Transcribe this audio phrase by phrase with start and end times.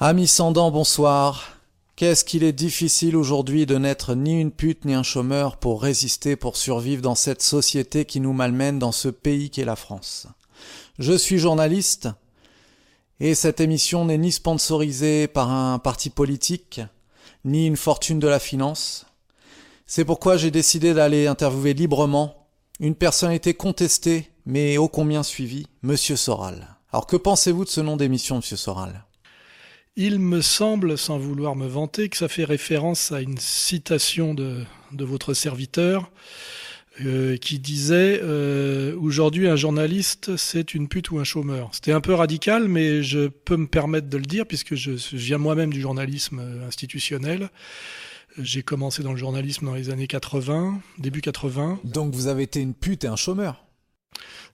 [0.00, 1.58] Amis sans-dents, bonsoir.
[1.96, 6.36] Qu'est-ce qu'il est difficile aujourd'hui de n'être ni une pute ni un chômeur pour résister,
[6.36, 10.26] pour survivre dans cette société qui nous malmène dans ce pays qu'est la France?
[10.98, 12.08] Je suis journaliste
[13.20, 16.80] et cette émission n'est ni sponsorisée par un parti politique,
[17.44, 19.06] ni une fortune de la finance.
[19.86, 22.48] C'est pourquoi j'ai décidé d'aller interviewer librement
[22.80, 26.76] une personnalité contestée mais ô combien suivie, Monsieur Soral.
[26.92, 29.04] Alors que pensez-vous de ce nom d'émission, Monsieur Soral?
[29.96, 34.64] Il me semble, sans vouloir me vanter, que ça fait référence à une citation de,
[34.92, 36.10] de votre serviteur
[37.04, 41.70] euh, qui disait euh, Aujourd'hui, un journaliste, c'est une pute ou un chômeur.
[41.72, 45.16] C'était un peu radical, mais je peux me permettre de le dire puisque je, je
[45.16, 47.50] viens moi-même du journalisme euh, institutionnel.
[48.38, 51.80] J'ai commencé dans le journalisme dans les années 80, début 80.
[51.84, 53.64] Donc vous avez été une pute et un chômeur?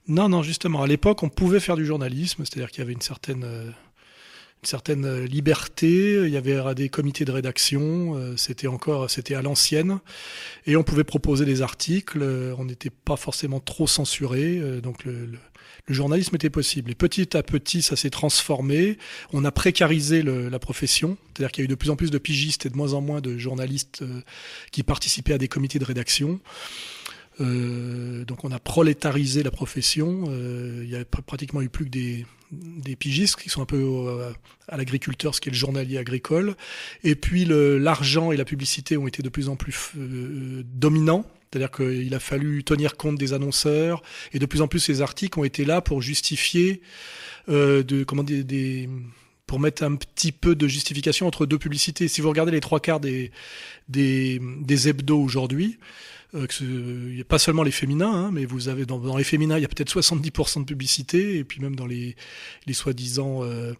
[0.07, 3.01] Non, non, justement, à l'époque, on pouvait faire du journalisme, c'est-à-dire qu'il y avait une
[3.01, 3.71] certaine, euh,
[4.89, 9.99] euh, liberté, il y avait euh, des comités de rédaction, c'était encore, c'était à l'ancienne,
[10.65, 12.23] et on pouvait proposer des articles,
[12.57, 15.29] on n'était pas forcément trop censuré, donc le,
[15.87, 16.91] journalisme était possible.
[16.91, 18.97] Et petit à petit, ça s'est transformé,
[19.33, 22.17] on a précarisé la profession, c'est-à-dire qu'il y a eu de plus en plus de
[22.17, 24.03] pigistes et de moins en moins de journalistes
[24.71, 26.39] qui participaient à des comités de rédaction.
[27.41, 30.25] Euh, donc on a prolétarisé la profession.
[30.29, 32.25] Euh, il y a pr- pratiquement eu plus que des,
[32.97, 34.31] pigistes qui sont un peu euh,
[34.67, 36.55] à l'agriculteur, ce qui est le journalier agricole.
[37.03, 39.91] Et puis l'argent et la publicité ont été de plus en plus
[40.65, 41.25] dominants.
[41.51, 45.37] C'est-à-dire qu'il a fallu tenir compte des annonceurs et de plus en plus ces articles
[45.37, 46.81] ont été là pour justifier
[47.45, 48.89] comment des
[49.47, 52.07] pour mettre un petit peu de justification entre deux publicités.
[52.07, 53.31] Si vous regardez les trois quarts des
[53.89, 55.77] des, des hebdos aujourd'hui,
[56.33, 59.61] euh, que pas seulement les féminins, hein, mais vous avez dans, dans les féminins, il
[59.61, 62.15] y a peut-être 70% de publicité, et puis même dans les,
[62.67, 63.73] les soi-disant euh,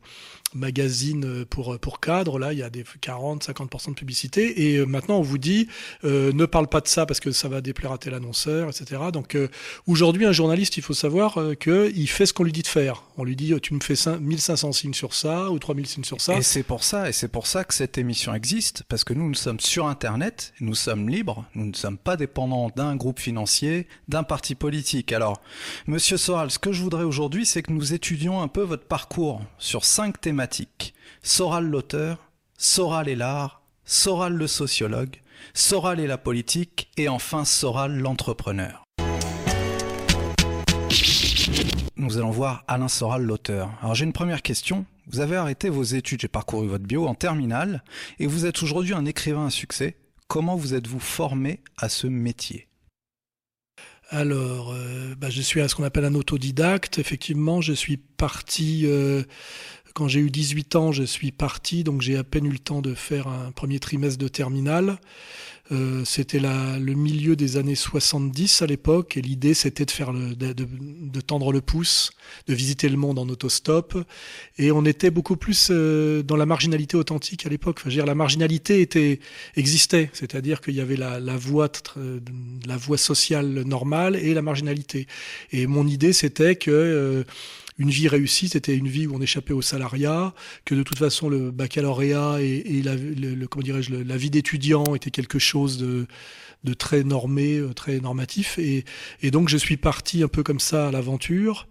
[0.54, 4.86] magazines euh, pour, pour cadres, là, il y a des 40-50% de publicité, et euh,
[4.86, 5.68] maintenant on vous dit,
[6.04, 9.02] euh, ne parle pas de ça parce que ça va déplaire à tel annonceur, etc.
[9.14, 9.48] Donc euh,
[9.88, 13.04] aujourd'hui, un journaliste, il faut savoir euh, qu'il fait ce qu'on lui dit de faire.
[13.18, 16.04] On lui dit, euh, tu me fais cin- 1500 signes sur ça, ou 3000 signes
[16.04, 16.38] sur ça.
[16.38, 19.28] Et c'est pour ça, et c'est pour ça que cette émission existe, parce que nous,
[19.28, 23.88] nous sommes sur Internet, nous sommes libres, nous ne sommes pas dépendants d'un groupe financier,
[24.08, 25.12] d'un parti politique.
[25.14, 25.42] Alors,
[25.88, 29.42] Monsieur Soral, ce que je voudrais aujourd'hui, c'est que nous étudions un peu votre parcours
[29.58, 30.41] sur cinq thématiques.
[31.24, 35.18] Soral l'auteur, Soral et l'art, Soral le sociologue,
[35.54, 38.84] Soral et la politique, et enfin Soral l'entrepreneur.
[41.96, 43.72] Nous allons voir Alain Soral l'auteur.
[43.82, 44.86] Alors j'ai une première question.
[45.08, 47.84] Vous avez arrêté vos études, j'ai parcouru votre bio en terminale,
[48.18, 49.98] et vous êtes aujourd'hui un écrivain à succès.
[50.28, 52.68] Comment vous êtes-vous formé à ce métier?
[54.14, 57.00] Alors, euh, bah, je suis à ce qu'on appelle un autodidacte.
[57.00, 59.24] Effectivement, je suis parti, euh,
[59.94, 62.82] quand j'ai eu 18 ans, je suis parti, donc j'ai à peine eu le temps
[62.82, 65.00] de faire un premier trimestre de terminale.
[65.72, 70.36] Euh, c'était le milieu des années 70 à l'époque, et l'idée c'était de faire le,
[70.36, 72.12] de, de- tendre le pouce,
[72.48, 73.96] de visiter le monde en autostop.
[74.58, 77.78] Et on était beaucoup plus euh, dans la marginalité authentique à l'époque.
[77.80, 79.20] Enfin, je veux dire, la marginalité était
[79.56, 82.20] existait, c'est-à-dire qu'il y avait la, la voie euh,
[82.66, 85.08] la voie sociale normale et la marginalité.
[85.54, 87.24] Et mon idée c'était que euh,
[87.78, 90.34] une vie réussie, c'était une vie où on échappait au salariat,
[90.66, 95.12] que de toute façon le baccalauréat et, la, le, comment dirais-je, la vie d'étudiant était
[95.12, 96.08] quelque chose de,
[96.78, 98.60] très normé, euh, très normatif.
[98.60, 98.86] Et,
[99.22, 101.68] et donc je suis parti un peu comme ça à l'aventure.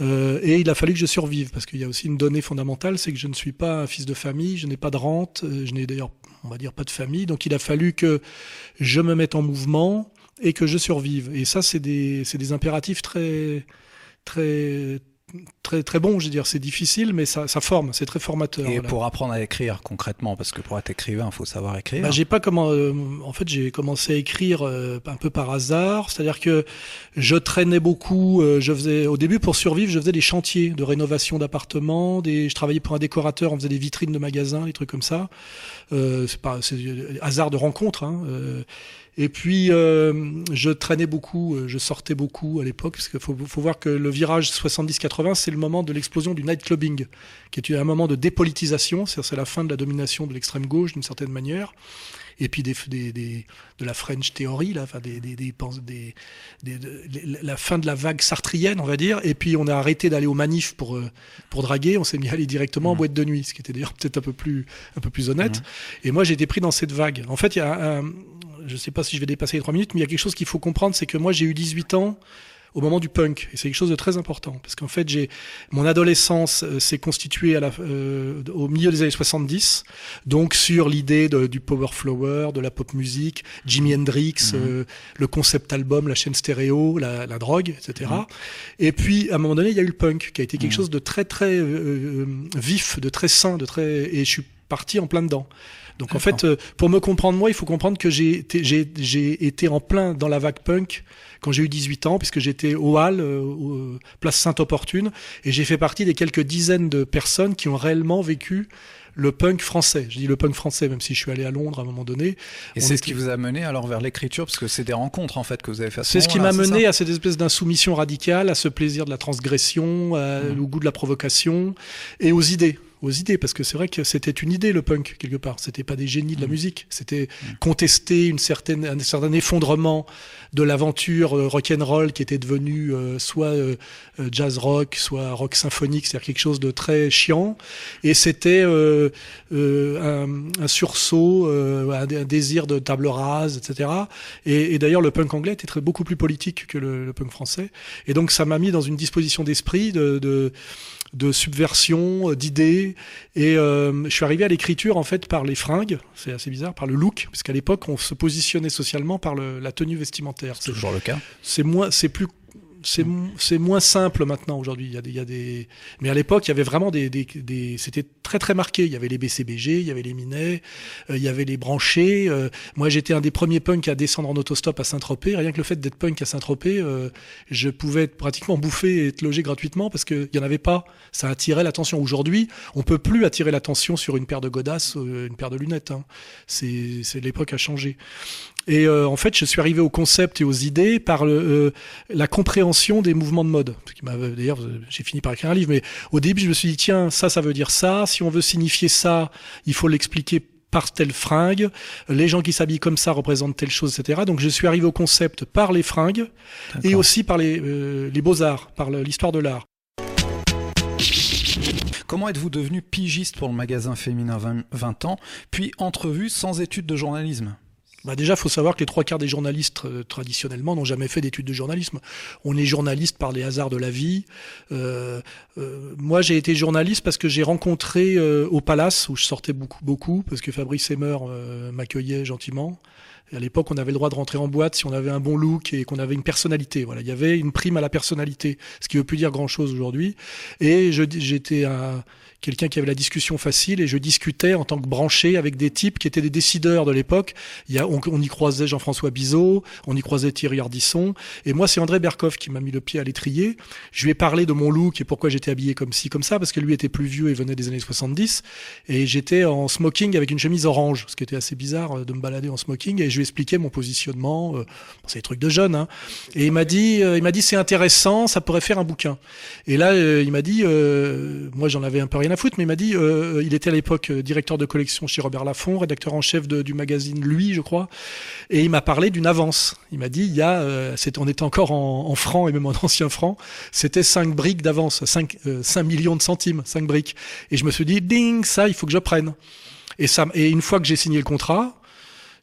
[0.00, 2.40] Euh, et il a fallu que je survive, parce qu'il y a aussi une donnée
[2.40, 4.96] fondamentale, c'est que je ne suis pas un fils de famille, je n'ai pas de
[4.96, 6.10] rente, euh, je n'ai d'ailleurs,
[6.42, 7.26] on va dire, pas de famille.
[7.26, 8.20] Donc il a fallu que
[8.78, 11.30] je me mette en mouvement et que je survive.
[11.34, 13.66] Et ça, c'est des, c'est des impératifs très,
[14.24, 15.00] très,
[15.62, 16.18] très, très bons.
[16.18, 18.66] Je veux dire, c'est difficile, mais ça, ça forme, c'est très formateur.
[18.66, 18.88] Et voilà.
[18.88, 22.02] pour apprendre à écrire concrètement, parce que pour être écrivain, il faut savoir écrire.
[22.02, 22.70] Bah, j'ai pas comment.
[22.70, 22.92] euh,
[23.24, 26.10] en fait, j'ai commencé à écrire euh, un peu par hasard.
[26.10, 26.64] C'est-à-dire que
[27.16, 28.42] je traînais beaucoup.
[28.42, 32.20] euh, je faisais au début pour survivre, je faisais des chantiers de rénovation d'appartements.
[32.22, 33.52] Des, je travaillais pour un décorateur.
[33.52, 35.28] On faisait des vitrines de magasins, des trucs comme ça.
[35.92, 38.04] Euh, c'est pas c'est euh, hasard de rencontre.
[38.04, 38.62] Hein, euh,
[39.16, 43.36] et puis, euh, je traînais beaucoup, euh, je sortais beaucoup à l'époque, parce qu'il faut,
[43.46, 47.06] faut voir que le virage 70-80, c'est le moment de l'explosion du nightclubbing,
[47.50, 50.66] qui est un moment de dépolitisation, c'est-à-dire c'est la fin de la domination de l'extrême
[50.66, 51.74] gauche d'une certaine manière,
[52.40, 53.46] et puis des, des, des-
[53.78, 56.14] de la French Theory, là, enfin des, des, des, pens- des-
[56.62, 59.74] des- de- la fin de la vague sartrienne, on va dire, et puis on a
[59.74, 61.10] arrêté d'aller aux manifs pour, euh,
[61.50, 63.72] pour draguer, on s'est mis à aller directement en boîte de nuit, ce qui était
[63.72, 64.66] d'ailleurs peut-être un peu plus,
[64.96, 65.62] un peu plus honnête.
[66.04, 67.24] Et moi, j'ai été pris dans cette vague.
[67.28, 68.12] En fait, il y a un-
[68.66, 70.18] je sais pas si je vais dépasser les trois minutes, mais il y a quelque
[70.18, 72.18] chose qu'il faut comprendre, c'est que moi j'ai eu 18 ans
[72.74, 73.48] au moment du punk.
[73.52, 74.52] Et c'est quelque chose de très important.
[74.62, 75.28] Parce qu'en fait, j'ai
[75.72, 79.84] mon adolescence euh, s'est constituée à la, euh, au milieu des années 70,
[80.26, 84.60] donc sur l'idée du power flower, de la pop musique, Jimi Hendrix, mhm.
[84.60, 84.84] euh,
[85.16, 88.10] le concept album, la chaîne stéréo, la, la drogue, etc.
[88.10, 88.26] Mhm.
[88.78, 90.58] Et puis, à un moment donné, il y a eu le punk, qui a été
[90.58, 90.76] quelque mhm.
[90.76, 91.60] chose de très, très
[92.56, 93.84] vif, de très sain, de très...
[94.14, 95.46] Et je suis parti en plein dedans.
[96.00, 96.46] Donc en fait,
[96.78, 100.60] pour me comprendre moi, il faut comprendre que j'ai été en plein dans la vague
[100.64, 101.04] punk
[101.40, 105.10] quand j'ai eu 18 ans, puisque j'étais au Hall, euh, place Sainte-Opportune,
[105.44, 108.68] et j'ai fait partie des quelques dizaines de personnes qui ont réellement vécu
[109.14, 110.06] le punk français.
[110.08, 112.04] Je dis le punk français, même si je suis allé à Londres à un moment
[112.04, 112.36] donné.
[112.76, 115.36] Et c'est ce qui vous a mené alors vers l'écriture, parce que c'est des rencontres
[115.36, 116.04] en fait que vous avez fait.
[116.04, 119.18] C'est ce qui m'a mené à cette espèce d'insoumission radicale, à ce plaisir de la
[119.18, 120.60] transgression, mmh.
[120.60, 121.74] au goût de la provocation
[122.20, 125.16] et aux idées aux idées, parce que c'est vrai que c'était une idée le punk
[125.18, 125.56] quelque part.
[125.58, 126.50] C'était pas des génies de la mmh.
[126.50, 127.46] musique, c'était mmh.
[127.60, 130.06] contester une certaine, un certain effondrement
[130.52, 133.76] de l'aventure euh, rock and roll qui était devenu euh, soit euh,
[134.32, 137.56] jazz rock, soit rock symphonique, c'est-à-dire quelque chose de très chiant.
[138.02, 139.08] Et c'était un,
[139.52, 143.88] un, sursaut, un, désir de table rase, etc.
[144.44, 147.30] Et, et d'ailleurs, le punk anglais était très, beaucoup plus politique que le, le punk
[147.30, 147.70] français.
[148.06, 150.52] Et donc, ça m'a mis dans une disposition d'esprit de, de
[151.12, 152.94] de subversion, d'idées.
[153.34, 156.74] Et euh, je suis arrivé à l'écriture en fait par les fringues, c'est assez bizarre,
[156.74, 160.56] par le look, parce qu'à l'époque on se positionnait socialement par le, la tenue vestimentaire.
[160.58, 161.18] C'est toujours le cas.
[161.42, 162.26] C'est moins, c'est plus
[162.82, 164.90] c'est moins simple maintenant aujourd'hui.
[164.92, 165.68] Il, il, y a des,
[166.00, 168.84] mais à l'époque, il y avait vraiment des, des, des c'était très très marqué.
[168.84, 170.62] Il y avait les BCBG, il y avait les Minets,
[171.10, 172.28] euh, il y avait les branchés.
[172.28, 175.36] Euh, moi, j'étais un des premiers punks à descendre en autostop à Saint-Tropez.
[175.36, 177.10] Rien que le fait d'être punk à Saint-Tropez, euh,
[177.50, 180.84] je pouvais être pratiquement bouffé et être logé gratuitement parce qu'il y en avait pas.
[181.12, 182.00] Ça attirait l'attention.
[182.00, 185.90] Aujourd'hui, on peut plus attirer l'attention sur une paire de godasses, une paire de lunettes.
[185.90, 186.04] Hein.
[186.46, 187.96] C'est, l'époque a changé.
[188.66, 191.70] Et euh, en fait, je suis arrivé au concept et aux idées par le, euh,
[192.08, 193.74] la compréhension des mouvements de mode.
[194.02, 194.58] D'ailleurs,
[194.88, 197.28] j'ai fini par écrire un livre, mais au début, je me suis dit, tiens, ça,
[197.30, 198.04] ça veut dire ça.
[198.06, 199.30] Si on veut signifier ça,
[199.66, 200.40] il faut l'expliquer
[200.70, 201.68] par telle fringue.
[202.08, 204.22] Les gens qui s'habillent comme ça représentent telle chose, etc.
[204.26, 206.26] Donc, je suis arrivé au concept par les fringues
[206.84, 209.66] et aussi par les, euh, les beaux-arts, par l'histoire de l'art.
[212.06, 214.38] Comment êtes-vous devenu pigiste pour le magasin féminin
[214.72, 215.16] 20 ans,
[215.50, 217.54] puis entrevue sans études de journalisme?
[218.04, 221.08] Bah déjà, il faut savoir que les trois quarts des journalistes euh, traditionnellement n'ont jamais
[221.08, 222.00] fait d'études de journalisme.
[222.44, 224.24] On est journaliste par les hasards de la vie.
[224.72, 225.20] Euh,
[225.58, 229.84] euh, moi, j'ai été journaliste parce que j'ai rencontré au Palace où je sortais beaucoup,
[229.84, 231.16] beaucoup, parce que Fabrice Emmer
[231.72, 232.80] m'accueillait gentiment.
[233.34, 235.36] À l'époque, on avait le droit de rentrer en boîte si on avait un bon
[235.36, 236.84] look et qu'on avait une personnalité.
[236.84, 239.72] Voilà, il y avait une prime à la personnalité, ce qui veut plus dire grand-chose
[239.72, 240.16] aujourd'hui.
[240.60, 242.04] Et j'étais un
[242.40, 245.70] quelqu'un qui avait la discussion facile et je discutais en tant que branché avec des
[245.70, 247.34] types qui étaient des décideurs de l'époque.
[247.70, 252.36] On, y croisait Jean-François Bizot, on y croisait Thierry Ardisson et moi c'est André Berkoff
[252.36, 253.56] qui m'a mis le pied à l'étrier.
[253.92, 256.38] Je lui ai parlé de mon look et pourquoi j'étais habillé comme ci comme ça
[256.38, 258.42] parce que lui était plus vieux et venait des années 70
[258.88, 262.12] et j'étais en smoking avec une chemise orange, ce qui était assez bizarre euh, de
[262.12, 264.66] me balader en smoking et lui mon positionnement, euh,
[265.06, 265.88] c'est des trucs de jeunes hein.
[266.34, 269.18] Et il m'a dit euh, il m'a dit c'est intéressant, ça pourrait faire un bouquin.
[269.66, 270.62] Et là il m'a dit
[271.54, 273.70] moi j'en avais un peu rien à foutre, mais il m'a dit, euh, il était
[273.70, 277.54] à l'époque euh, directeur de collection chez Robert Laffont, rédacteur en chef du magazine Lui,
[277.54, 277.88] je crois,
[278.50, 279.76] et il m'a parlé d'une avance.
[279.92, 282.72] Il m'a dit, il y a, euh, on était encore en, francs et même en
[282.82, 283.38] ancien francs,
[283.72, 287.16] c'était 5 briques d'avance, 5, 5 millions de centimes, 5 briques.
[287.50, 289.34] Et je me suis dit, ding, ça, il faut que je prenne.
[289.98, 291.79] Et, ça, et une fois que j'ai signé le contrat,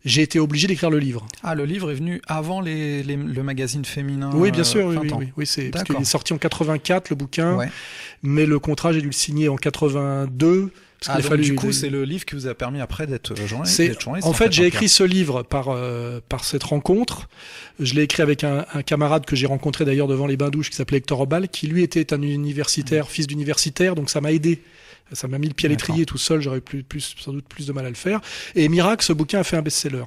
[0.08, 1.28] j'ai été obligé d'écrire le livre.
[1.44, 5.28] Ah, le livre est venu avant les, le magazine féminin Oui, bien sûr, oui, oui,
[5.36, 7.58] oui, c'est parce qu'il est sorti en 84, le bouquin,
[8.24, 10.72] mais le contrat, j'ai dû le signer en 82.
[11.06, 11.44] Parce ah, fallu...
[11.44, 14.66] du coup, c'est le livre qui vous a permis après d'être journaliste, En, fait, j'ai
[14.66, 17.30] écrit ce livre par, euh, par cette rencontre.
[17.80, 20.76] Je l'ai écrit avec un, un camarade que j'ai rencontré d'ailleurs devant les bains-douches qui
[20.76, 23.10] s'appelait Hector Obal, qui lui était un universitaire, mmh.
[23.10, 24.60] fils d'universitaire, donc ça m'a aidé
[25.14, 27.68] ça m'a mis le pied à l'étrier tout seul, j'aurais plus, plus, sans doute plus
[27.68, 28.22] de mal à le faire.
[28.56, 30.04] Et Miracle, ce bouquin a fait un best-seller.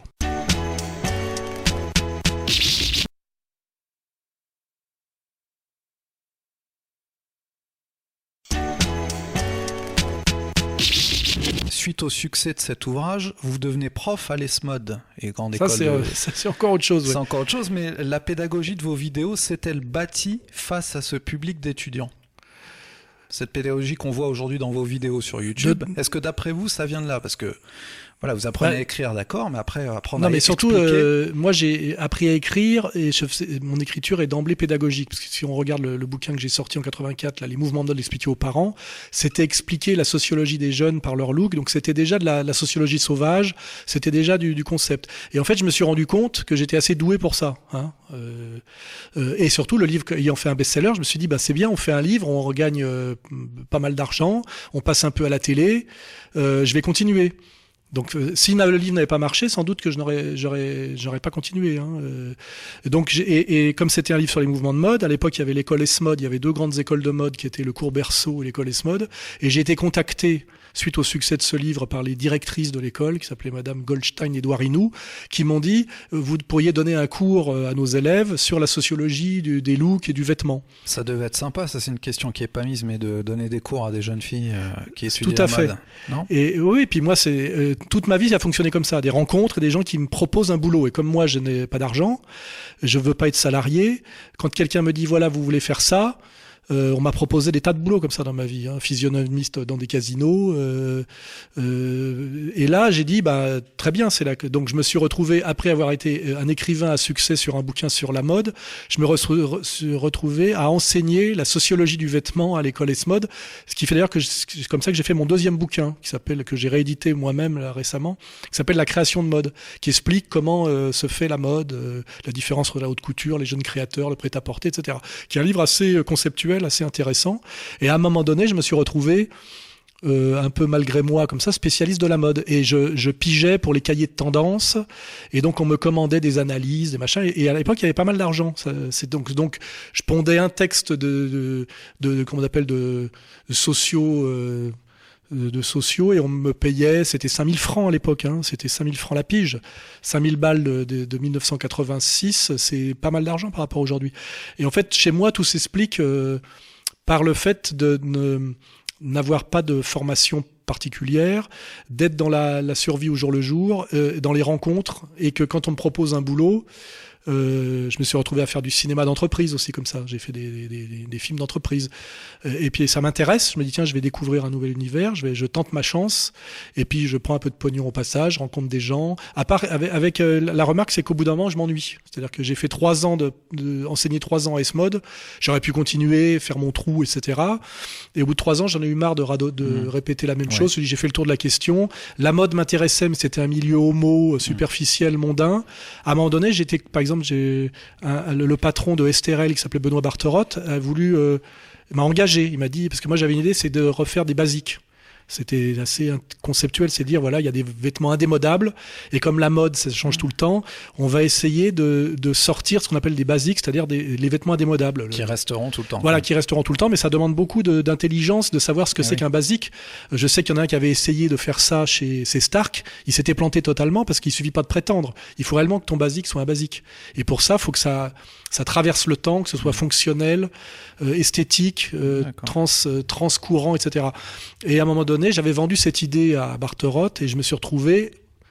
[11.80, 16.04] suite au succès de cet ouvrage, vous devenez prof à l'ESMOD et grande ça, école.
[16.12, 17.10] C'est encore autre chose.
[17.10, 21.16] C'est encore autre chose, mais la pédagogie de vos vidéos s'est-elle bâtie face à ce
[21.16, 22.10] public d'étudiants?
[23.30, 26.86] Cette pédagogie qu'on voit aujourd'hui dans vos vidéos sur YouTube, est-ce que d'après vous, ça
[26.86, 27.20] vient de là?
[27.20, 27.56] Parce que
[28.20, 28.78] voilà, vous apprenez Ouais.
[28.78, 32.34] à écrire, d'accord, mais après apprendre Non, à mais surtout, euh, moi j'ai appris à
[32.34, 33.24] écrire et je
[33.62, 35.08] mon écriture est d'emblée pédagogique.
[35.08, 37.56] Parce que si on regarde le, le bouquin que j'ai sorti en 84, là, les
[37.56, 38.74] mouvements de mode expliqués aux parents,
[39.10, 41.54] c'était expliquer la sociologie des jeunes par leur look.
[41.54, 43.54] Donc c'était déjà de la, la sociologie sauvage,
[43.86, 45.08] c'était déjà du, du concept.
[45.32, 47.54] Et en fait, je me suis rendu compte que j'étais assez doué pour ça.
[47.72, 47.92] Hein.
[48.12, 48.58] Euh,
[49.16, 51.52] euh, et surtout, le livre ayant fait un best-seller, je me suis dit, bah c'est
[51.54, 53.14] bien, on fait un livre, on regagne euh,
[53.70, 54.42] pas mal d'argent,
[54.74, 55.86] on passe un peu à la télé,
[56.36, 57.32] euh, je vais continuer.
[57.92, 61.20] Donc, euh, si le livre n'avait pas marché, sans doute que je n'aurais, j'aurais, j'aurais
[61.20, 61.78] pas continué.
[61.78, 61.88] Hein.
[62.02, 62.34] Euh,
[62.84, 65.40] donc, et, et comme c'était un livre sur les mouvements de mode, à l'époque, il
[65.40, 67.72] y avait l'école Esmod, il y avait deux grandes écoles de mode qui étaient le
[67.72, 69.08] cours Berceau et l'école Esmod.
[69.40, 73.18] Et j'ai été contacté suite au succès de ce livre par les directrices de l'école,
[73.18, 74.92] qui s'appelaient Madame Goldstein et Douarinou,
[75.30, 78.66] qui m'ont dit euh, vous pourriez donner un cours euh, à nos élèves sur la
[78.66, 80.62] sociologie du- des looks et du vêtement.
[80.84, 83.48] Ça devait être sympa, ça c'est une question qui est pas mise, mais de donner
[83.48, 85.66] des cours à des jeunes filles euh, qui étudient Tout à la fait.
[85.68, 85.76] mode.
[86.08, 86.26] Non?
[86.30, 89.10] Et oui, puis moi, c'est euh, toute ma vie, ça a fonctionné comme ça, des
[89.10, 90.86] rencontres et des gens qui me proposent un boulot.
[90.86, 92.20] Et comme moi, je n'ai pas d'argent,
[92.82, 94.02] je veux pas être salarié.
[94.38, 96.18] Quand quelqu'un me dit voilà, vous voulez faire ça,
[96.70, 99.58] euh, on m'a proposé des tas de boulots comme ça dans ma vie, hein, physionomiste
[99.58, 100.54] dans des casinos.
[100.54, 101.04] euh,
[101.58, 104.98] euh, et là, j'ai dit bah très bien, c'est là que donc je me suis
[104.98, 108.54] retrouvé après avoir été un écrivain à succès sur un bouquin sur la mode,
[108.88, 113.28] je me suis retrouvé à enseigner la sociologie du vêtement à l'école Esmod,
[113.66, 116.08] ce qui fait d'ailleurs que c'est comme ça que j'ai fait mon deuxième bouquin qui
[116.08, 118.16] s'appelle que j'ai réédité moi-même récemment,
[118.50, 122.70] qui s'appelle La création de mode, qui explique comment se fait la mode, la différence
[122.70, 124.98] entre la haute couture, les jeunes créateurs, le prêt-à-porter, etc.
[125.28, 126.02] Qui est un livre assez euh,
[126.66, 127.40] assez intéressant.
[127.80, 129.28] Et à un moment donné, je me suis retrouvé
[130.06, 132.42] euh, un peu malgré moi comme ça spécialiste de la mode.
[132.46, 134.78] Et je, je pigeais pour les cahiers de tendance.
[135.32, 137.22] Et donc on me commandait des analyses des machins.
[137.22, 138.54] Et, à l'époque il y avait pas mal d'argent.
[138.90, 139.58] C'est donc donc
[139.92, 141.66] je pondais un texte de
[142.00, 143.10] de, comment on appelle de,
[143.48, 144.72] de sociaux euh,
[145.30, 149.16] de sociaux et on me payait, c'était 5000 francs à l'époque, hein, c'était 5000 francs
[149.16, 149.60] la pige.
[150.02, 154.12] 5000 balles de, de, de 1986, c'est pas mal d'argent par rapport aujourd'hui.
[154.58, 156.40] Et en fait, chez moi, tout s'explique euh,
[157.06, 158.00] par le fait de
[159.00, 161.48] n'avoir pas de formation particulière,
[161.88, 165.42] d'être dans la, la survie au jour le jour, euh, dans les rencontres, et que
[165.42, 166.64] quand on me propose un boulot,
[167.26, 170.02] je me suis retrouvé à faire du cinéma d'entreprise aussi comme ça.
[170.06, 171.90] J'ai fait des, des, des, des films d'entreprise.
[172.46, 173.52] Euh, Et puis ça m'intéresse.
[173.54, 175.14] Je me dis tiens, je vais découvrir un nouvel univers.
[175.14, 176.32] Je vais, je tente ma chance.
[176.76, 179.16] Et puis je prends un peu de pognon au passage, je rencontre des gens.
[179.36, 181.96] À part avec, avec euh, la remarque, c'est qu'au bout d'un moment, je m'ennuie.
[182.10, 185.02] C'est-à-dire que j'ai fait trois ans de, de enseigner trois ans à S-Mode.
[185.40, 187.40] J'aurais pu continuer, faire mon trou, etc.
[188.14, 189.88] Et au bout de trois ans, j'en ai eu marre de, rado- de Mhm.
[189.88, 190.54] répéter la même Ouais.
[190.54, 190.74] chose.
[190.78, 191.88] J'ai fait le tour de la question.
[192.18, 195.64] La mode m'intéressait, mais c'était un milieu homo, euh, superficiel, mondain.
[196.04, 197.70] À un moment donné, j'étais, par exemple, j'ai
[198.02, 201.38] un- le, le patron de STRL qui s'appelait Benoît Barterotte a voulu euh,
[201.92, 202.44] m'a engagé.
[202.52, 204.78] Il m'a dit parce que moi j'avais une idée, c'est de refaire des basiques.
[205.30, 208.74] C'était assez conceptuel, c'est de dire voilà, il y a des vêtements indémodables
[209.12, 210.64] et comme la mode ça change tout le temps,
[210.98, 214.54] on va essayer de, de sortir ce qu'on appelle des basiques, c'est-à-dire des, les vêtements
[214.54, 215.08] indémodables.
[215.08, 216.00] Qui resteront tout le temps.
[216.00, 219.02] Voilà, qui resteront tout le temps, mais ça demande beaucoup d'intelligence, de, savoir ce que
[219.02, 219.18] Ah c'est oui.
[219.18, 219.70] qu'un basique.
[220.10, 222.40] Je sais qu'il y en a un qui avait essayé de faire ça chez, chez
[222.40, 222.82] Stark.
[223.06, 225.14] Il s'était planté totalement parce qu'il suffit pas de prétendre.
[225.38, 226.82] Il faut réellement que ton basique soit un basique.
[227.14, 228.12] Et pour ça, il faut que ça,
[228.50, 230.50] ça traverse le temps, que ce soit fonctionnel,
[231.02, 234.06] euh, esthétique, euh, trans, euh, transcourant, etc.
[234.64, 237.54] Et à un moment donné, j'avais vendu cette idée à Barterotte et je me suis
[237.54, 238.10] retrouvé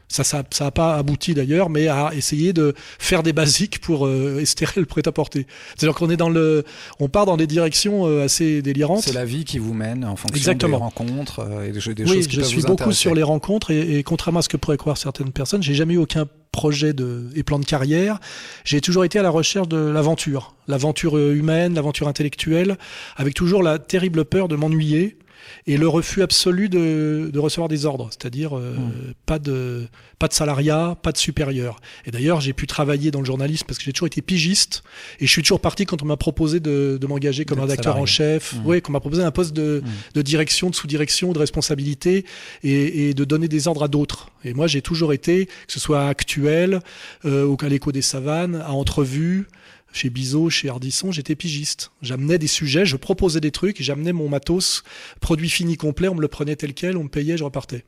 [0.09, 4.05] ça ça ça a pas abouti d'ailleurs, mais à essayer de faire des basiques pour
[4.07, 5.47] euh, estérer le prêt-à-porter.
[5.77, 6.65] C'est-à-dire qu'on est dans le,
[6.99, 9.03] on part dans des directions euh, assez délirantes.
[9.03, 10.77] C'est la vie qui vous mène en fonction Exactement.
[10.77, 13.23] des rencontres euh, et des, des oui, choses qui je suis vous beaucoup sur les
[13.23, 16.25] rencontres et, et contrairement à ce que pourraient croire certaines personnes, j'ai jamais eu aucun
[16.51, 18.19] projet de, et plan de carrière.
[18.65, 22.77] J'ai toujours été à la recherche de l'aventure, l'aventure euh, humaine, l'aventure intellectuelle,
[23.15, 25.17] avec toujours la terrible peur de m'ennuyer
[25.67, 29.13] et le refus absolu de, de recevoir des ordres, c'est-à-dire euh, Hmm.
[29.25, 29.87] pas de
[30.19, 31.79] pas de salariat, pas de supérieur.
[32.05, 34.83] Et d'ailleurs, j'ai pu travailler dans le journalisme parce que j'ai toujours été pigiste
[35.21, 38.05] et je suis toujours parti quand on m'a proposé de, de m'engager comme rédacteur en
[38.05, 38.65] chef, Hmm.
[38.65, 39.89] ouais, qu'on m'a proposé un poste de, Hmm.
[40.15, 42.25] de direction, de sous-direction, de responsabilité
[42.63, 44.29] et, et de donner des ordres à d'autres.
[44.43, 46.81] Et moi, j'ai toujours été, que ce soit actuel,
[47.25, 49.47] euh, au à l'écho des savanes, à entrevue,
[49.91, 51.91] chez Bizot, chez Ardisson, j'étais pigiste.
[52.01, 54.83] J'amenais des sujets, je proposais des trucs, j'amenais mon matos,
[55.19, 57.85] produit fini complet, on me le prenait tel quel, on me payait, je repartais.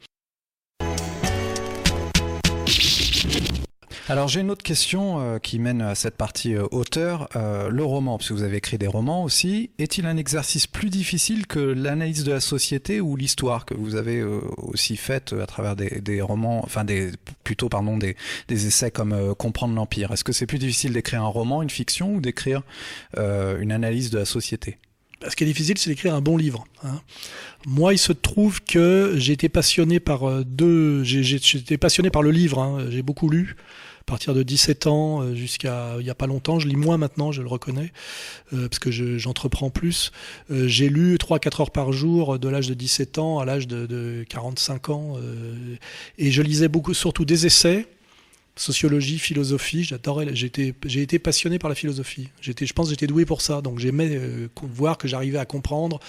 [4.10, 7.30] Alors j'ai une autre question euh, qui mène à cette partie euh, auteur.
[7.36, 10.90] Euh, le roman, parce que vous avez écrit des romans aussi, est-il un exercice plus
[10.90, 15.46] difficile que l'analyse de la société ou l'histoire que vous avez euh, aussi faite à
[15.46, 17.12] travers des, des romans, enfin des
[17.44, 18.16] plutôt pardon des,
[18.48, 20.12] des essais comme euh, Comprendre l'Empire?
[20.12, 22.64] Est-ce que c'est plus difficile d'écrire un roman, une fiction, ou d'écrire
[23.18, 24.78] euh, une analyse de la société?
[25.28, 26.66] Ce qui est difficile, c'est d'écrire un bon livre.
[26.84, 27.00] Hein.
[27.68, 31.04] Moi, il se trouve que j'ai été passionné par euh, deux.
[31.04, 32.60] J'ai été passionné par le livre.
[32.60, 32.88] Hein.
[32.90, 33.56] J'ai beaucoup lu
[34.12, 36.60] partir de 17 ans euh, jusqu'à il y a pas longtemps.
[36.60, 37.94] Je lis moins maintenant, je le reconnais,
[38.52, 40.12] euh, parce que j'entreprends plus.
[40.52, 43.86] Euh, j'ai lu 3-4 heures par jour de l'âge de 17 ans à l'âge de,
[43.86, 45.16] de, 45 ans.
[46.18, 47.88] et je lisais beaucoup, surtout des essais
[48.62, 49.84] sociologie, philosophie.
[49.84, 50.28] J'adorais.
[50.34, 52.30] J'étais, j'ai été passionné par la philosophie.
[52.42, 53.62] J'étais, je pense, j'étais doué pour ça.
[53.62, 56.00] Donc j'aimais euh, voir que j'arrivais à comprendre.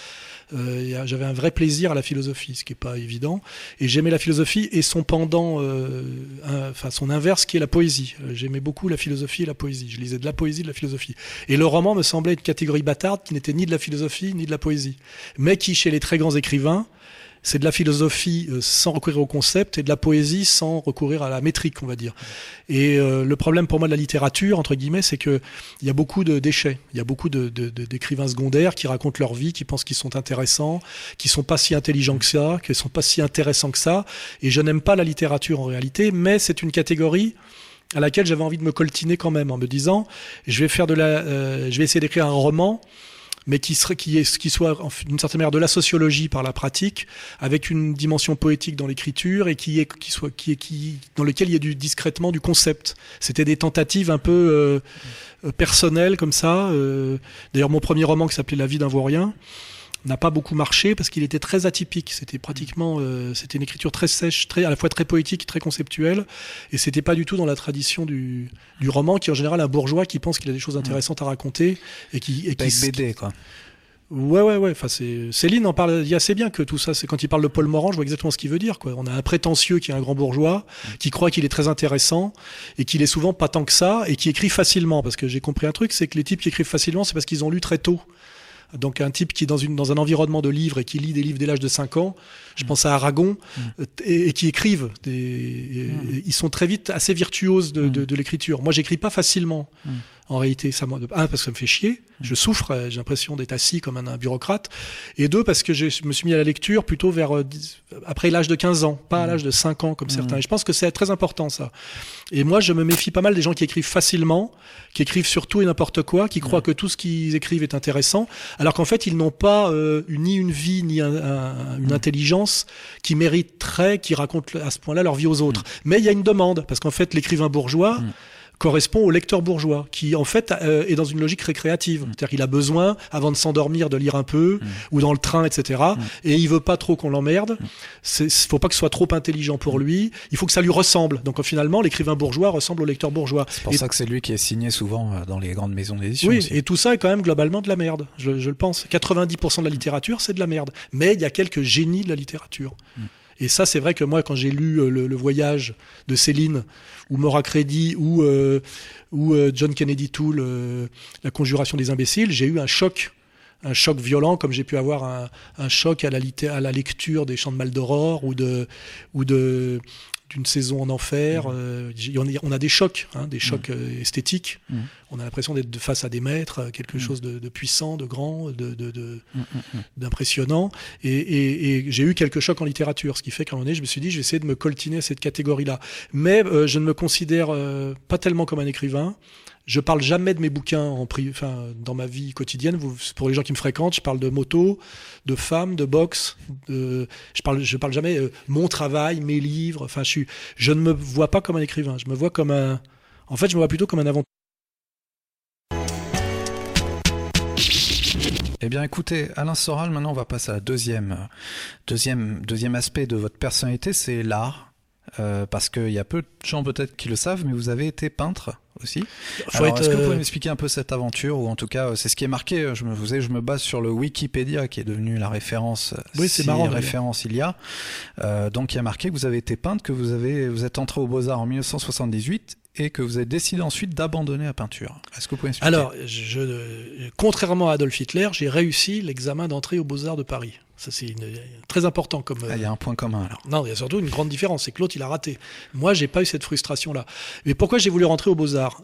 [0.55, 3.41] Euh, j'avais un vrai plaisir à la philosophie, ce qui est pas évident.
[3.81, 6.03] Et j'aimais la philosophie et son pendant, euh,
[6.71, 8.15] enfin son inverse, qui est la poésie.
[8.33, 9.89] J'aimais beaucoup la philosophie et la poésie.
[9.91, 11.15] Je lisais de la poésie, de la philosophie.
[11.49, 14.45] Et le roman me semblait une catégorie bâtarde qui n'était ni de la philosophie ni
[14.45, 14.99] de la poésie,
[15.39, 16.87] mais qui, chez les très grands écrivains,
[17.43, 21.23] c'est de la philosophie euh, sans recourir au concept et de la poésie sans recourir
[21.23, 22.15] à la métrique, on va dire.
[22.69, 25.41] Et euh, le problème pour moi de la littérature, entre guillemets, c'est qu'il
[25.83, 26.79] y a beaucoup de déchets.
[26.95, 30.17] Il y a beaucoup d'écrivains de, secondaires qui racontent leur vie, qui pensent qu'ils sont
[30.17, 30.81] intéressants,
[31.19, 34.05] qui sont pas si intelligents que ça, qui sont pas si intéressants que ça.
[34.43, 37.35] Et je n'aime pas la littérature en réalité, mais c'est une catégorie
[37.95, 40.07] à laquelle j'avais envie de me coltiner quand même en me disant
[40.47, 42.81] je vais faire de la euh, je vais essayer d'écrire un roman
[43.47, 46.53] mais qui, serait, qui, est, qui soit d'une certaine manière de la sociologie par la
[46.53, 47.07] pratique,
[47.41, 51.25] avec une dimension poétique dans l'écriture et qui est, qui soit, qui est, qui, dans
[51.25, 52.95] lequel il y a du discrètement du concept.
[53.21, 54.81] C'était des tentatives un peu euh,
[55.45, 56.69] euh personnelles comme ça.
[56.71, 57.19] Euh,
[57.53, 59.35] D'ailleurs, mon premier roman qui s'appelait La vie d'un vaurien,
[60.05, 62.13] n'a pas beaucoup marché parce qu'il était très atypique.
[62.13, 65.61] C'était pratiquement, euh, c'était une écriture très sèche, très à la fois très poétique, très
[65.61, 66.27] conceptuelle,
[66.73, 69.61] et c'était pas du tout dans la tradition du, du roman, qui est en général
[69.61, 71.79] un bourgeois qui pense qu'il a des choses intéressantes à raconter
[72.13, 73.31] et qui, et qui BD quoi.
[74.13, 74.73] Ouais, ouais, ouais.
[74.73, 76.93] Enfin, c'est Céline en parle dit assez bien que tout ça.
[76.93, 78.79] C'est quand il parle de Paul Morand, je vois exactement ce qu'il veut dire.
[78.79, 78.93] Quoi.
[78.95, 80.67] On a un prétentieux qui est un grand bourgeois,
[80.99, 82.35] qui croit qu'il est très intéressant
[82.77, 85.03] et qu'il est souvent pas tant que ça et qui écrit facilement.
[85.03, 87.25] Parce que j'ai compris un truc, c'est que les types qui écrivent facilement, c'est parce
[87.25, 88.03] qu'ils ont lu très tôt.
[88.75, 91.13] Donc un type qui est dans, une, dans un environnement de livres et qui lit
[91.13, 92.17] des livres dès l'âge de 5 ans,
[92.57, 92.67] je mm.
[92.67, 93.83] pense à Aragon, mm.
[94.05, 94.89] et, qui écrivent.
[95.03, 96.23] Des, mm.
[96.25, 98.63] Ils sont très vite assez virtuoses de, de, de l'écriture.
[98.63, 99.69] Moi, j'écris pas facilement.
[100.29, 102.01] En réalité, ça, un, parce que ça me fait chier.
[102.21, 104.69] Je souffre, euh, j'ai l'impression d'être assis comme un, bureaucrate.
[105.19, 107.45] Et deux, parce que je me suis mis à la lecture plutôt vers euh,
[108.07, 110.37] après l'âge de 15 ans, pas à l'âge de 5 ans comme certains.
[110.37, 111.73] Et je pense que c'est très important ça.
[112.31, 114.53] Et moi, je me méfie pas mal des gens qui écrivent facilement,
[114.95, 117.75] qui écrivent sur tout et n'importe quoi, qui croient que tout ce qu'ils écrivent est
[117.75, 122.67] intéressant, alors qu'en fait, ils n'ont pas euh, ni une vie ni une intelligence
[123.03, 125.65] qui mériterait, qui racontent à ce point-là leur vie aux autres.
[125.85, 127.99] Mais il y a une demande, parce qu'en fait, l'écrivain bourgeois
[128.63, 132.03] correspond au lecteur bourgeois, qui en fait euh, est dans une logique récréative.
[132.03, 132.07] Mm.
[132.07, 134.67] C'est-à-dire qu'il a besoin, avant de s'endormir, de lire un peu, mm.
[134.93, 135.83] ou dans le train, etc.
[135.83, 136.01] Mm.
[136.23, 137.59] Et il veut pas trop qu'on l'emmerde.
[138.21, 140.13] Il faut pas que ce soit trop intelligent pour lui.
[140.31, 141.21] Il faut que ça lui ressemble.
[141.25, 143.47] Donc finalement, l'écrivain bourgeois ressemble au lecteur bourgeois.
[143.49, 145.97] C'est pour ça que c'est lui qui est signé souvent euh, dans les grandes maisons
[145.97, 146.29] d'édition.
[146.29, 148.07] Oui, et tout ça est quand même globalement de la merde.
[148.17, 148.87] Je, je le pense.
[148.87, 150.71] 90% de la littérature, c'est de la merde.
[150.93, 152.77] Mais il y a quelques génies de la littérature.
[153.43, 155.75] Et ça, c'est vrai que moi, quand j'ai lu euh, le, Voyage
[156.07, 156.63] de Céline,
[157.11, 158.61] ou Mora Crédit, ou, euh,
[159.13, 160.89] euh, John Kennedy Toole,
[161.25, 163.13] La Conjuration des imbéciles, j'ai eu un choc
[163.65, 167.57] un choc violent, comme j'ai pu avoir un, choc à la, lecture des Chants de
[167.57, 168.35] Mal d'Aurore ou
[169.15, 169.81] ou de
[170.33, 171.49] d'une saison en enfer.
[171.49, 171.53] Mmh.
[171.55, 171.93] Euh,
[172.43, 173.73] on, a des chocs, hein, des chocs mmh.
[173.73, 174.61] euh, esthétiques.
[174.71, 174.77] Mmh.
[175.11, 178.51] On a l'impression d'être face à des maîtres, euh, quelque chose de, puissant, de grand,
[179.97, 180.71] d'impressionnant.
[181.03, 183.75] De, et, j'ai eu quelques chocs en littérature, ce qui fait qu'à un moment donné,
[183.75, 185.81] je me suis dit, je vais essayer de me coltiner à cette catégorie-là.
[186.13, 187.49] Mais je ne me considère
[188.09, 189.17] pas tellement comme un écrivain.
[189.65, 192.79] Je parle jamais de mes bouquins en enfin, dans ma vie quotidienne.
[193.15, 194.79] pour les gens qui me fréquentent, je parle de moto,
[195.27, 196.37] de femmes, de boxe.
[196.69, 197.07] Je
[197.45, 199.85] parle, je parle jamais euh, mon travail, mes livres.
[199.85, 200.21] Enfin, je
[200.57, 201.97] je ne me vois pas comme un écrivain.
[201.99, 202.81] Je me vois comme un,
[203.29, 204.23] en fait, je me vois plutôt comme un avant.
[208.65, 211.29] Eh bien, écoutez, Alain Soral, maintenant on va passer à la deuxième,
[211.89, 214.72] deuxième, deuxième aspect de votre personnalité, c'est l'art.
[215.21, 217.87] Euh, parce qu'il y a peu de gens peut-être qui le savent, mais vous avez
[217.87, 219.05] été peintre aussi.
[219.53, 221.95] Alors, est-ce que vous pouvez euh, m'expliquer un peu cette aventure, ou en tout cas,
[221.97, 222.75] c'est ce qui est marqué.
[222.75, 225.95] Je me, vous je me base sur le Wikipédia, qui est devenu la référence.
[226.17, 226.67] Oui, c'est marrant.
[226.69, 227.57] Référence il y a.
[228.25, 230.65] Euh, donc, il y a marqué que vous avez été peintre, que vous avez, vous
[230.65, 234.55] êtes entré aux Beaux Arts en 1978 et que vous avez décidé ensuite d'abandonner la
[234.55, 235.03] peinture.
[235.15, 235.75] Est-ce que vous pouvez m'expliquer?
[235.75, 240.59] Alors, je, contrairement à Adolf Hitler, j'ai réussi l'examen d'entrée aux Beaux Arts de Paris.
[240.83, 241.15] Ça, c'est
[241.69, 242.41] très important comme.
[242.51, 243.41] Ah, il y a un point commun alors.
[243.49, 245.39] Non, il y a surtout une grande différence, c'est que l'autre, il a raté.
[245.75, 247.07] Moi, j'ai pas eu cette frustration-là.
[247.47, 248.83] Mais pourquoi j'ai voulu rentrer aux Beaux-Arts?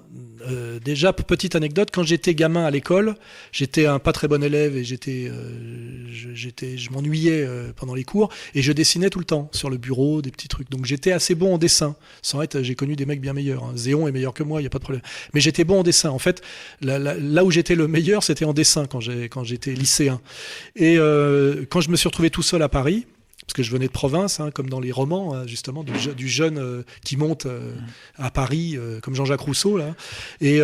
[0.49, 3.17] Euh, déjà, petite anecdote, quand j'étais gamin à l'école,
[3.53, 7.95] j'étais un pas très bon élève et j'étais, euh, je, j'étais, je m'ennuyais euh, pendant
[7.95, 10.71] les cours et je dessinais tout le temps sur le bureau, des petits trucs.
[10.71, 11.97] Donc j'étais assez bon en dessin.
[12.23, 13.65] Sans être, j'ai connu des mecs bien meilleurs.
[13.65, 13.73] Hein.
[13.75, 15.03] Zéon est meilleur que moi, il y a pas de problème.
[15.35, 16.11] Mais j'étais bon en dessin.
[16.11, 16.43] En fait,
[16.81, 20.21] là, où j'étais le meilleur, c'était en dessin quand j'ai, quand j'étais lycéen.
[20.77, 20.97] Et
[21.71, 23.07] quand je me suis retrouvé tout seul à Paris
[23.47, 26.11] parce que je venais de province, hein, comme dans les romans, hein, justement, du, je-
[26.11, 27.73] du jeune euh, qui monte euh,
[28.17, 29.95] à Paris, euh, comme Jean-Jacques Rousseau, là.
[30.43, 30.57] Et,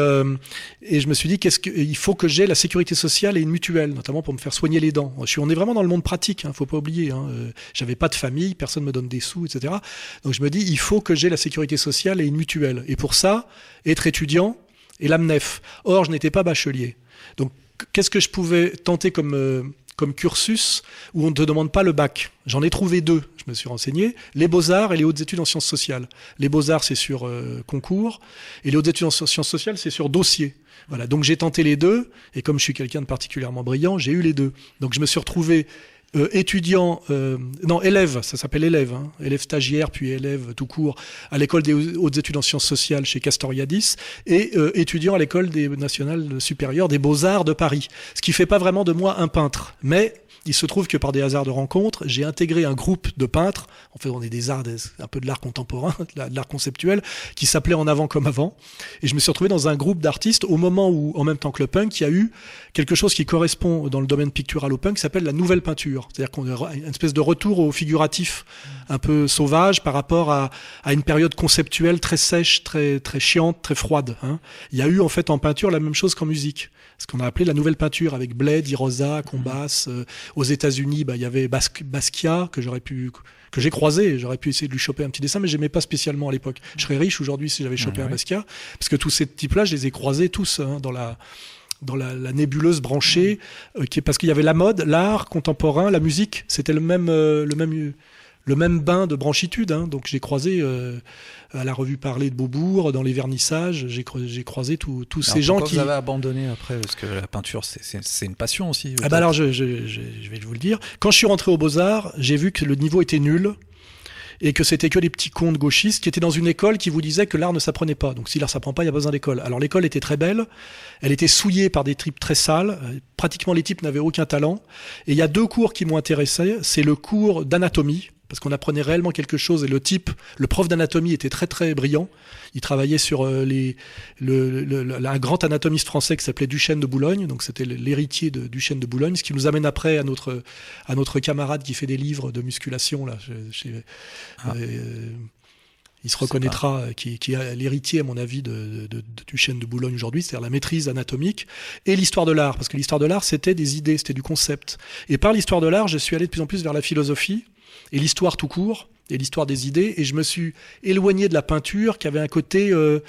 [0.82, 3.40] et je me suis dit, qu'est-ce que, il faut que j'ai la sécurité sociale et
[3.40, 5.14] une mutuelle, notamment pour me faire soigner les dents.
[5.22, 7.10] Je suis, on est vraiment dans le monde pratique, hein, faut pas oublier.
[7.72, 9.72] J'avais pas de famille, personne me donne des sous, etc.
[10.22, 12.84] Donc je me dis, il faut que j'ai la sécurité sociale et une mutuelle.
[12.87, 13.48] Et pour ça,
[13.87, 14.58] être étudiant
[15.00, 15.62] et l'AMNEF.
[15.84, 16.96] Or, je n'étais pas bachelier.
[17.38, 17.50] Donc,
[17.94, 21.92] qu'est-ce que je pouvais tenter comme comme cursus où on ne te demande pas le
[21.92, 22.33] bac.
[22.46, 25.44] J'en ai trouvé deux, je me suis renseigné, les beaux-arts et les hautes études en
[25.44, 26.09] sciences sociales.
[26.38, 28.20] Les beaux-arts, c'est sur euh, concours,
[28.64, 30.54] et les hautes études en sciences sociales, c'est sur dossier.
[30.88, 34.12] Voilà, donc j'ai tenté les deux, et comme je suis quelqu'un de particulièrement brillant, j'ai
[34.12, 34.52] eu les deux.
[34.80, 35.66] Donc je me suis retrouvé
[36.16, 40.94] euh, étudiant, euh, non, élève, ça s'appelle élève, hein, élève stagiaire, puis élève tout court,
[41.31, 43.96] à l'école des hautes études en sciences sociales chez Castoriadis,
[44.27, 47.88] et euh, étudiant à l'école des nationales supérieures des beaux-arts de Paris.
[48.14, 50.14] Ce qui fait pas vraiment de moi un peintre, mais
[50.46, 53.66] il se trouve que par des hasards de rencontres, j'ai intégré un groupe de peintres,
[53.94, 54.62] en fait on est des arts,
[54.98, 57.02] un peu de l'art contemporain, de la- de l'art conceptuel,
[57.35, 58.57] qui s'appelait En avant comme avant,
[59.02, 61.50] et je me suis retrouvé dans un groupe d'artistes au moment où, en même temps
[61.50, 62.30] que le punk, il y a eu
[62.72, 66.09] quelque chose qui correspond dans le domaine pictural au punk, qui s'appelle la nouvelle peinture.
[66.12, 68.44] C'est-à-dire qu'on a une espèce de retour au figuratif
[68.88, 70.50] un peu sauvage par rapport à,
[70.83, 74.16] à une période conceptuelle très sèche, très, très chiante, très froide.
[74.22, 74.40] hein.
[74.72, 76.70] Il y a eu en fait en peinture la même chose qu'en musique.
[76.98, 79.87] Ce qu'on a appelé la nouvelle peinture avec Bled, Irosa, Combas.
[79.88, 80.04] euh,
[80.37, 83.11] aux États-Unis, bah, il y avait Bas- Basquiat que j'aurais pu
[83.51, 85.81] que j'ai croisé, j'aurais pu essayer de lui choper un petit dessin, mais j'aimais pas
[85.81, 86.61] spécialement à l'époque.
[86.77, 88.11] Je serais riche aujourd'hui si j'avais chopé Ah un ouais.
[88.12, 88.44] Basquiat,
[88.79, 91.16] parce que tous ces types-là, je les ai croisés tous hein, dans la
[91.83, 93.38] dans la, la nébuleuse branchée,
[93.79, 96.81] euh, qui est parce qu'il y avait la mode, l'art contemporain, la musique, c'était le
[96.81, 97.92] même euh, le même
[98.47, 99.70] le même bain de branchitude.
[99.70, 99.87] hein.
[99.87, 100.99] Donc j'ai croisé euh,
[101.55, 105.40] à la revue Parler de Beaubourg, dans les vernissages, j'ai cro- j'ai croisé tous ces
[105.43, 106.79] gens qui vous avez abandonné après?
[106.81, 108.95] Parce que la peinture, c'est- c'est c'est une passion aussi.
[109.03, 110.79] ah bah alors je, je, je, je vais vous le dire.
[110.99, 113.55] Quand je suis rentré aux Beaux-Arts, j'ai vu que le niveau était nul
[114.40, 117.01] et que c'était que les petits contes gauchistes qui étaient dans une école qui vous
[117.01, 118.14] disait que l'art ne s'apprenait pas.
[118.14, 119.40] Donc si l'art s'apprend pas, il y a pas besoin d'école.
[119.40, 120.45] Alors l'école était très belle,
[121.03, 122.79] elle était souillée par des types très sales,
[123.17, 124.57] pratiquement les types n'avaient aucun talent.
[125.07, 128.51] Et il y a deux cours qui m'ont intéressé, c'est le cours d'anatomie parce qu'on
[128.51, 132.09] apprenait réellement quelque chose et le type, le prof d'anatomie était très très brillant.
[132.55, 133.77] Il travaillait sur euh, les,
[134.18, 138.33] le, le- le- un grand anatomiste français qui s'appelait Duchesne de Boulogne, donc c'était l'héritier
[138.33, 140.42] de Duchesne de Boulogne, ce qui nous amène après à notre
[140.87, 143.16] à notre camarade qui fait des livres de musculation là.
[143.25, 143.85] chez- chez-
[144.57, 145.11] euh,
[146.03, 149.23] il se reconnaîtra, euh, qui, qui est l'héritier, à mon avis, de, de, de, de
[149.27, 151.47] Duchesne de Boulogne aujourd'hui, c'est-à-dire la maîtrise anatomique
[151.87, 154.77] et l'histoire de l'art, parce que l'histoire de l'art, c'était des idées, c'était du concept.
[155.09, 157.44] Et par l'histoire de l'art, je suis allé de plus en plus vers la philosophie
[157.94, 161.42] et l'histoire tout court et l'histoire des idées, et je me suis éloigné de la
[161.42, 163.00] peinture qui avait un côté, euh,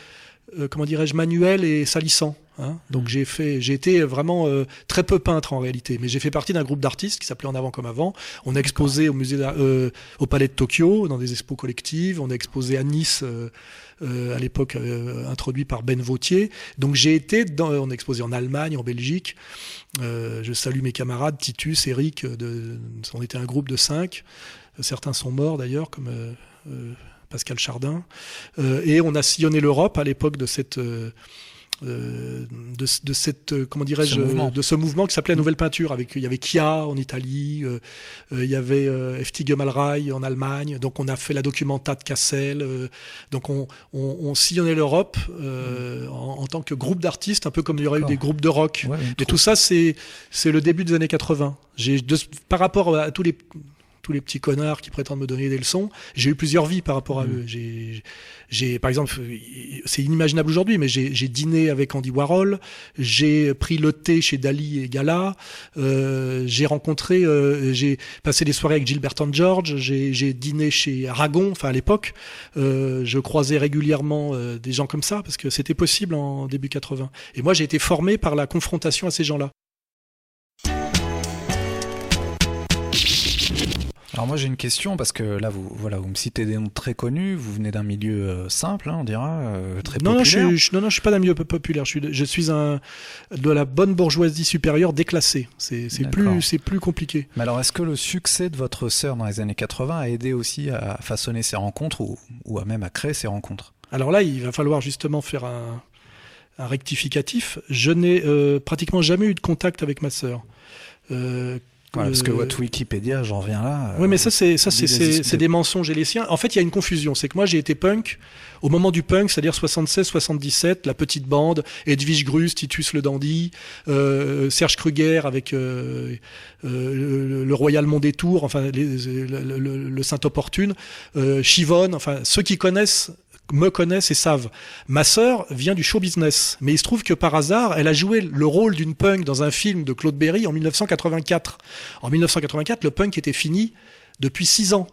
[0.60, 2.36] euh, comment dirais-je, manuel et salissant.
[2.60, 2.78] hein.
[2.90, 6.32] Donc j'ai fait, j'ai été vraiment euh, très peu peintre en réalité, mais j'ai fait
[6.32, 8.14] partie d'un groupe d'artistes qui s'appelait En avant comme avant.
[8.46, 9.38] On a exposé au musée,
[10.20, 12.22] au Palais de Tokyo, dans des expos collectives.
[12.22, 13.24] On a exposé à Nice.
[14.02, 14.76] à l'époque
[15.30, 16.52] introduit par Ben Vautier.
[16.78, 19.38] Donc j'ai été dans, on a exposé en Allemagne, en Belgique.
[20.02, 22.26] Je salue mes camarades Titus, Eric.
[23.14, 24.26] on était un groupe de cinq.
[24.82, 26.32] Certains sont morts d'ailleurs, comme euh,
[26.70, 26.94] euh,
[27.30, 28.04] Pascal Chardin.
[28.60, 31.12] Euh, et on a sillonné l'Europe à l'époque de cette euh,
[31.84, 34.50] de, de cette comment dirais-je Ce mouvement.
[34.50, 37.64] de ce mouvement qui s'appelait la nouvelle peinture avec il y avait Kia en Italie
[37.66, 37.80] euh,
[38.32, 42.66] il y avait euh, Eftige en Allemagne donc on a fait la documenta de Cassel
[43.32, 47.78] donc on, on, on sillonnait l'Europe en, en tant que groupe d'artistes un peu comme
[47.80, 49.98] il y aurait eu des groupes de rock Ouais, et tout ça, c'est
[50.32, 51.58] c'est le début des années 80.
[51.76, 52.16] J'ai de-
[52.48, 53.36] par rapport à tous les
[54.06, 56.94] tous les petits connards qui prétendent me donner des leçons, j'ai eu plusieurs vies par
[56.94, 57.32] rapport à Mm.
[57.32, 57.46] eux.
[58.50, 59.20] J'ai par exemple,
[59.86, 62.60] c'est inimaginable aujourd'hui, mais j'ai dîné avec Andy Warhol,
[63.00, 65.36] j'ai pris le thé chez Dali et Gala,
[65.78, 71.08] euh, j'ai rencontré, euh, j'ai passé des soirées avec Gilberton George, j'ai j'ai dîné chez
[71.08, 72.14] Aragon, enfin à l'époque,
[72.58, 76.70] euh, je croisais régulièrement euh, des gens comme ça parce que c'était possible en début
[76.70, 77.10] 80.
[77.34, 79.50] Et moi, j'ai été formé par la confrontation à ces gens-là.
[84.16, 86.70] Alors moi j'ai une question parce que là vous voilà vous me citez des noms
[86.74, 90.24] très connus, vous venez d'un milieu euh, simple, hein, on dira euh, très Non, non,
[90.24, 90.58] je populaire.
[90.60, 91.84] suis, non, non, je suis pas d'un milieu populaire.
[91.84, 92.80] Je suis, de- je suis un
[93.36, 95.50] de la bonne bourgeoisie supérieure déclassée.
[95.58, 97.28] C'est, plus, c'est plus compliqué.
[97.36, 100.32] Mais alors est-ce que le succès de votre sœur dans les années 80 a aidé
[100.32, 103.74] aussi à façonner ces rencontres ou, ou à même à créer ces rencontres?
[103.92, 105.84] Alors là, il va falloir justement faire un,
[106.58, 107.60] un rectificatif.
[107.70, 110.42] Je n'ai euh, pratiquement jamais eu de contact avec ma sœur.
[111.12, 111.60] Euh,
[112.04, 113.96] parce que votre Wikipédia, j'en reviens là.
[114.00, 116.26] oui, mais ça, c'est ça, c'est des mensonges et les siens.
[116.30, 117.16] En fait, il y a une confusion.
[117.16, 118.20] C'est que moi, j'ai été punk
[118.62, 123.52] au moment du punk, c'est-à-dire 76-77, la petite bande, Edwige Grus, Titus le Dandy,
[123.88, 126.16] euh, Serge Kruger avec euh,
[126.64, 130.74] euh, le, Royal Mondétour, enfin le, Saint Opportune,
[131.42, 133.12] Chivonne, enfin ceux qui connaissent
[133.52, 134.50] me connaissent et savent.
[134.88, 137.94] Ma sœur vient du show business, mais il se trouve que par hasard, elle a
[137.94, 141.58] joué le rôle d'une punk dans un film de Claude Berry en 1984.
[142.02, 143.74] En 1984, le punk était fini
[144.20, 144.88] depuis six ans.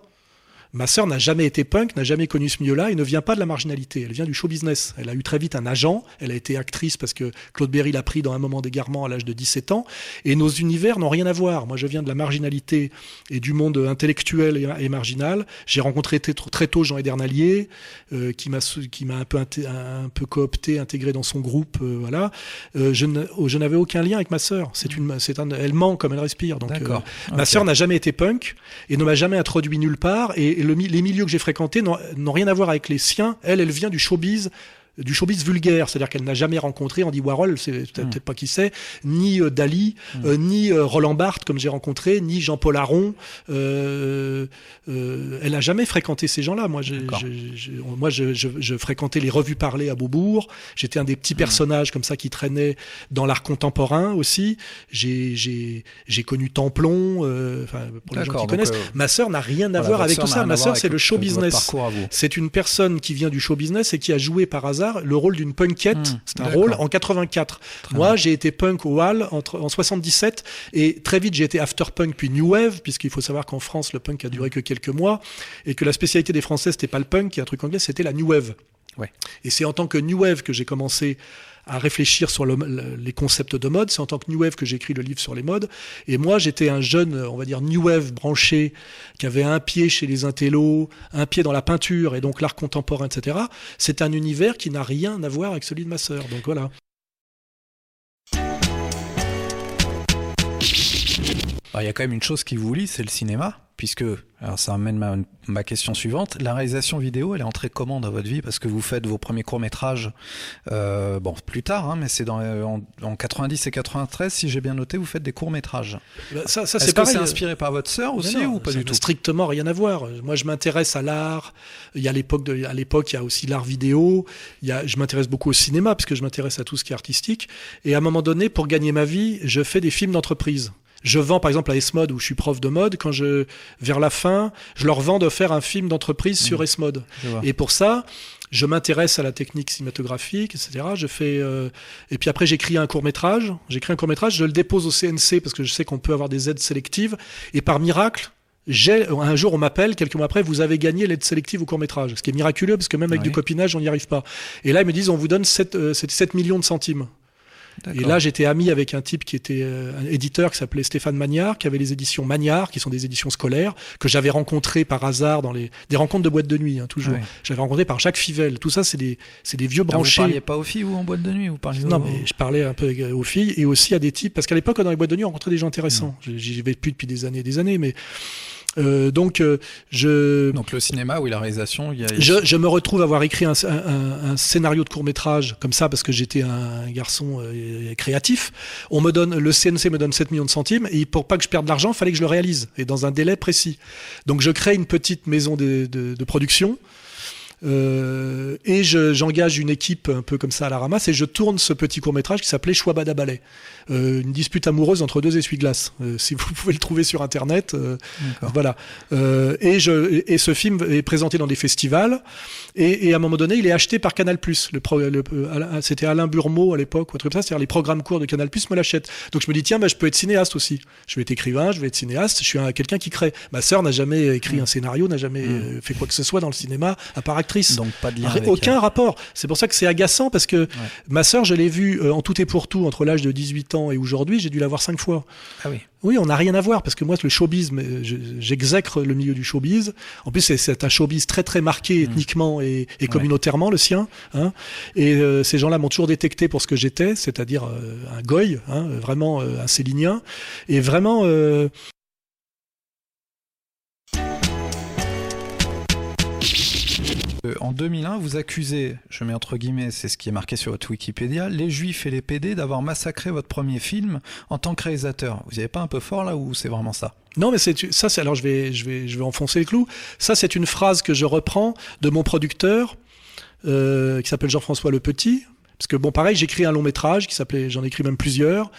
[0.72, 3.34] Ma sœur n'a jamais été punk, n'a jamais connu ce milieu-là et ne vient pas
[3.34, 4.02] de la marginalité.
[4.02, 4.94] Elle vient du show business.
[4.96, 6.02] Elle a eu très vite un agent.
[6.20, 9.08] Elle a été actrice parce que Claude Berry l'a pris dans un moment d'égarement à
[9.08, 9.84] l'âge de 17 ans.
[10.24, 11.66] Et nos univers n'ont rien à voir.
[11.66, 12.90] Moi, je viens de la marginalité
[13.30, 15.46] et du monde intellectuel et, marginal.
[15.66, 17.68] J'ai rencontré très tôt Jean Edernalier,
[18.12, 18.58] euh, qui m'a
[18.90, 21.78] qui m'a un peu un peu coopté, intégré dans son groupe.
[21.82, 22.30] Euh, voilà.
[22.76, 24.70] Euh, je n'avais aucun lien avec ma sœur.
[24.74, 26.58] C'est une, c'est un, elle ment comme elle respire.
[26.58, 26.98] Donc, euh,
[27.34, 28.54] ma sœur n'a jamais été punk
[28.88, 30.32] et ne m'a jamais introduit nulle part.
[30.36, 33.36] Et, les milieux que j'ai fréquentés n'ont rien à voir avec les siens.
[33.42, 34.50] Elle, elle vient du showbiz
[34.98, 38.20] du showbiz vulgaire, c'est-à-dire qu'elle n'a jamais rencontré Andy Warhol, c'est peut-être hmm.
[38.20, 38.72] pas qui c'est,
[39.04, 40.26] ni euh, Dali, hmm.
[40.26, 43.14] euh, ni euh, Roland Barthes comme j'ai rencontré, ni Jean-Paul Aron.
[43.48, 44.48] elle
[44.86, 46.68] n'a jamais fréquenté ces gens-là.
[46.68, 46.82] Moi,
[47.96, 50.48] moi, je, fréquentais les revues parlées à Beaubourg.
[50.76, 51.38] J'étais un des petits hmm.
[51.38, 52.76] personnages comme ça qui traînaient
[53.10, 54.58] dans l'art contemporain aussi.
[54.90, 55.84] J'ai
[56.26, 57.20] connu Templon,
[58.06, 58.72] pour les gens qui connaissent.
[58.92, 60.44] Ma sœur n'a rien à voir avec tout ça.
[60.44, 61.70] Ma sœur, c'est le show business.
[62.10, 65.16] C'est une personne qui vient du show business et qui a joué par hasard le
[65.16, 65.96] rôle d'une punkette.
[65.96, 67.60] Hmm, c'est un rôle en 84.
[67.92, 71.84] Moi, j'ai été punk au Hall entre, en 77 et très vite j'ai été after
[71.94, 74.88] punk puis new wave puisqu'il faut savoir qu'en France le punk a duré que quelques
[74.88, 75.20] mois
[75.66, 77.78] et que la spécialité des Français c'était pas le punk, qui est un truc anglais,
[77.78, 78.54] c'était la new wave.
[78.98, 79.10] Ouais.
[79.44, 81.16] Et c'est en tant que new wave que j'ai commencé
[81.66, 83.90] à réfléchir sur les concepts de mode.
[83.90, 85.68] C'est en tant que New Wave que j'ai écrit le livre sur les modes.
[86.06, 88.72] Et moi, j'étais un jeune, on va dire, New Wave branché,
[89.18, 92.54] qui avait un pied chez les intellos, un pied dans la peinture et donc l'art
[92.54, 93.38] contemporain, etc.
[93.78, 96.24] C'est un univers qui n'a rien à voir avec celui de ma sœur.
[96.28, 96.70] Donc voilà.
[101.80, 104.04] Il y a quand même une chose qui vous lie, c'est le cinéma puisque,
[104.40, 108.28] alors ça amène ma, question suivante, la réalisation vidéo, elle est entrée comment dans votre
[108.28, 108.40] vie?
[108.40, 110.12] Parce que vous faites vos premiers courts-métrages,
[110.70, 112.40] euh, bon, plus tard, hein, mais c'est dans,
[113.02, 115.98] en, 90 et 93, si j'ai bien noté, vous faites des courts-métrages.
[116.32, 118.94] Bah, ça, ça c'est c'est inspiré par votre sœur aussi ou pas du tout?
[118.94, 120.04] Strictement rien à voir.
[120.22, 121.52] Moi, je m'intéresse à l'art.
[121.96, 124.26] Il y a l'époque, de, à l'époque, il y a aussi l'art vidéo.
[124.62, 126.84] Il y a, je m'intéresse beaucoup au cinéma, parce que je m'intéresse à tout ce
[126.84, 127.48] qui est artistique.
[127.84, 130.70] Et à un moment donné, pour gagner ma vie, je fais des films d'entreprise.
[131.02, 132.96] Je vends par exemple à S-Mode où je suis prof de mode.
[132.96, 133.46] Quand je,
[133.80, 136.64] vers la fin, je leur vends de faire un film d'entreprise sur mmh.
[136.64, 137.04] S-Mode.
[137.42, 138.04] Et pour ça,
[138.52, 140.84] je m'intéresse à la technique cinématographique, etc.
[140.94, 141.70] Je fais euh,
[142.10, 143.52] et puis après j'écris un court métrage.
[143.68, 146.12] J'écris un court métrage, je le dépose au CNC parce que je sais qu'on peut
[146.12, 147.16] avoir des aides sélectives.
[147.54, 148.30] Et par miracle,
[148.68, 151.80] j'ai un jour on m'appelle quelques mois après vous avez gagné l'aide sélective au court
[151.80, 154.22] métrage ce qui est miraculeux parce que même avec du copinage on n'y arrive pas
[154.62, 157.08] et là ils me disent on vous donne 7, 7 euh, millions de centimes
[157.94, 161.16] et là, j'étais ami avec un type qui était euh, un éditeur qui s'appelait Stéphane
[161.16, 165.04] Magnard, qui avait les éditions Magnard, qui sont des éditions scolaires, que j'avais rencontré par
[165.04, 167.14] hasard dans les des rencontres de boîte de nuit, hein, toujours.
[167.44, 168.58] J'avais rencontré par Jacques Fivel.
[168.58, 170.22] Tout ça, c'est des c'est des vieux branchés.
[170.22, 172.34] Vous parliez pas aux filles ou en boîte de nuit vous parliez Non, mais je
[172.34, 174.96] parlais un peu aux filles et aussi à des types parce qu'à l'époque, dans les
[174.96, 176.14] boîtes de nuit, on rencontrait des gens intéressants.
[176.22, 177.94] J'y vais plus depuis des années, et des années, mais
[178.78, 179.58] euh, donc euh,
[179.90, 182.08] je donc le cinéma oui la réalisation il y a...
[182.18, 185.90] je, je, me retrouve avoir écrit un, un, un scénario de court métrage comme ça
[185.90, 188.50] parce que j'étais un garçon euh, créatif.
[188.90, 191.44] On me donne le CNC me donne 7 millions de centimes et pour pas que
[191.44, 193.78] je perde de l'argent il fallait que je le réalise et dans un délai précis.
[194.24, 196.78] Donc je crée une petite maison de, de, de production
[197.64, 201.58] euh, et j'engage une équipe un peu comme ça à la ramasse et je tourne
[201.58, 203.40] ce petit court métrage qui s'appelait Chouabada Ballet,
[203.88, 205.92] une dispute amoureuse entre deux essuie-glaces.
[206.00, 207.96] Euh, si vous pouvez le trouver sur internet, euh,
[208.42, 208.76] voilà.
[209.12, 212.22] Euh, et, je, et ce film est présenté dans des festivals
[212.74, 214.38] et, et à un moment donné, il est acheté par Canal+.
[214.72, 215.22] Le, le
[215.80, 218.26] c'était Alain Burmeau à l'époque ou un truc comme ça, c'est-à-dire les programmes courts de
[218.26, 219.08] Canal+ me l'achètent.
[219.32, 220.80] Donc je me dis tiens, bah, je peux être cinéaste aussi.
[221.06, 222.38] Je vais être écrivain, je vais être cinéaste.
[222.40, 223.32] Je suis quelqu'un qui crée.
[223.52, 224.62] Ma sœur n'a jamais écrit mm.
[224.62, 225.82] un scénario, n'a jamais mm.
[225.82, 227.36] fait quoi que ce soit dans le cinéma à part
[227.76, 229.16] donc pas de lien Aucun rapport.
[229.34, 230.68] C'est pour ça que c'est agaçant parce que
[231.08, 233.71] ma sœur, je l'ai vue euh, en tout et pour tout entre l'âge de 18
[233.74, 235.24] ans et aujourd'hui, j'ai dû la voir cinq fois.
[235.64, 235.78] Ah oui.
[236.02, 237.70] Oui, on n'a rien à voir parce que moi, le showbiz,
[238.38, 239.94] j'exècre le milieu du showbiz.
[240.24, 242.10] En plus, c'est un showbiz très très marqué mmh.
[242.10, 244.08] ethniquement et, communautairement le sien.
[244.34, 244.52] Hein.
[244.96, 248.58] Et euh, ces gens-là m'ont toujours détecté pour ce que j'étais, c'est-à-dire euh, un goy,
[248.68, 250.22] hein, vraiment un célinien,
[250.68, 251.24] et vraiment
[257.60, 260.88] En 2001, vous accusez, je mets entre guillemets, c'est ce qui est marqué sur votre
[260.90, 265.42] Wikipédia, les Juifs et les PD d'avoir massacré votre premier film en tant que réalisateur.
[265.46, 267.16] Vous n'y avez pas un peu fort là ou c'est vraiment ça?
[267.36, 268.08] Non, mais c'est ça.
[268.08, 269.88] C'est alors je vais je vais je vais enfoncer le clou.
[270.18, 272.96] Ça, c'est une phrase que je reprends de mon producteur
[273.64, 275.44] euh, qui s'appelle Jean-François Le Petit.
[275.78, 278.70] Parce que bon, pareil, j'écris un long métrage qui s'appelait, j'en ai écrit même plusieurs.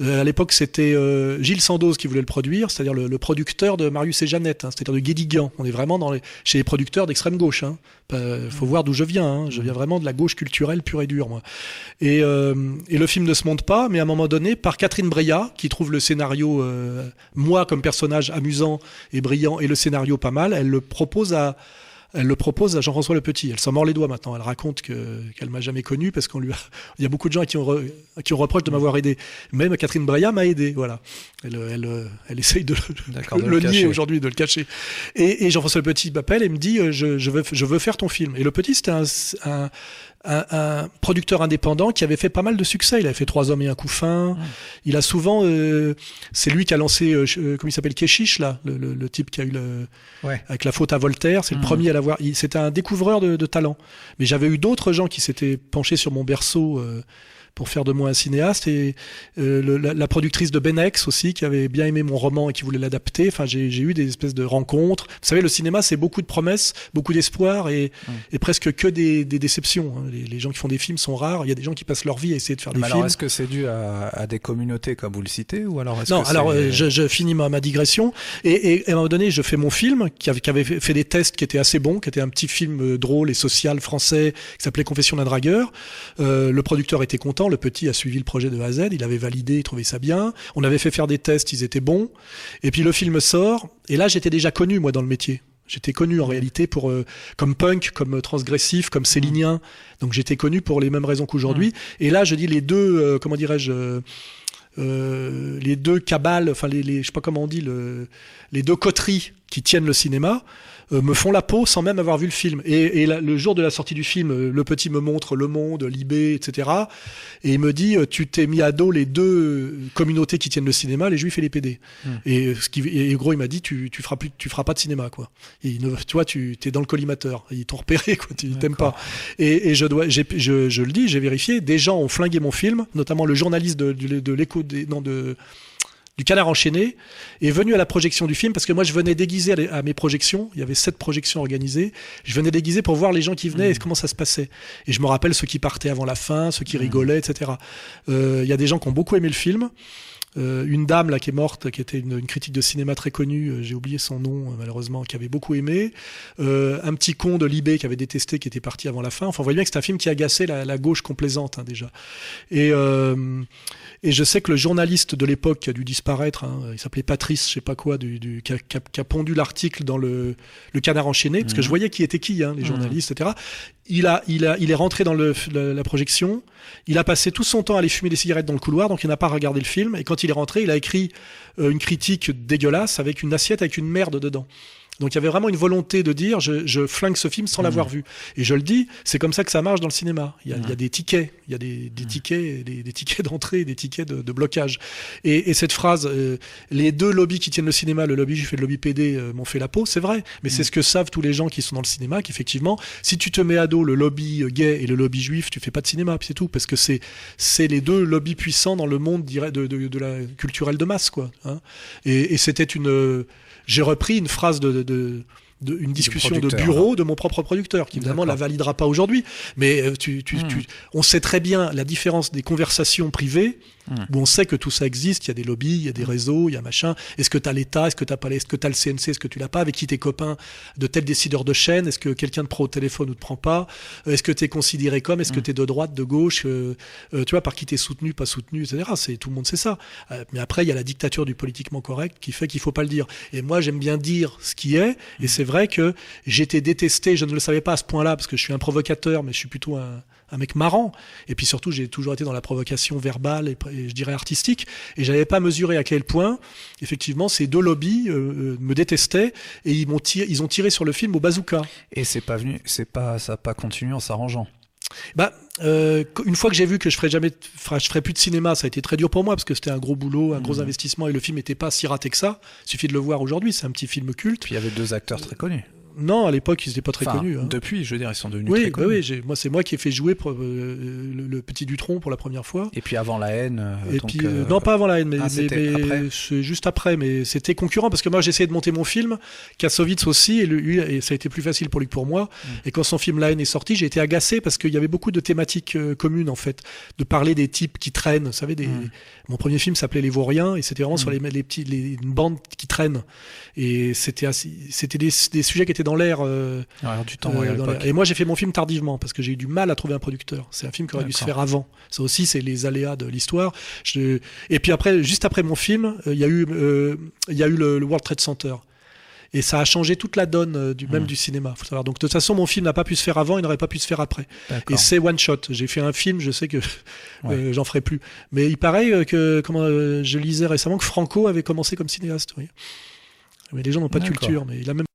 [0.00, 3.76] Euh, à l'époque, c'était euh, Gilles Sandoz qui voulait le produire, c'est-à-dire le, le producteur
[3.76, 5.52] de Marius et Jeannette, hein, c'est-à-dire de Guédiguian.
[5.58, 7.62] On est vraiment dans les, chez les producteurs d'extrême gauche.
[7.62, 7.76] Hein.
[8.08, 9.26] Pas- faut voir d'où je viens.
[9.26, 9.50] Hein.
[9.50, 11.42] Je viens vraiment de la gauche culturelle pure et dure, moi.
[12.00, 12.54] Et, euh,
[12.88, 15.52] et le film ne se monte pas, mais à un moment donné, par Catherine Breillat,
[15.56, 18.80] qui trouve le scénario, euh, moi comme personnage amusant
[19.12, 21.56] et brillant, et le scénario pas mal, elle le propose à
[22.12, 23.50] elle le propose à Jean-François Le Petit.
[23.50, 24.34] Elle s'en mord les doigts maintenant.
[24.36, 26.56] Elle raconte que qu'elle m'a jamais connu parce qu'on lui a...
[26.98, 27.90] il y a beaucoup de gens qui ont re-
[28.24, 29.16] qui ont reproche de m'avoir aidé.
[29.52, 30.72] Même Catherine Breillat m'a aidé.
[30.72, 31.00] Voilà.
[31.44, 34.66] Elle elle elle essaye de, de le, le nier aujourd'hui, de le cacher.
[35.14, 37.78] Et, et Jean-François Le Petit m'appelle et me dit euh, je, je veux je veux
[37.78, 38.34] faire ton film.
[38.36, 39.04] Et Le Petit c'était un,
[39.44, 39.70] un
[40.24, 43.00] un, un producteur indépendant qui avait fait pas mal de succès.
[43.00, 44.36] Il avait fait Trois hommes et un couffin.
[44.84, 45.94] Il a souvent, euh,
[46.32, 49.08] c'est lui qui a lancé, euh, euh, comment il s'appelle, Keshish là, le, le- le
[49.08, 49.86] type qui a eu le,
[50.22, 50.42] Ouais.
[50.48, 51.44] avec la faute à Voltaire.
[51.44, 51.66] C'est le Mhm.
[51.66, 52.18] premier à l'avoir.
[52.34, 53.76] C'était un découvreur de, de talent.
[54.18, 56.78] Mais j'avais eu d'autres gens qui s'étaient penchés sur mon berceau.
[56.78, 57.02] euh,
[57.54, 58.66] pour faire de moi un cinéaste.
[58.68, 58.94] Et
[59.38, 62.52] euh, le- la, la productrice de Benex aussi qui avait bien aimé mon roman et
[62.52, 63.28] qui voulait l'adapter.
[63.28, 65.06] Enfin j'ai eu des espèces de rencontres.
[65.08, 67.92] Vous savez le cinéma c'est beaucoup de promesses beaucoup d'espoir et,
[68.32, 70.04] et presque que des, des déceptions hein.
[70.12, 71.44] les, les gens qui font des films sont rares.
[71.44, 72.86] Il y a des gens qui passent leur vie à essayer de faire des Mais
[72.86, 73.06] alors films.
[73.06, 76.22] est-ce que c'est dû à, à des communautés comme vous le citez ou alors non,
[76.22, 78.12] que alors euh, je, je finis ma, ma digression.
[78.44, 80.64] Et, et, et à un moment donné, je fais mon film qui avait, qui avait
[80.64, 83.34] fait des tests qui étaient assez bons, qui était un petit film euh, drôle et
[83.34, 85.72] social français qui s'appelait Confession d'un dragueur.
[86.20, 88.88] Euh, le producteur était content, le petit a suivi le projet de A à Z,
[88.92, 90.32] il avait validé, il trouvait ça bien.
[90.56, 92.10] On avait fait faire des tests, ils étaient bons.
[92.62, 95.42] Et puis le film sort, et là j'étais déjà connu moi dans le métier.
[95.66, 97.04] J'étais connu en réalité pour euh,
[97.36, 99.60] comme punk, comme euh, transgressif, comme célinien.
[100.00, 101.72] Donc j'étais connu pour les mêmes raisons qu'aujourd'hui.
[102.00, 104.00] Et là je dis les deux, euh, comment dirais-je,
[104.78, 108.08] euh, les deux cabales, enfin les, les, je sais pas comment on dit, le,
[108.52, 110.44] les deux coteries qui tiennent le cinéma
[110.92, 112.62] me font la peau sans même avoir vu le film.
[112.64, 115.36] Et, et la- le jour de la sortie du film, euh, le petit me montre
[115.36, 116.68] Le Monde, Libé, etc.
[117.44, 120.48] Et il me dit, euh, tu t'es mis à dos les deux euh, communautés qui
[120.48, 121.78] tiennent le cinéma, les Juifs et les PD.
[122.26, 124.64] Et euh, ce qui, et gros, il m'a dit, tu, tu feras plus, tu feras
[124.64, 125.30] pas de cinéma, quoi.
[125.62, 127.44] Et il ne, tu vois, tu es dans le collimateur.
[127.50, 128.28] Ils t'ont repéré, quoi.
[128.36, 128.96] Tu t'aimes pas.
[129.38, 131.60] Et, et je dois, j'ai- je, je le dis, j'ai vérifié.
[131.60, 135.00] Des gens ont flingué mon film, notamment le journaliste de, de, de l'écho, des, non
[135.00, 135.36] de
[136.20, 136.96] du Canard enchaîné
[137.40, 139.68] est venu à la projection du film parce que moi je venais déguisé à, les-
[139.68, 140.50] à mes projections.
[140.54, 141.94] Il y avait sept projections organisées.
[142.24, 144.50] Je venais déguisé pour voir les gens qui venaient et comment ça se passait.
[144.86, 147.52] Et je me rappelle ceux qui partaient avant la fin, ceux qui rigolaient, etc.
[148.10, 149.70] Euh, Il y a des gens qui ont beaucoup aimé le film.
[150.36, 153.10] Euh, une dame là qui est morte, qui était une, une critique de cinéma très
[153.10, 155.92] connue, euh, j'ai oublié son nom euh, malheureusement, qui avait beaucoup aimé.
[156.38, 159.26] Un petit con de Libé qui avait détesté, qui était parti avant la fin.
[159.26, 161.64] Enfin, vous voyez bien que c'est un film qui agaçait la, la gauche complaisante hein,
[161.64, 161.90] déjà.
[162.50, 162.70] Et
[164.02, 167.02] et je sais que le journaliste de l'époque qui a dû disparaître, hein, il s'appelait
[167.02, 169.84] Patrice, je sais pas quoi, du, du, qui, a, qui a- qui a pondu l'article
[169.84, 170.36] dans le,
[170.72, 173.30] le Canard enchaîné, parce que je voyais qui était qui, hein, les journalistes, etc.
[173.90, 176.42] Il a, il a, il est rentré dans le, la, projection.
[176.86, 179.02] Il a passé tout son temps à aller fumer des cigarettes dans le couloir, donc
[179.02, 179.96] il n'a pas regardé le film.
[179.96, 181.10] Et quand il est rentré, il a écrit
[181.58, 184.46] euh, une critique dégueulasse avec une assiette avec une merde dedans.
[185.00, 187.62] Donc il y avait vraiment une volonté de dire je, je flingue ce film sans
[187.62, 188.04] l'avoir vu.
[188.36, 190.36] Et je le dis, c'est comme ça que ça marche dans le cinéma.
[190.44, 192.82] Il y a, il y a des tickets, il y a des, des tickets, des,
[192.82, 194.78] des tickets d'entrée, des tickets de, de blocage.
[195.24, 196.36] Et, et cette phrase, euh,
[196.70, 199.32] les deux lobbies qui tiennent le cinéma, le lobby juif et le lobby PD, euh,
[199.32, 200.22] m'ont fait la peau, c'est vrai.
[200.42, 203.16] Mais c'est ce que savent tous les gens qui sont dans le cinéma, qu'effectivement, si
[203.18, 205.70] tu te mets à dos le lobby euh, gay et le lobby juif, tu fais
[205.70, 207.00] pas de cinéma, puis c'est tout, parce que c'est
[207.38, 210.84] c'est les deux lobbies puissants dans le monde dirais, de, de, de la culturelle de
[210.84, 211.30] masse, quoi.
[211.44, 211.60] hein.
[212.04, 213.26] Et, et c'était une, euh,
[213.70, 215.22] j'ai repris une phrase de,
[215.62, 219.24] de- une discussion de bureau de mon propre producteur, qui évidemment la validera pas aujourd'hui.
[219.56, 223.58] Mais euh, tu, tu, tu- on sait très bien la différence des conversations privées,
[224.14, 225.92] où on sait que tout ça existe, il y a des lobbies, il y a
[225.92, 226.94] des réseaux, il y a machin.
[227.18, 229.08] Est-ce que tu as l'État, est-ce que tu pas les- est-ce que tu le CNC,
[229.10, 230.36] est-ce que tu l'as pas, avec qui t'es copain
[230.78, 233.36] de tel décideur de chaîne, est-ce que quelqu'un te prend au téléphone ou te prend
[233.36, 233.66] pas,
[234.06, 236.42] Euh, est-ce que tu es considéré comme, est-ce que tu es de droite, de gauche,
[236.46, 236.76] euh,
[237.14, 238.84] euh, tu vois, par qui t'es soutenu, pas soutenu, etc.
[238.94, 239.76] C'est, tout le monde sait ça.
[240.32, 242.82] Mais après, il y a la dictature du politiquement correct qui fait qu'il faut pas
[242.82, 243.06] le dire.
[243.32, 245.94] Et moi, j'aime bien dire ce qui est, et c'est vrai que
[246.26, 248.58] j'étais détesté, je ne le savais pas à ce point-là, parce que je suis un
[248.58, 250.02] provocateur, mais je suis plutôt un,
[250.38, 250.92] mec marrant.
[251.26, 253.56] Et puis surtout, j'ai toujours été dans la provocation verbale et,
[253.88, 254.66] je dirais artistique.
[254.96, 256.38] Et j'avais pas mesuré à quel point,
[256.80, 259.32] effectivement, ces deux lobbies euh, euh, me détestaient
[259.64, 261.62] et ils m'ont ils ont tiré sur le film au bazooka.
[261.92, 264.46] Et c'est pas venu, c'est pas, ça a pas continué en s'arrangeant.
[265.16, 265.32] Bah,
[265.62, 268.18] euh, une fois que j'ai vu que je ferais jamais, enfin, je ferais plus de
[268.18, 270.40] cinéma, ça a été très dur pour moi parce que c'était un gros boulot, un
[270.40, 272.40] gros investissement et le film n'était pas si raté que ça.
[272.66, 274.42] Il suffit de le voir aujourd'hui, c'est un petit film culte.
[274.42, 275.64] Puis il y avait deux acteurs très connus.
[275.98, 277.38] Non, à l'époque, ils n'étaient pas très Enfin, connus.
[277.38, 277.46] hein.
[277.48, 278.96] Depuis, je veux dire, ils sont devenus Oui, très bah connus.
[278.96, 280.76] oui, j'ai- moi c'est moi qui ai fait jouer pour, euh,
[281.14, 282.70] le, le petit Dutron pour la première fois.
[282.74, 283.58] Et puis avant la haine.
[283.60, 286.66] euh, Et donc, puis euh, non pas avant la haine, mais, ah, mais- mais juste
[286.66, 289.18] après, mais c'était concurrent parce que moi j'essayais de monter mon film,
[289.58, 292.24] Kassovitz aussi, et, lui, et ça a été plus facile pour lui que pour moi.
[292.44, 292.48] Mm.
[292.66, 294.88] Et quand son film La haine est sorti, j'ai été agacé parce qu'il y avait
[294.88, 296.60] beaucoup de thématiques communes en fait,
[296.98, 298.26] de parler des types qui traînent.
[298.26, 298.66] Vous savez, des...
[298.66, 298.90] Mm.
[299.28, 302.12] mon premier film s'appelait Les Vauriens et c'était vraiment sur les, les petits, les, une
[302.12, 303.02] bande qui traîne.
[303.56, 306.18] Et c'était assez- c'était des, des sujets qui étaient dans l'air.
[306.24, 309.12] euh, alors, du temps, euh, ouais, à et moi, j'ai fait mon film tardivement parce
[309.12, 310.46] que j'ai eu du mal à trouver un producteur.
[310.50, 311.66] C'est un film qui aurait dû se faire avant.
[311.90, 313.52] Ça aussi, c'est les aléas de l'histoire.
[313.84, 314.18] Je...
[314.48, 316.46] Et puis après, juste après mon film, euh, il y a eu,
[317.28, 318.54] il y a eu le, le World Trade Center.
[319.32, 321.06] Et ça a changé toute la donne du même Mhm.
[321.06, 321.54] du cinéma.
[321.56, 321.84] Faut savoir.
[321.84, 323.68] Donc de toute façon, mon film n'a pas pu se faire avant, il n'aurait pas
[323.68, 324.26] pu se faire après.
[324.70, 325.36] Et c'est one shot.
[325.50, 326.56] J'ai fait un film, je sais que
[327.22, 327.36] Ouais.
[327.36, 328.00] euh, j'en ferai plus.
[328.32, 332.34] Mais il paraît que, comment, euh, je lisais récemment que Franco avait commencé comme cinéaste.
[332.38, 332.48] Oui.
[333.52, 334.44] Mais les gens n'ont pas de culture.
[334.46, 334.86] Mais il a même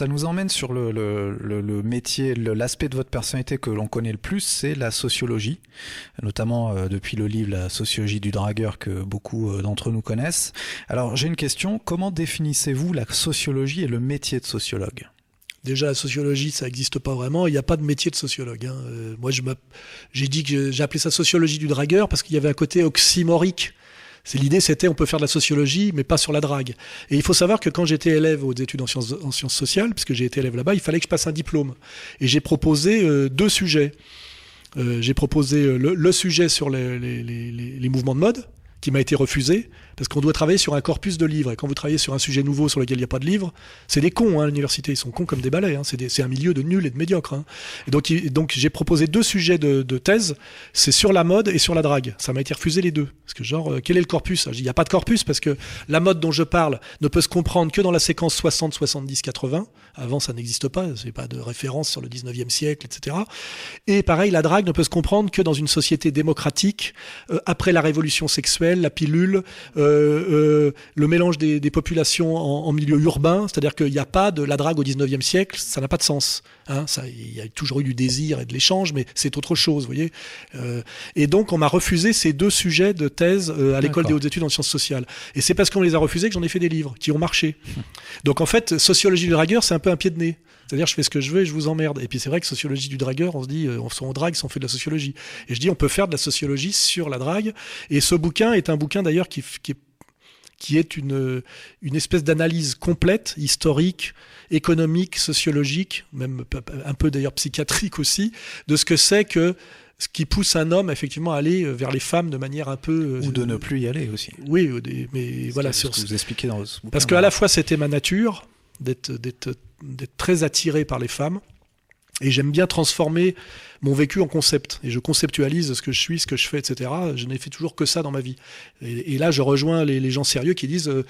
[0.00, 4.40] Ça nous emmène sur le, métier, l'aspect de votre personnalité que l'on connaît le plus,
[4.40, 5.60] c'est la sociologie,
[6.22, 10.54] notamment euh, depuis le livre La sociologie du dragueur que beaucoup euh, d'entre nous connaissent.
[10.88, 15.06] Alors j'ai une question, comment définissez-vous la sociologie et le métier de sociologue?
[15.64, 17.46] Déjà, la sociologie, ça n'existe pas vraiment.
[17.46, 18.64] Il n'y a pas de métier de sociologue.
[18.64, 18.74] hein.
[18.86, 19.30] Euh, moi,
[20.12, 22.82] j'ai dit que j'ai appelé ça sociologie du dragueur parce qu'il y avait un côté
[22.82, 23.74] oxymorique.
[24.24, 26.74] C'est l'idée, c'était on peut faire de la sociologie, mais pas sur la drague.
[27.10, 29.90] Et il faut savoir que quand j'étais élève aux études en sciences, en sciences sociales,
[29.90, 31.74] puisque j'ai été élève là-bas, il fallait que je passe un diplôme.
[32.20, 33.92] Et j'ai proposé euh, deux sujets.
[34.76, 38.46] Euh, j'ai proposé euh, le, sujet sur les mouvements de mode,
[38.80, 41.52] qui m'a été refusé, parce qu'on doit travailler sur un corpus de livres.
[41.52, 43.26] Et quand vous travaillez sur un sujet nouveau sur lequel il n'y a pas de
[43.26, 43.52] livres,
[43.88, 44.92] c'est des cons, hein, l'université.
[44.92, 45.76] Ils sont cons comme des balais.
[45.76, 45.82] Hein.
[45.84, 47.34] C'est, un milieu de nuls et de médiocres.
[47.34, 47.44] hein.
[47.88, 50.36] Donc, j'ai proposé deux sujets de, thèse.
[50.72, 52.14] C'est sur la mode et sur la drague.
[52.18, 53.08] Ça m'a été refusé les deux.
[53.24, 54.48] Parce que genre, euh, quel est le corpus?
[54.48, 55.56] Dis, Il n'y a pas de corpus parce que
[55.88, 59.22] la mode dont je parle ne peut se comprendre que dans la séquence 60, 70,
[59.22, 59.66] 80.
[59.94, 60.86] Avant, ça n'existe pas.
[60.96, 63.16] C'est pas de référence sur le 19e siècle, etc.
[63.86, 66.94] Et pareil, la drague ne peut se comprendre que dans une société démocratique,
[67.30, 69.42] euh, après la révolution sexuelle, la pilule,
[69.76, 74.30] euh, euh, le mélange des, populations en, en milieu urbain, c'est-à-dire qu'il n'y a pas
[74.30, 76.42] de la drague au 19e siècle, ça n'a pas de sens.
[76.70, 79.56] Hein, ça, il y a toujours eu du désir et de l'échange, mais c'est autre
[79.56, 80.12] chose, vous voyez.
[80.54, 80.82] Euh,
[81.16, 84.24] et donc, on m'a refusé ces deux sujets de thèse euh, à l'école des hautes
[84.24, 85.04] études en sciences sociales.
[85.34, 87.18] Et c'est parce qu'on les a refusés que j'en ai fait des livres qui ont
[87.18, 87.56] marché.
[88.24, 90.38] Donc, en fait, sociologie du dragueur, c'est un peu un pied de nez.
[90.68, 92.00] C'est-à-dire, je fais ce que je veux et je vous emmerde.
[92.00, 94.36] Et puis, c'est vrai que sociologie du dragueur, on se dit, euh, on on drague
[94.36, 95.14] si on fait de la sociologie.
[95.48, 97.52] Et je dis, on peut faire de la sociologie sur la drague.
[97.90, 99.74] Et ce bouquin est un bouquin d'ailleurs qui, est
[100.56, 101.42] qui est une,
[101.82, 104.14] une espèce d'analyse complète, historique,
[104.50, 106.44] économique, sociologique, même
[106.84, 108.32] un peu d'ailleurs psychiatrique aussi,
[108.68, 109.54] de ce que c'est que
[109.98, 112.76] ce qui pousse un homme effectivement à aller euh, vers les femmes de manière un
[112.76, 113.20] peu...
[113.22, 114.32] euh, Ou de ne plus y aller aussi.
[114.48, 114.70] Oui,
[115.12, 116.90] mais voilà, C'est sur ce que vous expliquez dans ce bouquin.
[116.90, 118.46] parce qu'à la fois, c'était ma nature
[118.80, 119.50] d'être, d'être,
[119.82, 121.40] d'être très attiré par les femmes.
[122.22, 123.34] Et j'aime bien transformer
[123.82, 124.78] mon vécu en concept.
[124.84, 126.90] Et je conceptualise ce que je suis, ce que je fais, etc.
[127.16, 128.36] Je n'ai fait toujours que ça dans ma vie.
[128.82, 131.04] Et, et là, je rejoins les, les gens sérieux qui disent euh,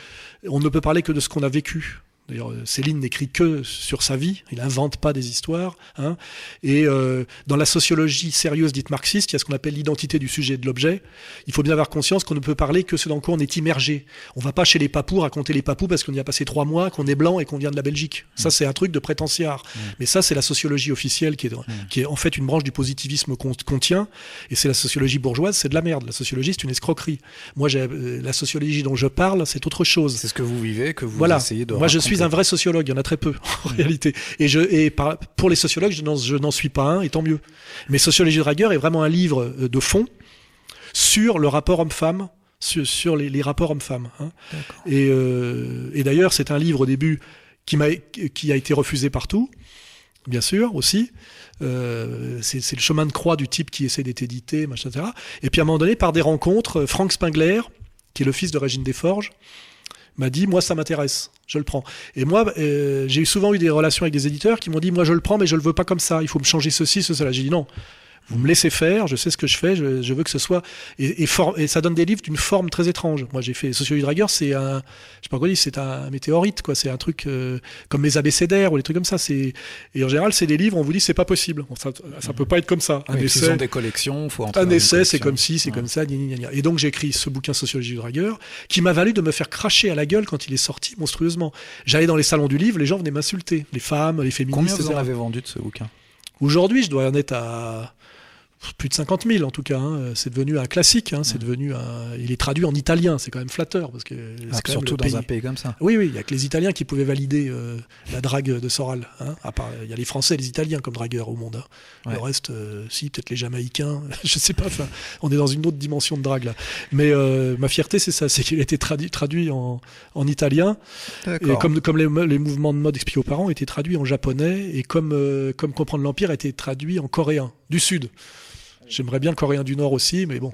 [0.48, 2.00] on ne peut parler que de ce qu'on a vécu.
[2.30, 5.76] D'ailleurs, euh, Céline n'écrit que sur sa vie, il n'invente pas des histoires.
[5.98, 6.16] Hein.
[6.62, 10.18] Et euh, dans la sociologie sérieuse dite marxiste, il y a ce qu'on appelle l'identité
[10.18, 11.02] du sujet et de l'objet.
[11.46, 13.56] Il faut bien avoir conscience qu'on ne peut parler que ce dans quoi on est
[13.56, 14.06] immergé.
[14.36, 16.64] On va pas chez les papous raconter les papous parce qu'on y a passé trois
[16.64, 18.26] mois, qu'on est blanc et qu'on vient de la Belgique.
[18.36, 19.62] Ça, c'est un truc de prétentiard.
[19.98, 21.52] Mais ça, c'est la sociologie officielle qui est,
[21.88, 24.06] qui est en fait une branche du positivisme qu'on qu'on tient.
[24.50, 26.04] Et c'est la sociologie bourgeoise, c'est de la merde.
[26.06, 27.18] La sociologie, c'est une escroquerie.
[27.56, 30.16] Moi, j'ai, euh, la sociologie dont je parle, c'est autre chose.
[30.16, 31.38] C'est ce que vous vivez, que vous Voilà.
[31.38, 31.98] essayez de Moi, je.
[32.20, 32.86] Suis un vrai sociologue.
[32.88, 34.14] Il y en a très peu, en réalité.
[34.38, 37.40] Et, je, et par- pour les sociologues, je n'en, suis pas un, et tant mieux.
[37.88, 40.06] Mais Sociologie de Dragueur est vraiment un livre euh, de fond
[40.92, 44.10] sur le rapport homme-femme, sur, sur les, les rapports homme-femme.
[44.18, 44.30] hein.
[44.86, 47.20] Et, euh, et d'ailleurs, c'est un livre au début
[47.66, 49.50] qui, a été refusé partout,
[50.26, 51.12] bien sûr, aussi.
[51.62, 55.06] Euh, c'est, le chemin de croix du type qui essaie d'être édité, machin, etc.
[55.42, 57.60] Et puis à un moment donné, par des rencontres, Franck Spingler,
[58.14, 59.30] qui est le fils de Régine Desforges,
[60.16, 61.84] m'a dit moi ça m'intéresse, je le prends.
[62.16, 65.04] Et moi euh, j'ai souvent eu des relations avec des éditeurs qui m'ont dit moi
[65.04, 67.02] je le prends mais je le veux pas comme ça, il faut me changer ceci,
[67.02, 67.32] ce, cela.
[67.32, 67.66] J'ai dit non.
[68.28, 70.38] Vous me laissez faire, je sais ce que je fais, je, je veux que ce
[70.38, 70.62] soit
[71.00, 73.26] et, et, for- et ça donne des livres d'une forme très étrange.
[73.32, 76.62] Moi j'ai fait Sociologie Dragueur, c'est un, je sais pas quoi dire, c'est un météorite
[76.62, 77.58] quoi, c'est un truc euh,
[77.88, 79.18] comme les abécédaires ou les trucs comme ça.
[79.18, 79.52] C'est
[79.96, 81.90] et en général c'est des livres, on vous dit c'est pas possible, ça,
[82.20, 83.02] ça peut pas être comme ça.
[83.08, 85.70] Un Oui, essai, ils ont des collections, faut entrer un essai, c'est comme ci, c'est
[85.70, 85.74] Ouais.
[85.74, 86.52] comme ça, gna, gna, gna.
[86.52, 89.50] Et donc j'ai écrit ce bouquin Sociologie du dragueur, qui m'a valu de me faire
[89.50, 91.52] cracher à la gueule quand il est sorti monstrueusement.
[91.84, 94.74] J'allais dans les salons du livre, les gens venaient m'insulter, les femmes, les féministes, Combien
[94.76, 95.88] vous en avez vendu de ce bouquin?
[96.40, 97.92] Aujourd'hui, je dois en être à
[98.76, 99.78] plus de 50 000 en tout cas.
[99.78, 100.12] Hein.
[100.14, 101.12] C'est devenu un classique.
[101.12, 101.24] Hein.
[101.24, 102.14] C'est devenu un...
[102.18, 103.18] Il est traduit en italien.
[103.18, 104.14] C'est quand même flatteur parce que
[104.52, 105.76] ah, quand surtout même dans un pays- comme ça.
[105.80, 106.06] Oui, oui.
[106.08, 107.78] Il y a que les Italiens qui pouvaient valider euh,
[108.12, 109.08] la drague de Soral.
[109.20, 109.34] Hein.
[109.42, 111.62] À part, il y a les Français et les Italiens comme dragueurs au monde.
[112.06, 114.02] Le reste, euh, si peut-être les Jamaïcains.
[114.24, 114.66] je sais pas.
[115.22, 116.54] On est dans une autre dimension de drague là.
[116.92, 119.80] Mais euh, ma fierté, c'est ça, c'est qu'il a été traduit, traduit en,
[120.14, 120.76] en italien.
[121.26, 124.70] Et comme, comme les, les mouvements de mode expliqués aux parents étaient traduits en japonais,
[124.74, 125.14] et comme,
[125.56, 128.10] comme Comprendre l'Empire a été traduit en coréen, du Sud.
[128.90, 130.52] J'aimerais bien le coréen du Nord aussi, mais bon.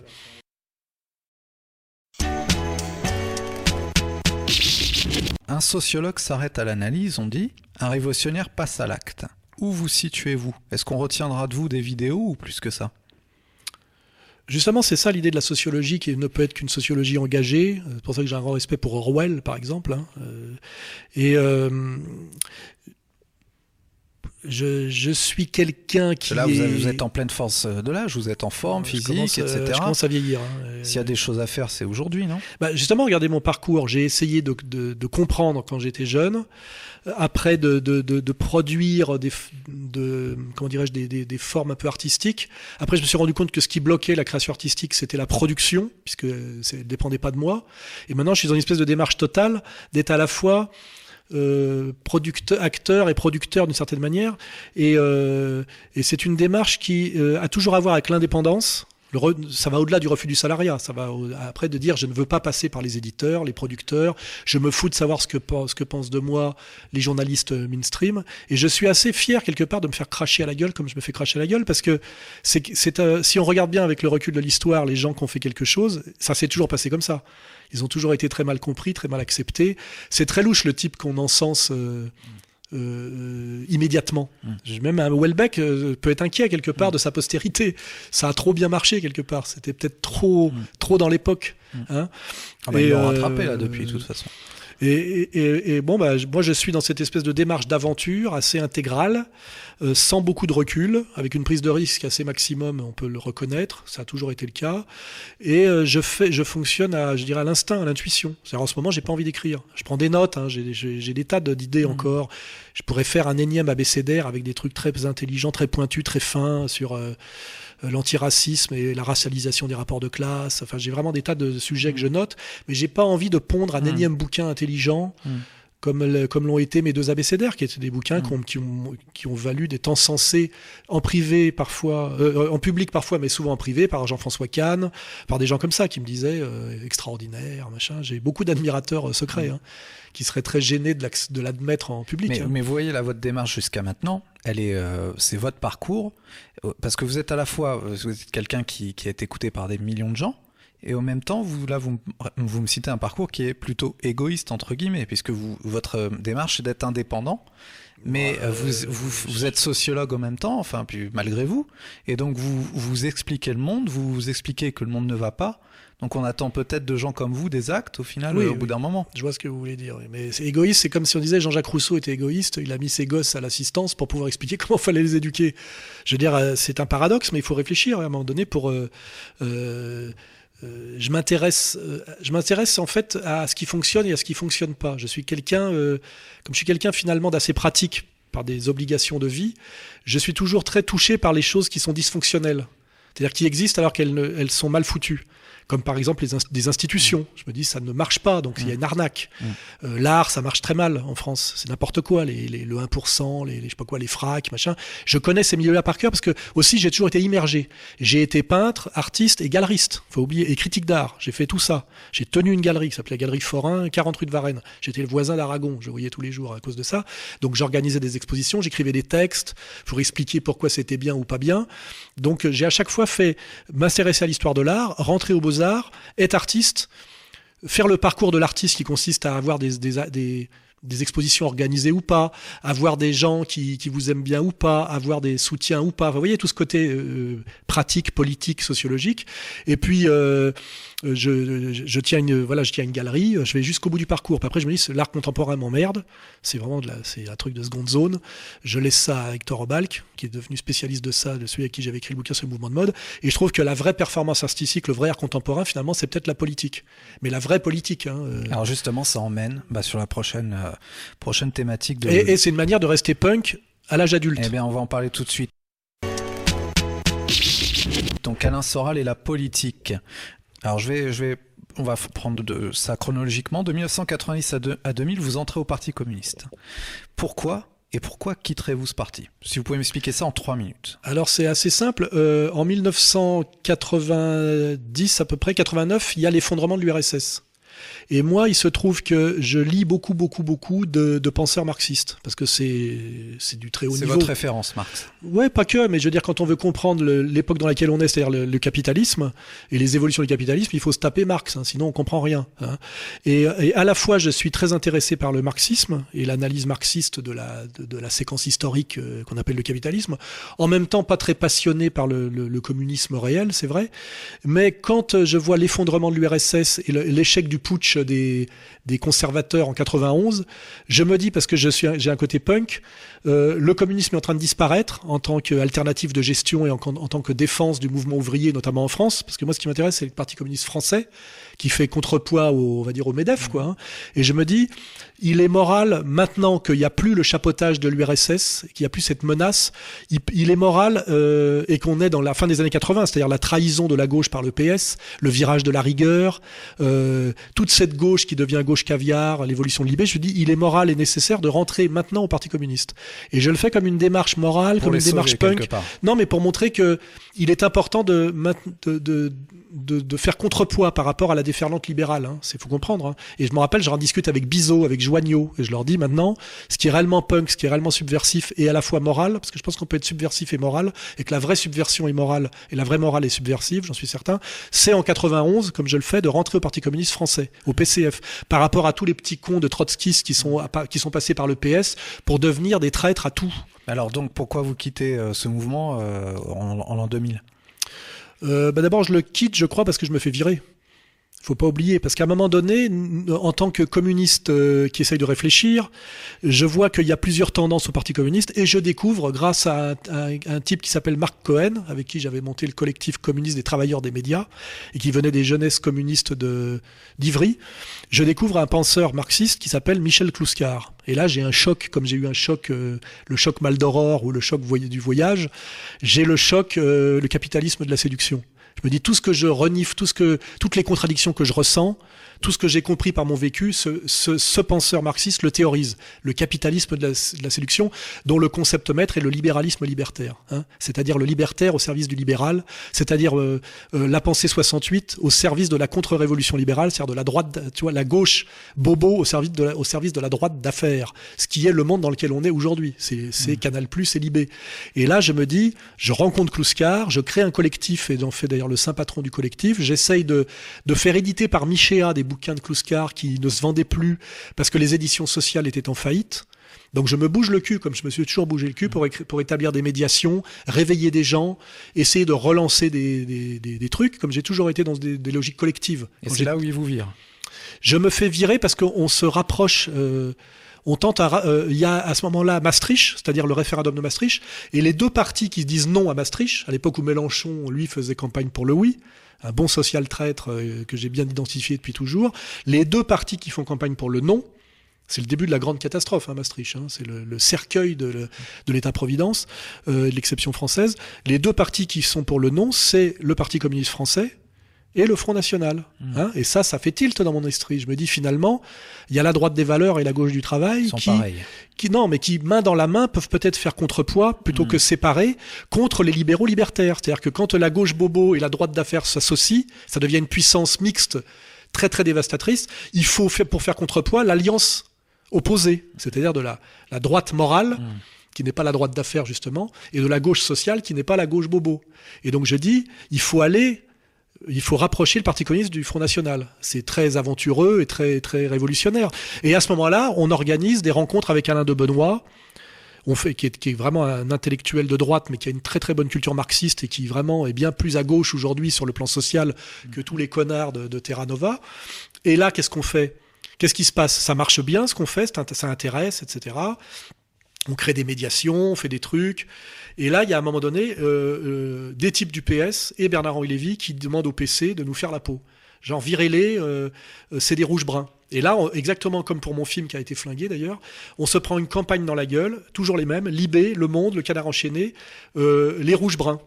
[5.49, 7.53] Un sociologue s'arrête à l'analyse, on dit.
[7.81, 9.25] Un révolutionnaire passe à l'acte.
[9.59, 10.55] Où vous situez-vous?
[10.71, 12.93] Est-ce qu'on retiendra de vous des vidéos ou plus que ça?
[14.49, 17.83] Justement, c'est ça l'idée de la sociologie qui ne peut être qu'une sociologie engagée.
[17.87, 19.95] Euh, C'est pour ça que j'ai un grand respect pour Orwell, par exemple.
[19.95, 20.07] hein.
[20.21, 20.55] Euh,
[21.17, 21.97] Et euh,
[24.49, 26.67] je, je suis quelqu'un qui Là, vous, est...
[26.67, 29.43] vous êtes en pleine force de l'âge, vous êtes en forme Je physique, commence, euh,
[29.43, 29.73] etc.
[29.75, 30.41] Je commence à vieillir.
[30.41, 30.63] hein.
[30.65, 32.39] Euh, S'il y a des choses à faire, c'est aujourd'hui, non?
[32.61, 33.89] Bah, justement, regardez mon parcours.
[33.89, 36.45] J'ai essayé de, de- de comprendre quand j'étais jeune,
[37.07, 39.31] euh, après de, de- produire des,
[40.55, 42.49] comment dirais-je, des, des- des formes un peu artistiques.
[42.79, 45.27] Après, je me suis rendu compte que ce qui bloquait la création artistique, c'était la
[45.27, 46.27] production, puisque
[46.63, 47.67] ça ne dépendait pas de moi.
[48.09, 50.71] Et maintenant, je suis dans une espèce de démarche totale d'être à la fois
[51.35, 54.37] euh, producteur, acteur et producteur d'une certaine manière.
[54.77, 55.65] Et, euh,
[55.95, 58.87] et c'est une démarche qui euh, a toujours à voir avec l'indépendance.
[59.51, 60.79] Ça va au-delà du refus du salariat.
[60.79, 63.55] Ça va au- après de dire je ne veux pas passer par les éditeurs, les
[63.55, 64.15] producteurs.
[64.45, 65.39] Je me fous de savoir ce que,
[65.85, 66.55] pensent de moi
[66.93, 68.25] les journalistes euh, mainstream.
[68.51, 70.89] Et je suis assez fier quelque part de me faire cracher à la gueule comme
[70.89, 71.99] je me fais cracher à la gueule parce que
[72.43, 75.29] c'est euh, si on regarde bien avec le recul de l'histoire, les gens qui ont
[75.29, 77.23] fait quelque chose, ça s'est toujours passé comme ça.
[77.73, 79.77] Ils ont toujours été très mal compris, très mal acceptés.
[80.11, 82.09] C'est très louche le type qu'on encense euh,
[82.73, 84.31] euh, immédiatement.
[84.65, 87.77] Je- Même un Welbeck euh, peut être inquiet quelque part de sa postérité.
[88.11, 89.47] Ça a trop bien marché quelque part.
[89.47, 91.57] C'était peut-être trop, trop dans l'époque.
[91.91, 92.09] Hein
[92.67, 94.27] ah bah, Ils l'ont euh, rattrapé là depuis, de toute façon.
[94.83, 94.89] Et,
[95.33, 99.27] et- et- bon, bah, moi, je suis dans cette espèce de démarche d'aventure assez intégrale,
[99.83, 103.19] euh, sans beaucoup de recul, avec une prise de risque assez maximum, on peut le
[103.19, 104.85] reconnaître, ça a toujours été le cas.
[105.41, 108.35] Et euh, je fais, je fonctionne à, je dirais, à l'instinct, à l'intuition.
[108.45, 109.61] C'est-à-dire, en ce moment, j'ai pas envie d'écrire.
[109.75, 112.29] Je prends des notes, hein, j'ai, j'ai- j'ai des tas d'idées encore.
[112.75, 116.69] Je pourrais faire un énième abécédaire avec des trucs très intelligents, très pointus, très fins
[116.69, 116.93] sur.
[116.95, 117.13] euh,
[117.83, 120.63] l'antiracisme et la racialisation des rapports de classe.
[120.63, 122.37] Enfin, j'ai vraiment des tas de sujets que je note,
[122.69, 123.89] mais j'ai pas envie de pondre un Mm.
[123.89, 125.15] énième bouquin intelligent.
[125.25, 125.31] Mm.
[125.81, 128.97] Comme, comme l'ont été mes deux abécédaires, qui étaient des bouquins qui, ont, qui, ont,
[129.13, 130.51] qui ont valu des temps sensés
[130.89, 134.91] en privé parfois, euh, en public parfois, mais souvent en privé, par Jean-François Kahn,
[135.29, 138.03] par des gens comme ça qui me disaient euh, extraordinaire, machin.
[138.03, 139.61] J'ai beaucoup d'admirateurs euh, secrets hein,
[140.17, 142.31] qui seraient très gênés de l'admettre en public.
[142.31, 142.47] Mais, hein.
[142.49, 146.15] mais vous voyez là votre démarche jusqu'à maintenant, elle est, euh, c'est votre parcours,
[146.65, 149.21] euh, parce que vous êtes à la fois, euh, vous êtes quelqu'un qui, qui est
[149.21, 150.35] écouté par des millions de gens,
[150.83, 151.99] et en même temps, vous là, vous, me-
[152.39, 156.09] vous me citez un parcours qui est plutôt égoïste entre guillemets, puisque vous, votre euh,
[156.19, 157.45] démarche c'est d'être indépendant.
[158.07, 161.67] Mais euh, vous, vous, vous êtes sociologue en même temps, enfin, puis malgré vous,
[162.07, 165.31] et donc vous vous expliquez le monde, vous vous expliquez que le monde ne va
[165.31, 165.61] pas.
[166.01, 168.53] Donc on attend peut-être de gens comme vous des actes au final Oui, euh, au
[168.53, 168.59] oui.
[168.59, 169.07] bout d'un moment.
[169.15, 169.97] Je vois ce que vous voulez dire.
[170.11, 172.91] Mais c'est égoïste, c'est comme si on disait Jean-Jacques Rousseau était égoïste, il a mis
[172.91, 175.55] ses gosses à l'assistance pour pouvoir expliquer comment fallait les éduquer.
[176.05, 178.45] Je veux dire, euh, c'est un paradoxe, mais il faut réfléchir à un moment donné
[178.45, 178.71] pour.
[178.71, 180.13] euh,
[180.63, 181.79] je m'intéresse,
[182.23, 184.97] je m'intéresse en fait à ce qui fonctionne et à ce qui fonctionne pas.
[184.99, 189.53] Je suis quelqu'un, comme je suis quelqu'un finalement d'assez pratique par des obligations de vie,
[190.07, 192.67] je suis toujours très touché par les choses qui sont dysfonctionnelles,
[193.15, 195.27] c'est-à-dire qui existent alors qu'elles elles sont mal foutues.
[195.69, 197.27] Comme par exemple les des institutions.
[197.35, 199.31] Je me dis, ça ne marche pas, donc il y a une arnaque.
[199.83, 201.55] Euh, L'art, ça marche très mal en France.
[201.57, 204.53] C'est n'importe quoi, les, les- le 1%, les, les- je sais pas quoi, les fracs,
[204.53, 204.77] machin.
[205.07, 207.69] Je connais ces milieux-là par cœur parce que aussi j'ai toujours été immergé.
[207.99, 210.05] J'ai été peintre, artiste et galeriste.
[210.09, 211.17] Faut oublier et critique d'art.
[211.19, 211.87] J'ai fait tout ça.
[212.13, 214.61] J'ai tenu une galerie qui s'appelait la Galerie Forain, 40 rue de Varennes.
[214.81, 215.79] J'étais le voisin d'Aragon.
[215.81, 217.05] Je voyais tous les jours à cause de ça.
[217.41, 221.67] Donc j'organisais des expositions, j'écrivais des textes pour expliquer pourquoi c'était bien ou pas bien.
[222.19, 223.37] Donc j'ai à chaque fois fait
[223.75, 226.89] m'intéresser à l'histoire de l'art, rentrer aux beaux-arts, être artiste,
[227.67, 230.49] faire le parcours de l'artiste qui consiste à avoir des, des,
[230.83, 232.31] des, expositions organisées ou pas,
[232.63, 236.11] avoir des gens qui, qui vous aiment bien ou pas, avoir des soutiens ou pas.
[236.11, 239.27] Vous voyez tout ce côté euh, pratique, politique, sociologique.
[239.67, 240.53] Et puis euh,
[241.03, 243.37] je, je, je tiens une voilà, je tiens une galerie.
[243.45, 244.41] Je vais jusqu'au bout du parcours.
[244.41, 246.05] Puis après je me dis l'art contemporain m'emmerde.
[246.43, 248.19] C'est vraiment de la, c'est un truc de seconde zone.
[248.65, 251.73] Je laisse ça à Hector Obalk, qui est devenu spécialiste de ça, de celui avec
[251.73, 252.95] qui j'avais écrit le bouquin sur le mouvement de mode.
[253.23, 256.27] Et je trouve que la vraie performance artistique, le vrai art contemporain, finalement, c'est peut-être
[256.27, 256.85] la politique.
[257.23, 258.07] Mais la vraie politique.
[258.07, 260.71] Hein, euh, Alors justement, ça emmène bah, sur la prochaine, euh,
[261.21, 262.09] prochaine thématique de...
[262.09, 264.41] Et, et c'est une manière de rester punk à l'âge adulte.
[264.45, 265.51] Eh bien, on va en parler tout de suite.
[268.23, 269.95] Donc Alain Soral et la politique.
[270.67, 270.81] Alors
[271.79, 273.63] on va prendre ça chronologiquement.
[273.63, 276.47] De 1990 à, à 2000, vous entrez au Parti communiste.
[277.15, 279.29] Pourquoi et pourquoi quitterez-vous ce parti?
[279.43, 280.99] Si vous pouvez m'expliquer ça en trois minutes.
[281.05, 282.09] Alors c'est assez simple.
[282.13, 287.45] Euh, en 1990 à peu près, 89, il y a l'effondrement de l'URSS.
[288.11, 292.19] Et moi, il se trouve que je lis beaucoup, beaucoup, beaucoup de, de penseurs marxistes,
[292.23, 292.99] parce que c'est
[293.59, 294.07] du très haut niveau.
[294.07, 295.09] C'est votre référence, Marx.
[295.25, 298.01] Ouais, pas que, mais je veux dire, quand on veut comprendre l'époque dans laquelle on
[298.01, 299.33] est, c'est-à-dire le, le, capitalisme
[299.71, 302.47] et les évolutions du capitalisme, il faut se taper Marx, hein, sinon on comprend rien.
[302.61, 302.79] Hein.
[303.25, 307.21] Et, et, à la fois, je suis très intéressé par le marxisme et l'analyse marxiste
[307.21, 310.17] de la, de, de, la séquence historique euh, qu'on appelle le capitalisme.
[310.59, 313.91] En même temps, pas très passionné par le, le, le communisme réel, c'est vrai.
[314.45, 318.49] Mais quand je vois l'effondrement de l'URSS et l'échec du putsch des,
[318.87, 320.45] des conservateurs en 91,
[320.89, 322.83] je me dis, parce que je suis, j'ai un côté punk,
[323.27, 326.79] euh, le communisme est en train de disparaître en tant qu'alternative de gestion et en,
[326.85, 329.69] en, tant que défense du mouvement ouvrier, notamment en France, parce que moi, ce qui
[329.69, 331.09] m'intéresse, c'est le Parti communiste français,
[331.59, 333.63] qui fait contrepoids au, on va dire, au MEDEF, quoi.
[333.63, 333.77] Hein.
[334.15, 334.69] Et je me dis,
[335.21, 338.91] il est moral, maintenant qu'il n'y a plus le chapeautage de l'URSS, qu'il n'y a
[338.91, 339.73] plus cette menace,
[340.11, 343.29] il, il est moral, euh, et qu'on est dans la fin des années 80, c'est-à-dire
[343.29, 346.41] la trahison de la gauche par le PS, le virage de la rigueur,
[346.81, 350.57] euh, toute cette gauche qui devient gauche caviar, l'évolution de l'IB, je dis, il est
[350.57, 352.95] moral et nécessaire de rentrer maintenant au Parti communiste.
[353.33, 355.69] Et je le fais comme une démarche morale, pour comme une démarche punk.
[356.03, 356.99] Non, mais pour montrer que
[357.37, 358.35] il est important de,
[358.83, 359.33] de, de,
[359.73, 362.25] de, de faire contrepoids par rapport à la déferlante libérale.
[362.25, 362.39] Hein.
[362.41, 363.09] C'est faut comprendre.
[363.09, 363.15] Hein.
[363.39, 365.99] Et je me rappelle, je en discute avec Bizot, avec Joignot, et je leur dis
[365.99, 366.35] maintenant,
[366.69, 369.35] ce qui est réellement punk, ce qui est réellement subversif et à la fois moral,
[369.35, 372.09] parce que je pense qu'on peut être subversif et moral, et que la vraie subversion
[372.09, 374.41] est morale et la vraie morale est subversive, j'en suis certain.
[374.71, 378.45] C'est en 91, comme je le fais, de rentrer au Parti communiste français, au PCF,
[378.49, 381.47] par rapport à tous les petits cons de trotskistes qui sont qui sont passés par
[381.47, 383.53] le PS pour devenir des traîtres à tout.
[383.87, 387.43] Alors donc pourquoi vous quittez euh, ce mouvement euh, en, en l'an 2000
[388.43, 390.63] euh, bah D'abord je le quitte je crois parce que je me fais virer.
[391.47, 392.91] Faut pas oublier, parce qu'à un moment donné,
[393.31, 395.93] en tant que communiste euh, qui essaye de réfléchir,
[396.43, 399.95] je vois qu'il y a plusieurs tendances au Parti communiste et je découvre, grâce à
[400.11, 404.03] un, type qui s'appelle Marc Cohen, avec qui j'avais monté le collectif communiste des travailleurs
[404.03, 404.49] des médias
[404.93, 406.81] et qui venait des jeunesses communistes de
[407.21, 407.59] d'Ivry,
[408.11, 410.95] je découvre un penseur marxiste qui s'appelle Michel Clouscar.
[411.07, 414.33] Et là, j'ai un choc, comme j'ai eu un choc, euh, le choc Maldoror ou
[414.33, 415.49] le choc du voyage,
[416.03, 418.43] j'ai le choc, euh, le capitalisme de la séduction.
[418.77, 421.45] Je me dis tout ce que je renifle, tout ce que, toutes les contradictions que
[421.45, 421.99] je ressens,
[422.41, 425.97] tout ce que j'ai compris par mon vécu, ce, ce, ce, penseur marxiste le théorise.
[426.23, 427.91] Le capitalisme de la, de la, séduction,
[428.25, 430.37] dont le concept maître est le libéralisme libertaire.
[430.51, 433.61] Hein, c'est-à-dire le libertaire au service du libéral, c'est-à-dire euh,
[433.95, 437.83] euh, la pensée 68 au service de la contre-révolution libérale, c'est-à-dire de la droite, tu
[437.83, 441.47] vois, la gauche bobo au service de la, au service de la droite d'affaires, ce
[441.47, 442.95] qui est le monde dans lequel on est aujourd'hui.
[442.99, 443.57] C'est mmh.
[443.57, 444.49] Canal Plus et Libé.
[444.95, 448.49] Et là, je me dis, je rencontre Clouscar, je crée un collectif et j'en fais
[448.49, 449.81] d'ailleurs le saint patron du collectif.
[449.81, 450.47] J'essaye de,
[450.87, 454.19] de faire éditer par Michéa des bouquins de Clouscar qui ne se vendaient plus
[454.57, 456.45] parce que les éditions sociales étaient en faillite.
[456.93, 459.07] Donc je me bouge le cul, comme je me suis toujours bougé le cul, pour,
[459.29, 461.59] pour établir des médiations, réveiller des gens,
[461.95, 465.31] essayer de relancer des, des, des, des trucs, comme j'ai toujours été dans des, des
[465.31, 466.09] logiques collectives.
[466.23, 467.13] Et c'est là où il vous vire
[467.81, 469.89] Je me fais virer parce qu'on se rapproche...
[469.95, 470.35] Euh,
[470.87, 474.01] on tente à, euh, il y a à ce moment-là Maastricht, c'est-à-dire le référendum de
[474.01, 477.69] Maastricht, et les deux partis qui se disent non à Maastricht, à l'époque où Mélenchon,
[477.71, 478.99] lui, faisait campagne pour le oui,
[479.43, 482.33] un bon social traître euh, que j'ai bien identifié depuis toujours,
[482.65, 484.45] les deux partis qui font campagne pour le non,
[485.09, 486.77] c'est le début de la grande catastrophe, hein, Maastricht.
[486.77, 488.29] Hein, c'est le, cercueil de
[488.67, 489.47] l'État-providence,
[489.89, 490.97] euh, de l'exception française.
[491.27, 494.37] Les deux partis qui sont pour le non, c'est le Parti communiste français,
[494.97, 495.85] et le Front National.
[496.01, 496.19] Mmh.
[496.19, 497.79] Hein, et ça, ça fait tilt dans mon esprit.
[497.79, 498.63] Je me dis finalement,
[499.11, 500.91] il y a la droite des valeurs et la gauche du travail
[501.77, 504.69] qui, non, mais qui main dans la main peuvent peut-être faire contrepoids plutôt mmh.
[504.69, 505.37] que séparer
[505.71, 506.97] contre les libéraux libertaires.
[506.97, 510.81] C'est-à-dire que quand la gauche bobo et la droite d'affaires s'associent, ça devient une puissance
[510.81, 511.19] mixte
[511.73, 512.67] très très dévastatrice.
[512.95, 514.91] Il faut faire, pour faire contrepoids l'alliance
[515.31, 516.59] opposée, c'est-à-dire de la,
[516.91, 517.79] la droite morale.
[517.79, 518.01] Mmh
[518.37, 521.17] qui n'est pas la droite d'affaires justement, et de la gauche sociale qui n'est pas
[521.17, 521.81] la gauche bobo.
[522.23, 523.86] Et donc je dis, il faut aller
[524.49, 526.49] il faut rapprocher le Parti communiste du Front National.
[526.61, 529.11] C'est très aventureux et très, très révolutionnaire.
[529.43, 532.25] Et à ce moment-là, on organise des rencontres avec Alain de Benoît,
[533.09, 535.95] on fait, qui, est, vraiment un intellectuel de droite, mais qui a une très très
[535.95, 539.07] bonne culture marxiste et qui vraiment est bien plus à gauche aujourd'hui sur le plan
[539.07, 539.55] social
[539.93, 541.61] que tous les connards de, de Terra Nova.
[542.25, 543.17] Et là, qu'est-ce qu'on fait?
[543.59, 544.19] Qu'est-ce qui se passe?
[544.19, 546.57] Ça marche bien ce qu'on fait, ça intéresse, etc.
[547.69, 549.47] On crée des médiations, on fait des trucs.
[549.99, 552.95] Et là, il y a à un moment donné euh, euh, des types du PS
[552.99, 555.41] et Bernard-Henri Lévy qui demandent au PC de nous faire la peau.
[555.81, 556.91] Genre, virez-les, euh,
[557.39, 558.09] c'est des rouges bruns.
[558.33, 560.81] Et là, exactement comme pour mon film qui a été flingué d'ailleurs,
[561.17, 564.23] on se prend une campagne dans la gueule, toujours les mêmes, Libé, Le Monde, Le
[564.23, 564.95] Canard Enchaîné,
[565.37, 566.41] les rouges bruns.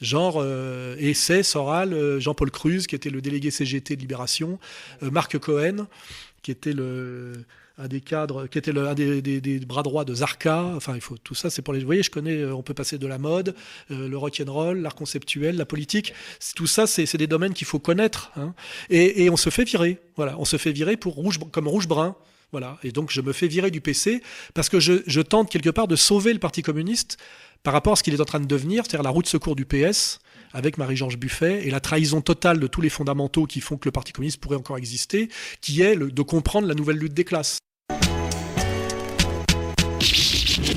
[0.00, 4.58] Genre, euh, c'est Soral, Jean-Paul Cruz, qui était le délégué CGT de Libération,
[5.02, 5.86] Marc Cohen,
[6.40, 7.44] qui était le,
[7.78, 10.64] un des cadres, qui était le, un des, des- des bras droits de Zarka.
[10.74, 11.80] Enfin, il faut tout ça, c'est pour les.
[11.80, 12.36] Vous voyez, je connais.
[12.36, 13.54] euh, On peut passer de la mode,
[13.90, 16.12] euh, le rock and roll, l'art conceptuel, la politique.
[16.56, 18.32] Tout ça, c'est des domaines qu'il faut connaître.
[18.36, 18.54] hein.
[18.90, 19.98] Et, et on se fait virer.
[20.16, 22.16] Voilà, on se fait virer pour rouge, comme rouge brun.
[22.50, 22.78] Voilà.
[22.82, 24.22] Et donc, je me fais virer du PC
[24.54, 27.18] parce que je, je tente quelque part de sauver le Parti communiste
[27.62, 29.54] par rapport à ce qu'il est en train de devenir, c'est-à-dire la roue de secours
[29.54, 30.18] du PS
[30.54, 33.92] avec Marie-Georges Buffet et la trahison totale de tous les fondamentaux qui font que le
[33.92, 35.28] Parti communiste pourrait encore exister,
[35.60, 37.58] qui est le- de comprendre la nouvelle lutte des classes.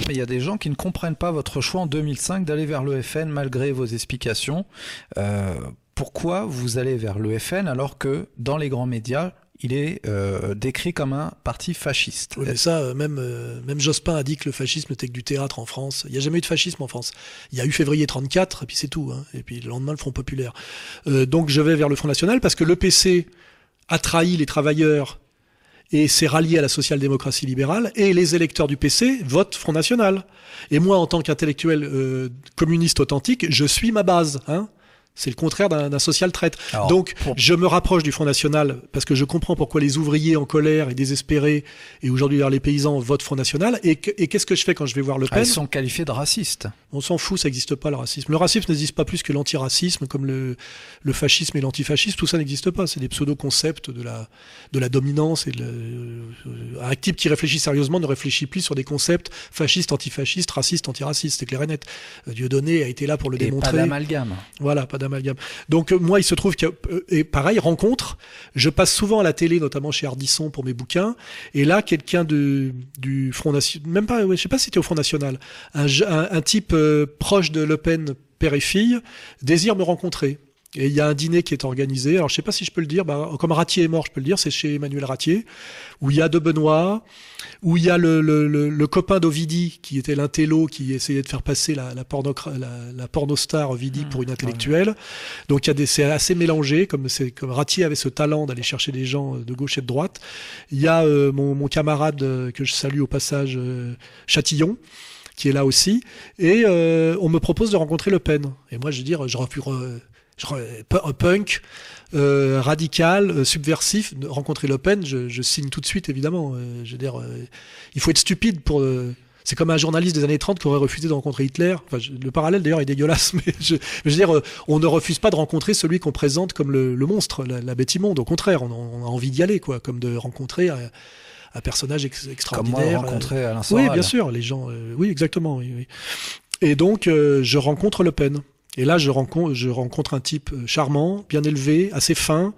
[0.09, 2.83] Il y a des gens qui ne comprennent pas votre choix en 2005 d'aller vers
[2.83, 4.65] le FN malgré vos explications.
[5.17, 5.55] Euh,
[5.95, 10.53] pourquoi vous allez vers le FN alors que dans les grands médias, il est euh,
[10.55, 12.35] décrit comme un parti fasciste?
[12.37, 15.13] Oui, mais ça, euh, même, euh, même Jospin a dit que le fascisme n'était que
[15.13, 16.03] du théâtre en France.
[16.07, 17.11] Il n'y a jamais eu de fascisme en France.
[17.51, 19.11] Il y a eu février 34, et puis c'est tout.
[19.13, 19.23] hein.
[19.33, 20.53] Et puis le lendemain, le Front populaire.
[21.07, 23.27] Euh, donc je vais vers le Front national parce que l'EPC
[23.87, 25.19] a trahi les travailleurs
[25.91, 30.25] et s'est rallié à la social-démocratie libérale, et les électeurs du PC votent Front National.
[30.71, 34.39] Et moi, en tant qu'intellectuel euh, communiste authentique, je suis ma base.
[34.47, 34.69] Hein
[35.13, 36.57] c'est le contraire d'un social traite.
[36.71, 39.97] Alors, Donc, pour- je me rapproche du Front National parce que je comprends pourquoi les
[39.97, 41.65] ouvriers en colère et désespérés,
[42.01, 43.77] et aujourd'hui les paysans votent Front National.
[43.83, 46.05] Et qu'est-ce que je fais quand je vais voir Le Ah, Pen Ils sont qualifiés
[46.05, 46.67] de racistes.
[46.93, 48.31] On s'en fout, ça n'existe pas le racisme.
[48.31, 50.57] Le racisme n'existe pas plus que l'antiracisme, comme le,
[51.03, 52.17] le fascisme et l'antifascisme.
[52.17, 52.85] Tout ça n'existe pas.
[52.87, 54.27] C'est des pseudo-concepts de la,
[54.73, 55.47] de la dominance.
[55.47, 55.63] Et de
[56.75, 60.89] la- un type qui réfléchit sérieusement ne réfléchit plus sur des concepts fascistes, antifascistes, racistes,
[60.89, 61.39] antiracistes.
[61.39, 61.85] C'est clair et net.
[62.27, 63.77] Euh, Dieudonné a été là pour le Et pas démontrer.
[63.77, 64.35] d'amalgame.
[64.59, 65.35] Voilà, pas d'amalgame.
[65.69, 68.17] Donc euh, moi, il se trouve que euh, et pareil, rencontre.
[68.55, 71.15] Je passe souvent à la télé, notamment chez Ardisson pour mes bouquins.
[71.53, 74.79] Et là, quelqu'un de du Front National, même pas, ouais, je sais pas si c'était
[74.79, 75.39] au Front National,
[75.73, 78.99] un, je- un, un type euh, proche de Le Pen, père et fille,
[79.41, 80.37] désire me rencontrer.
[80.77, 82.15] Et il y a un dîner qui est organisé.
[82.15, 83.03] Alors je sais pas si je peux le dire.
[83.03, 84.39] Bah, comme Ratier est mort, je peux le dire.
[84.39, 85.45] C'est chez Emmanuel Ratier,
[85.99, 87.03] où il y a De Benoît,
[87.61, 91.23] où il y a le, le, le, le copain d'Ovidi, qui était l'intello, qui essayait
[91.23, 94.95] de faire passer la, la, porno, la, la pornostar Ovidi pour une intellectuelle.
[95.49, 98.45] Donc il y a des, c'est assez mélangé, comme c'est comme Ratier avait ce talent
[98.45, 100.21] d'aller chercher des gens de gauche et de droite.
[100.71, 103.93] Il y a euh, mon, mon camarade euh, que je salue au passage, euh,
[104.25, 104.77] Chatillon
[105.41, 106.03] qui est là aussi,
[106.37, 108.53] et euh, on me propose de rencontrer Le Pen.
[108.69, 109.63] Et moi, je veux dire, je refuse,
[110.51, 110.83] euh,
[111.17, 111.61] punk,
[112.13, 116.53] euh, radical, euh, subversif, rencontrer Le Pen, je, signe tout de suite, évidemment.
[116.83, 117.19] Je veux dire,
[117.95, 118.83] il faut être stupide pour.
[119.43, 121.75] c'est comme un journaliste des années 30 qui aurait refusé de rencontrer Hitler.
[121.91, 124.29] Le parallèle d'ailleurs est dégueulasse, mais je, veux dire,
[124.67, 127.73] on ne refuse pas de rencontrer celui qu'on présente comme le, le monstre, la, la
[127.73, 128.19] bête immonde.
[128.19, 130.69] Au contraire, on, on a envie d'y aller, quoi, comme de rencontrer
[131.53, 133.03] un, personnage ex- Comme moi, extraordinaire.
[133.03, 133.91] euh, Alain oui, Soral.
[133.93, 134.69] bien sûr, les gens.
[134.69, 135.57] euh, oui, exactement.
[135.57, 135.87] oui, oui.
[136.61, 138.39] Et donc, euh, je rencontre Le Pen.
[138.77, 142.53] Et là, je rencontre, je rencontre un type euh, charmant, bien élevé, assez fin,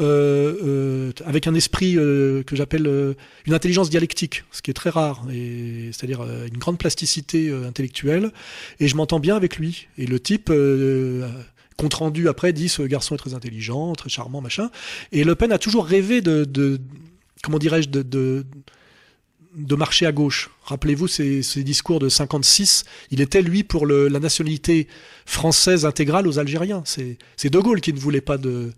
[0.00, 3.14] euh, euh, avec un esprit euh, que j'appelle euh,
[3.46, 7.66] une intelligence dialectique, ce qui est très rare, et c'est-à-dire euh, une grande plasticité euh,
[7.66, 8.32] intellectuelle.
[8.80, 9.88] Et je m'entends bien avec lui.
[9.96, 10.50] Et le type.
[10.50, 11.26] euh,
[11.78, 14.70] compte rendu après dit ce garçon est très intelligent, très charmant, machin.
[15.12, 16.80] Et Le Pen a toujours rêvé de, de
[17.46, 18.44] comment dirais-je, de,
[19.76, 20.50] marcher à gauche.
[20.64, 22.84] Rappelez-vous ces, discours de 56.
[23.12, 24.88] Il était, lui, pour la nationalité
[25.24, 26.82] française intégrale aux Algériens.
[26.84, 28.72] C'est De Gaulle qui ne voulait pas de,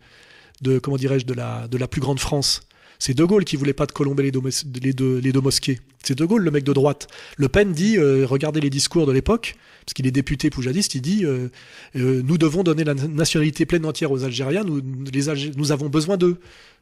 [0.83, 2.61] comment dirais-je, de la, plus grande France.
[2.99, 5.81] C'est De Gaulle qui voulait pas de colomber les deux, mosquées.
[6.03, 7.07] C'est De Gaulle, le mec de droite.
[7.39, 9.57] Le Pen dit, euh, regardez les discours de l'époque,
[9.87, 11.49] parce qu'il est député poujadiste, il dit, euh,
[11.97, 16.39] euh, nous devons donner la nationalité pleine entière aux Algériens, nous, nous avons besoin d'eux.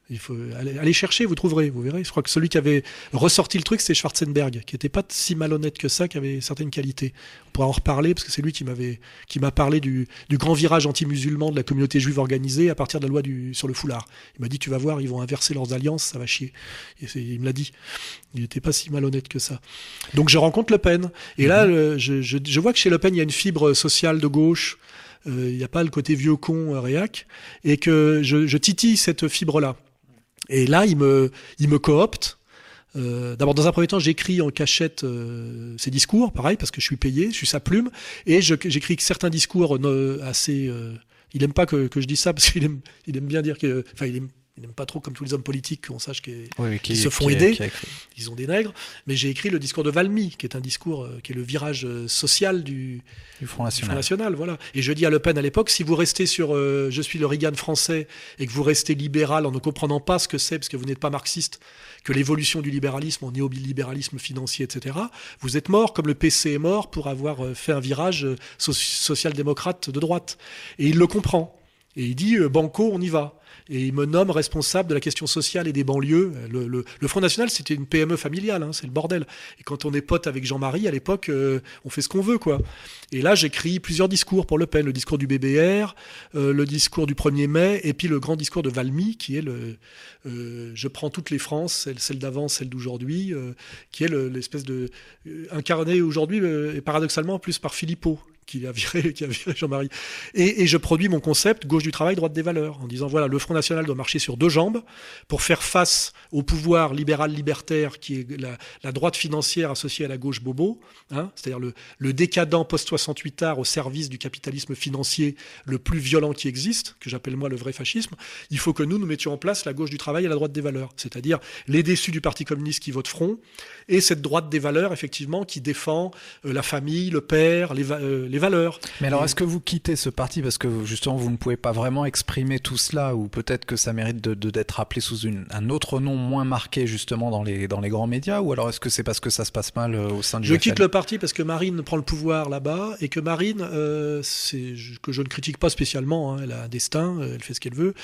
[0.08, 2.04] Il faut aller, aller chercher, vous trouverez, vous verrez.
[2.04, 5.34] Je crois que celui qui avait ressorti le truc, c'est Schwarzenberg, qui était pas si
[5.34, 7.12] malhonnête que ça, qui avait certaines qualités.
[7.48, 10.38] On pourra en reparler parce que c'est lui qui m'avait, qui m'a parlé du, du
[10.38, 13.66] grand virage anti-musulman de la communauté juive organisée à partir de la loi du, sur
[13.66, 14.06] le foulard.
[14.38, 16.52] Il m'a dit, tu vas voir, ils vont inverser leurs alliances, ça va chier.
[17.02, 17.72] Et c'est- il me l'a dit.
[18.34, 19.60] Il n'était pas si malhonnête que ça.
[20.14, 21.10] Donc je rencontre Le Pen.
[21.36, 23.30] Et là, le- je, je, je vois que chez Le Pen, il y a une
[23.32, 24.78] fibre sociale de gauche.
[25.26, 27.26] Euh, Il n'y a pas le côté vieux con euh, réac.
[27.64, 29.74] Et que je, je titille cette fibre-là.
[30.48, 32.38] Et là, il me, il me coopte.
[32.96, 36.80] Euh, D'abord, dans un premier temps, j'écris en cachette euh, ses discours, pareil, parce que
[36.80, 37.90] je suis payé, je suis sa plume,
[38.26, 40.68] et j'écris certains discours euh, assez.
[40.68, 40.94] euh,
[41.34, 43.84] il aime pas que, que je dise ça parce qu'il aime, bien dire que,
[44.58, 47.26] Il n'aime pas trop, comme tous les hommes politiques, qu'on sache qu'ils Oui, se font
[47.26, 47.52] qui- aider.
[47.52, 47.86] qui a écrit.
[48.16, 48.72] ils ont des nègres.
[49.06, 51.42] Mais j'ai écrit le discours de Valmy, qui est un discours euh, qui est le
[51.42, 53.02] virage euh, social du,
[53.38, 54.34] du Front du Front National.
[54.34, 54.56] Voilà.
[54.74, 57.18] Et je dis à Le Pen à l'époque, si vous restez sur euh, je suis
[57.18, 60.58] le Reagan français et que vous restez libéral en ne comprenant pas ce que c'est,
[60.58, 61.60] parce que vous n'êtes pas marxiste,
[62.02, 64.96] que l'évolution du libéralisme en néolibéralisme financier, etc.,
[65.40, 68.26] vous êtes mort comme le PC est mort pour avoir euh, fait un virage
[68.56, 70.38] so- social-démocrate de droite.
[70.78, 71.60] Et il le comprend.
[71.96, 73.34] Et il dit Banco, on y va.
[73.68, 76.32] Et il me nomme responsable de la question sociale et des banlieues.
[76.50, 79.26] Le, le- le Front National, c'était une PME familiale, hein, c'est le bordel.
[79.58, 82.38] Et quand on est pote avec Jean-Marie, à l'époque, euh, on fait ce qu'on veut,
[82.38, 82.60] quoi.
[83.10, 84.86] Et là, j'écris plusieurs discours pour Le Pen.
[84.86, 85.94] Le discours du BBR,
[86.36, 89.42] euh, le discours du 1er mai, et puis le grand discours de Valmy, qui est
[89.42, 89.76] le
[90.26, 93.32] euh, Je prends toutes les France, celle, d'avant, celle d'aujourd'hui,
[93.90, 94.90] qui est le- l'espèce de.
[95.26, 99.88] euh, incarné aujourd'hui, et paradoxalement, plus par Philippot qui a viré, viré Jean-Marie.
[100.34, 103.38] Et, je produis mon concept gauche du travail, droite des valeurs, en disant voilà, le
[103.38, 104.82] Front National doit marcher sur deux jambes
[105.28, 108.26] pour faire face au pouvoir libéral libertaire qui est
[108.82, 110.80] la, droite financière associée à la gauche bobo,
[111.10, 116.48] hein, c'est-à-dire le, décadent post-68 art au service du capitalisme financier le plus violent qui
[116.48, 118.14] existe, que j'appelle moi le vrai fascisme.
[118.50, 120.52] Il faut que nous, nous mettions en place la gauche du travail et la droite
[120.52, 121.38] des valeurs, c'est-à-dire
[121.68, 123.38] les déçus du Parti communiste qui votent Front
[123.88, 126.10] et cette droite des valeurs, effectivement, qui défend
[126.44, 128.80] euh, la famille, le père, les, euh, les valeurs.
[129.00, 131.56] Mais alors, Et- est-ce que vous quittez ce parti parce que justement vous ne pouvez
[131.56, 135.18] pas vraiment exprimer tout cela, ou peut-être que ça mérite de de- d'être appelé sous
[135.20, 138.68] une, un autre nom moins marqué justement dans les dans les grands médias, ou alors
[138.68, 140.60] est-ce que c'est parce que ça se passe mal euh, au sein du Je FN?
[140.60, 144.74] quitte le parti parce que Marine prend le pouvoir là-bas et que Marine, euh, c'est
[145.02, 147.60] que je ne critique pas spécialement, hein, elle a un destin, euh, elle fait ce
[147.60, 147.94] qu'elle veut.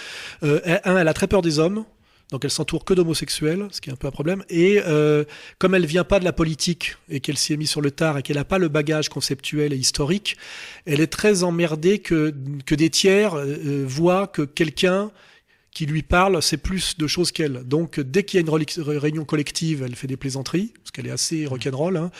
[0.42, 1.84] Euh, elle, un, elle a très peur des hommes.
[2.32, 4.42] Donc elle s'entoure que d'homosexuels, ce qui est un peu un problème.
[4.48, 5.24] Et euh,
[5.58, 8.18] comme elle vient pas de la politique et qu'elle s'y est mise sur le tard
[8.18, 10.38] et qu'elle n'a pas le bagage conceptuel et historique,
[10.86, 15.12] elle est très emmerdée que, que des tiers euh, euh, voient que quelqu'un
[15.72, 17.62] qui lui parle, c'est plus de choses qu'elle.
[17.64, 18.64] Donc, dès qu'il y a une
[18.98, 21.96] réunion collective, elle fait des plaisanteries, parce qu'elle est assez rock'n'roll.
[21.96, 22.10] Hein,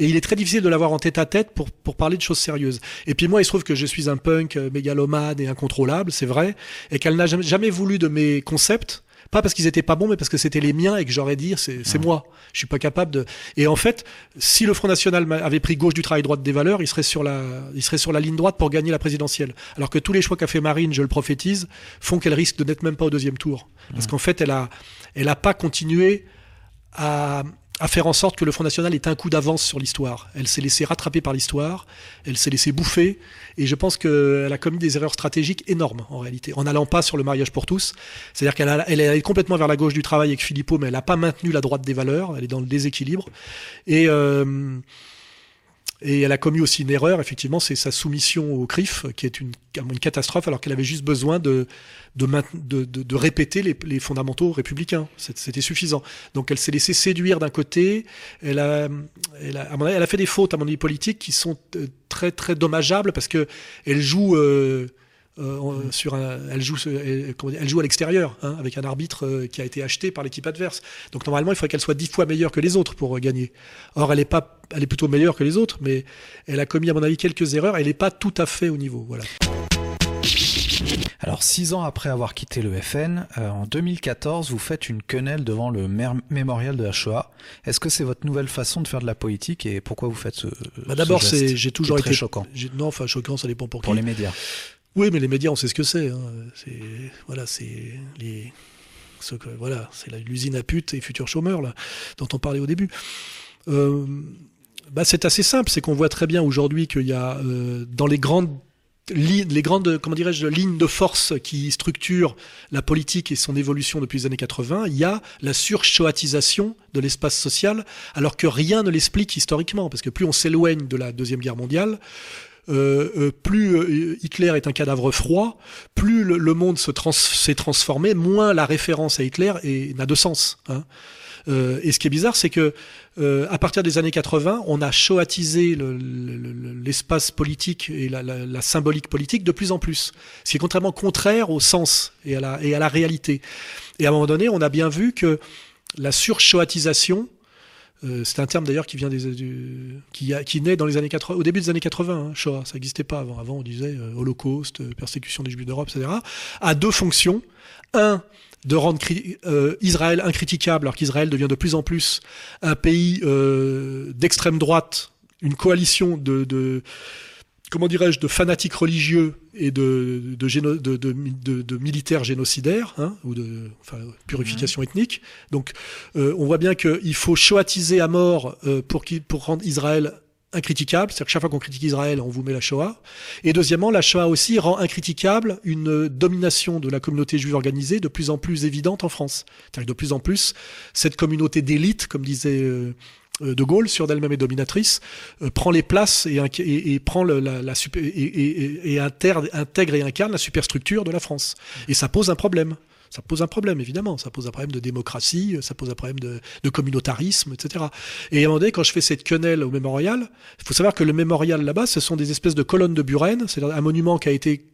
[0.00, 2.22] et il est très difficile de l'avoir en tête à tête pour, pour parler de
[2.22, 2.80] choses sérieuses.
[3.06, 6.10] Et puis moi, il se trouve que je suis un punk euh, mégalomane et incontrôlable,
[6.10, 6.56] c'est vrai,
[6.90, 9.04] et qu'elle n'a jamais, jamais voulu de mes concepts.
[9.30, 11.36] Pas parce qu'ils étaient pas bons, mais parce que c'était les miens et que j'aurais
[11.36, 12.26] dit c'est moi.
[12.52, 13.24] Je suis pas capable de.
[13.56, 14.04] Et en fait,
[14.38, 17.22] si le Front National avait pris gauche du travail, droite des valeurs, il serait sur
[17.22, 17.42] la,
[17.74, 19.54] il serait sur la ligne droite pour gagner la présidentielle.
[19.76, 21.68] Alors que tous les choix qu'a fait Marine, je le prophétise,
[22.00, 23.68] font qu'elle risque de n'être même pas au deuxième tour.
[23.92, 24.68] Parce qu'en fait, elle a,
[25.14, 26.24] elle a pas continué
[26.92, 27.42] à,
[27.78, 30.28] à faire en sorte que le Front National ait un coup d'avance sur l'histoire.
[30.34, 31.86] Elle s'est laissée rattraper par l'histoire,
[32.24, 33.18] elle s'est laissée bouffer,
[33.58, 37.02] et je pense qu'elle a commis des erreurs stratégiques énormes en réalité, en n'allant pas
[37.02, 37.94] sur le mariage pour tous.
[38.32, 41.02] C'est-à-dire qu'elle elle est complètement vers la gauche du travail avec Philippot, mais elle n'a
[41.02, 43.28] pas maintenu la droite des valeurs, elle est dans le déséquilibre.
[43.86, 44.78] Et, euh,
[46.02, 49.40] et elle a commis aussi une erreur, effectivement, c'est sa soumission au CRIF, qui est
[49.40, 51.66] une, une catastrophe, alors qu'elle avait juste besoin de,
[52.16, 55.08] de, de, répéter les, fondamentaux républicains.
[55.16, 56.02] C'était suffisant.
[56.34, 58.04] Donc elle s'est laissée séduire d'un côté.
[58.42, 58.88] Elle a,
[59.40, 63.12] elle, a, fait des fautes, à mon avis, politiques qui sont euh, très, très dommageables
[63.12, 63.46] parce que
[63.86, 64.36] elle joue.
[64.36, 64.88] euh,
[65.38, 69.60] euh, sur un, elle joue, elle, joue à l'extérieur, hein, avec un arbitre euh, qui
[69.60, 70.80] a été acheté par l'équipe adverse.
[71.12, 73.52] Donc normalement, il faudrait qu'elle soit dix fois meilleure que les autres pour euh, gagner.
[73.96, 76.04] Or, elle est pas, elle est plutôt meilleure que les autres, mais
[76.46, 77.76] elle a commis, à mon avis, quelques erreurs.
[77.76, 79.04] Elle n'est pas tout à fait au niveau.
[79.06, 79.24] Voilà.
[81.20, 85.44] Alors, six ans après avoir quitté le FN, euh, en 2014, vous faites une quenelle
[85.44, 85.88] devant le
[86.30, 87.30] mémorial de la Shoah.
[87.64, 90.34] Est-ce que c'est votre nouvelle façon de faire de la politique et pourquoi vous faites
[90.34, 90.48] ce
[90.86, 92.46] Bah, D'abord, c'est, j'ai toujours été choquant?
[92.74, 94.00] Non, enfin choquant, ça dépend pour, pour qui.
[94.00, 94.32] les médias
[94.96, 96.08] Oui, mais les médias, on sait ce que c'est.
[96.08, 96.18] hein.
[96.54, 96.80] C'est
[97.26, 98.52] voilà, c'est les
[99.58, 101.60] voilà, c'est l'usine à putes et futurs chômeurs
[102.18, 102.88] dont on parlait au début.
[103.68, 104.04] Euh,
[104.90, 108.06] bah, c'est assez simple, c'est qu'on voit très bien aujourd'hui qu'il y a euh, dans
[108.06, 108.56] les grandes
[109.14, 112.34] les grandes comment dirais-je lignes de force qui structurent
[112.72, 116.98] la politique et son évolution depuis les années 80, il y a la surchoatisation de
[117.00, 117.84] l'espace social,
[118.14, 121.54] alors que rien ne l'explique historiquement, parce que plus on s'éloigne de la deuxième guerre
[121.54, 122.00] mondiale,
[122.68, 125.58] euh, euh, plus euh, Hitler est un cadavre froid,
[125.94, 129.52] plus le, le monde se trans- s'est transformé, moins la référence à Hitler
[129.96, 130.58] n'a de sens.
[130.68, 130.84] hein.
[131.48, 132.74] Euh, et ce qui est bizarre, c'est que
[133.18, 138.08] euh, à partir des années 80, on a choatisé le- le- le- l'espace politique et
[138.08, 140.10] la, la- la symbolique politique de plus en plus,
[140.42, 143.42] ce qui est contrairement contraire au sens et à la, et à la réalité.
[144.00, 145.38] Et à un moment donné, on a bien vu que
[145.98, 147.28] la surchoatisation,
[148.04, 151.08] euh, c'est un terme d'ailleurs qui vient des, du- qui, qui naît dans les années
[151.08, 152.14] 80, au début des années 80.
[152.14, 153.38] Hein, Shoah, ça n'existait pas avant.
[153.38, 156.08] Avant, on disait euh, Holocauste, euh, persécution des Juifs d'Europe, etc.
[156.60, 157.42] A deux fonctions.
[157.94, 158.22] Un,
[158.64, 158.98] de rendre
[159.46, 162.20] euh, Israël incritiquable, alors qu'Israël devient de plus en plus
[162.62, 166.82] un pays euh, d'extrême droite, une coalition de
[167.70, 172.94] comment dirais-je, de fanatiques religieux et de, de, géno- de, de, de- de militaires génocidaires,
[172.98, 175.22] hein, ou de enfin, purification ethnique.
[175.50, 175.72] Donc,
[176.14, 180.12] euh, on voit bien qu'il faut shoatiser à mort euh, pour, pour rendre Israël
[180.52, 181.10] incritiquable.
[181.10, 183.02] C'est-à-dire que chaque fois qu'on critique Israël, on vous met la Shoah.
[183.44, 188.08] Et deuxièmement, la Shoah aussi rend incritiquable une domination de la communauté juive organisée de
[188.08, 189.44] plus en plus évidente en France.
[189.64, 190.54] C'est-à-dire que de plus en plus,
[190.94, 192.94] cette communauté d'élite, comme disait euh,
[193.40, 195.00] De Gaulle, sûre d'elle-même et dominatrice,
[195.42, 201.20] euh, prend les places et, prend la, et, intègre et incarne la superstructure de la
[201.20, 201.54] France.
[201.88, 202.76] Et ça pose un problème.
[203.10, 204.18] Ça pose un problème, évidemment.
[204.18, 207.84] Ça pose un problème de démocratie, ça pose un problème de, communautarisme, etc.
[208.32, 210.28] Et à un moment donné, quand je fais cette quenelle au mémorial,
[210.58, 213.44] il faut savoir que le mémorial là-bas, ce sont des espèces de colonnes de Buren.
[213.48, 214.66] C'est un monument qui a été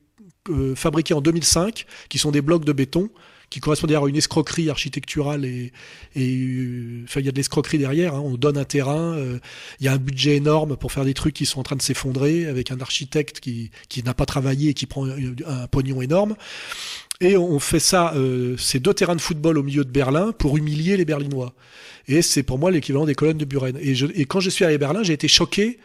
[0.48, 3.10] euh, fabriqué en 2005, qui sont des blocs de béton,
[3.52, 5.72] qui correspondent d'ailleurs à une escroquerie architecturale et,
[6.16, 8.14] et euh, enfin il y a de l'escroquerie derrière.
[8.14, 8.22] hein.
[8.24, 9.38] On donne un terrain, euh,
[9.78, 11.82] il y a un budget énorme pour faire des trucs qui sont en train de
[11.82, 16.00] s'effondrer, avec un architecte qui qui n'a pas travaillé et qui prend un, un pognon
[16.00, 16.34] énorme.
[17.20, 20.56] Et on fait ça, euh, ces deux terrains de football au milieu de Berlin pour
[20.56, 21.52] humilier les Berlinois.
[22.08, 23.76] Et c'est pour moi l'équivalent des colonnes de Buren.
[23.80, 25.78] Et, je, et quand je suis allé à Berlin, j'ai été choqué,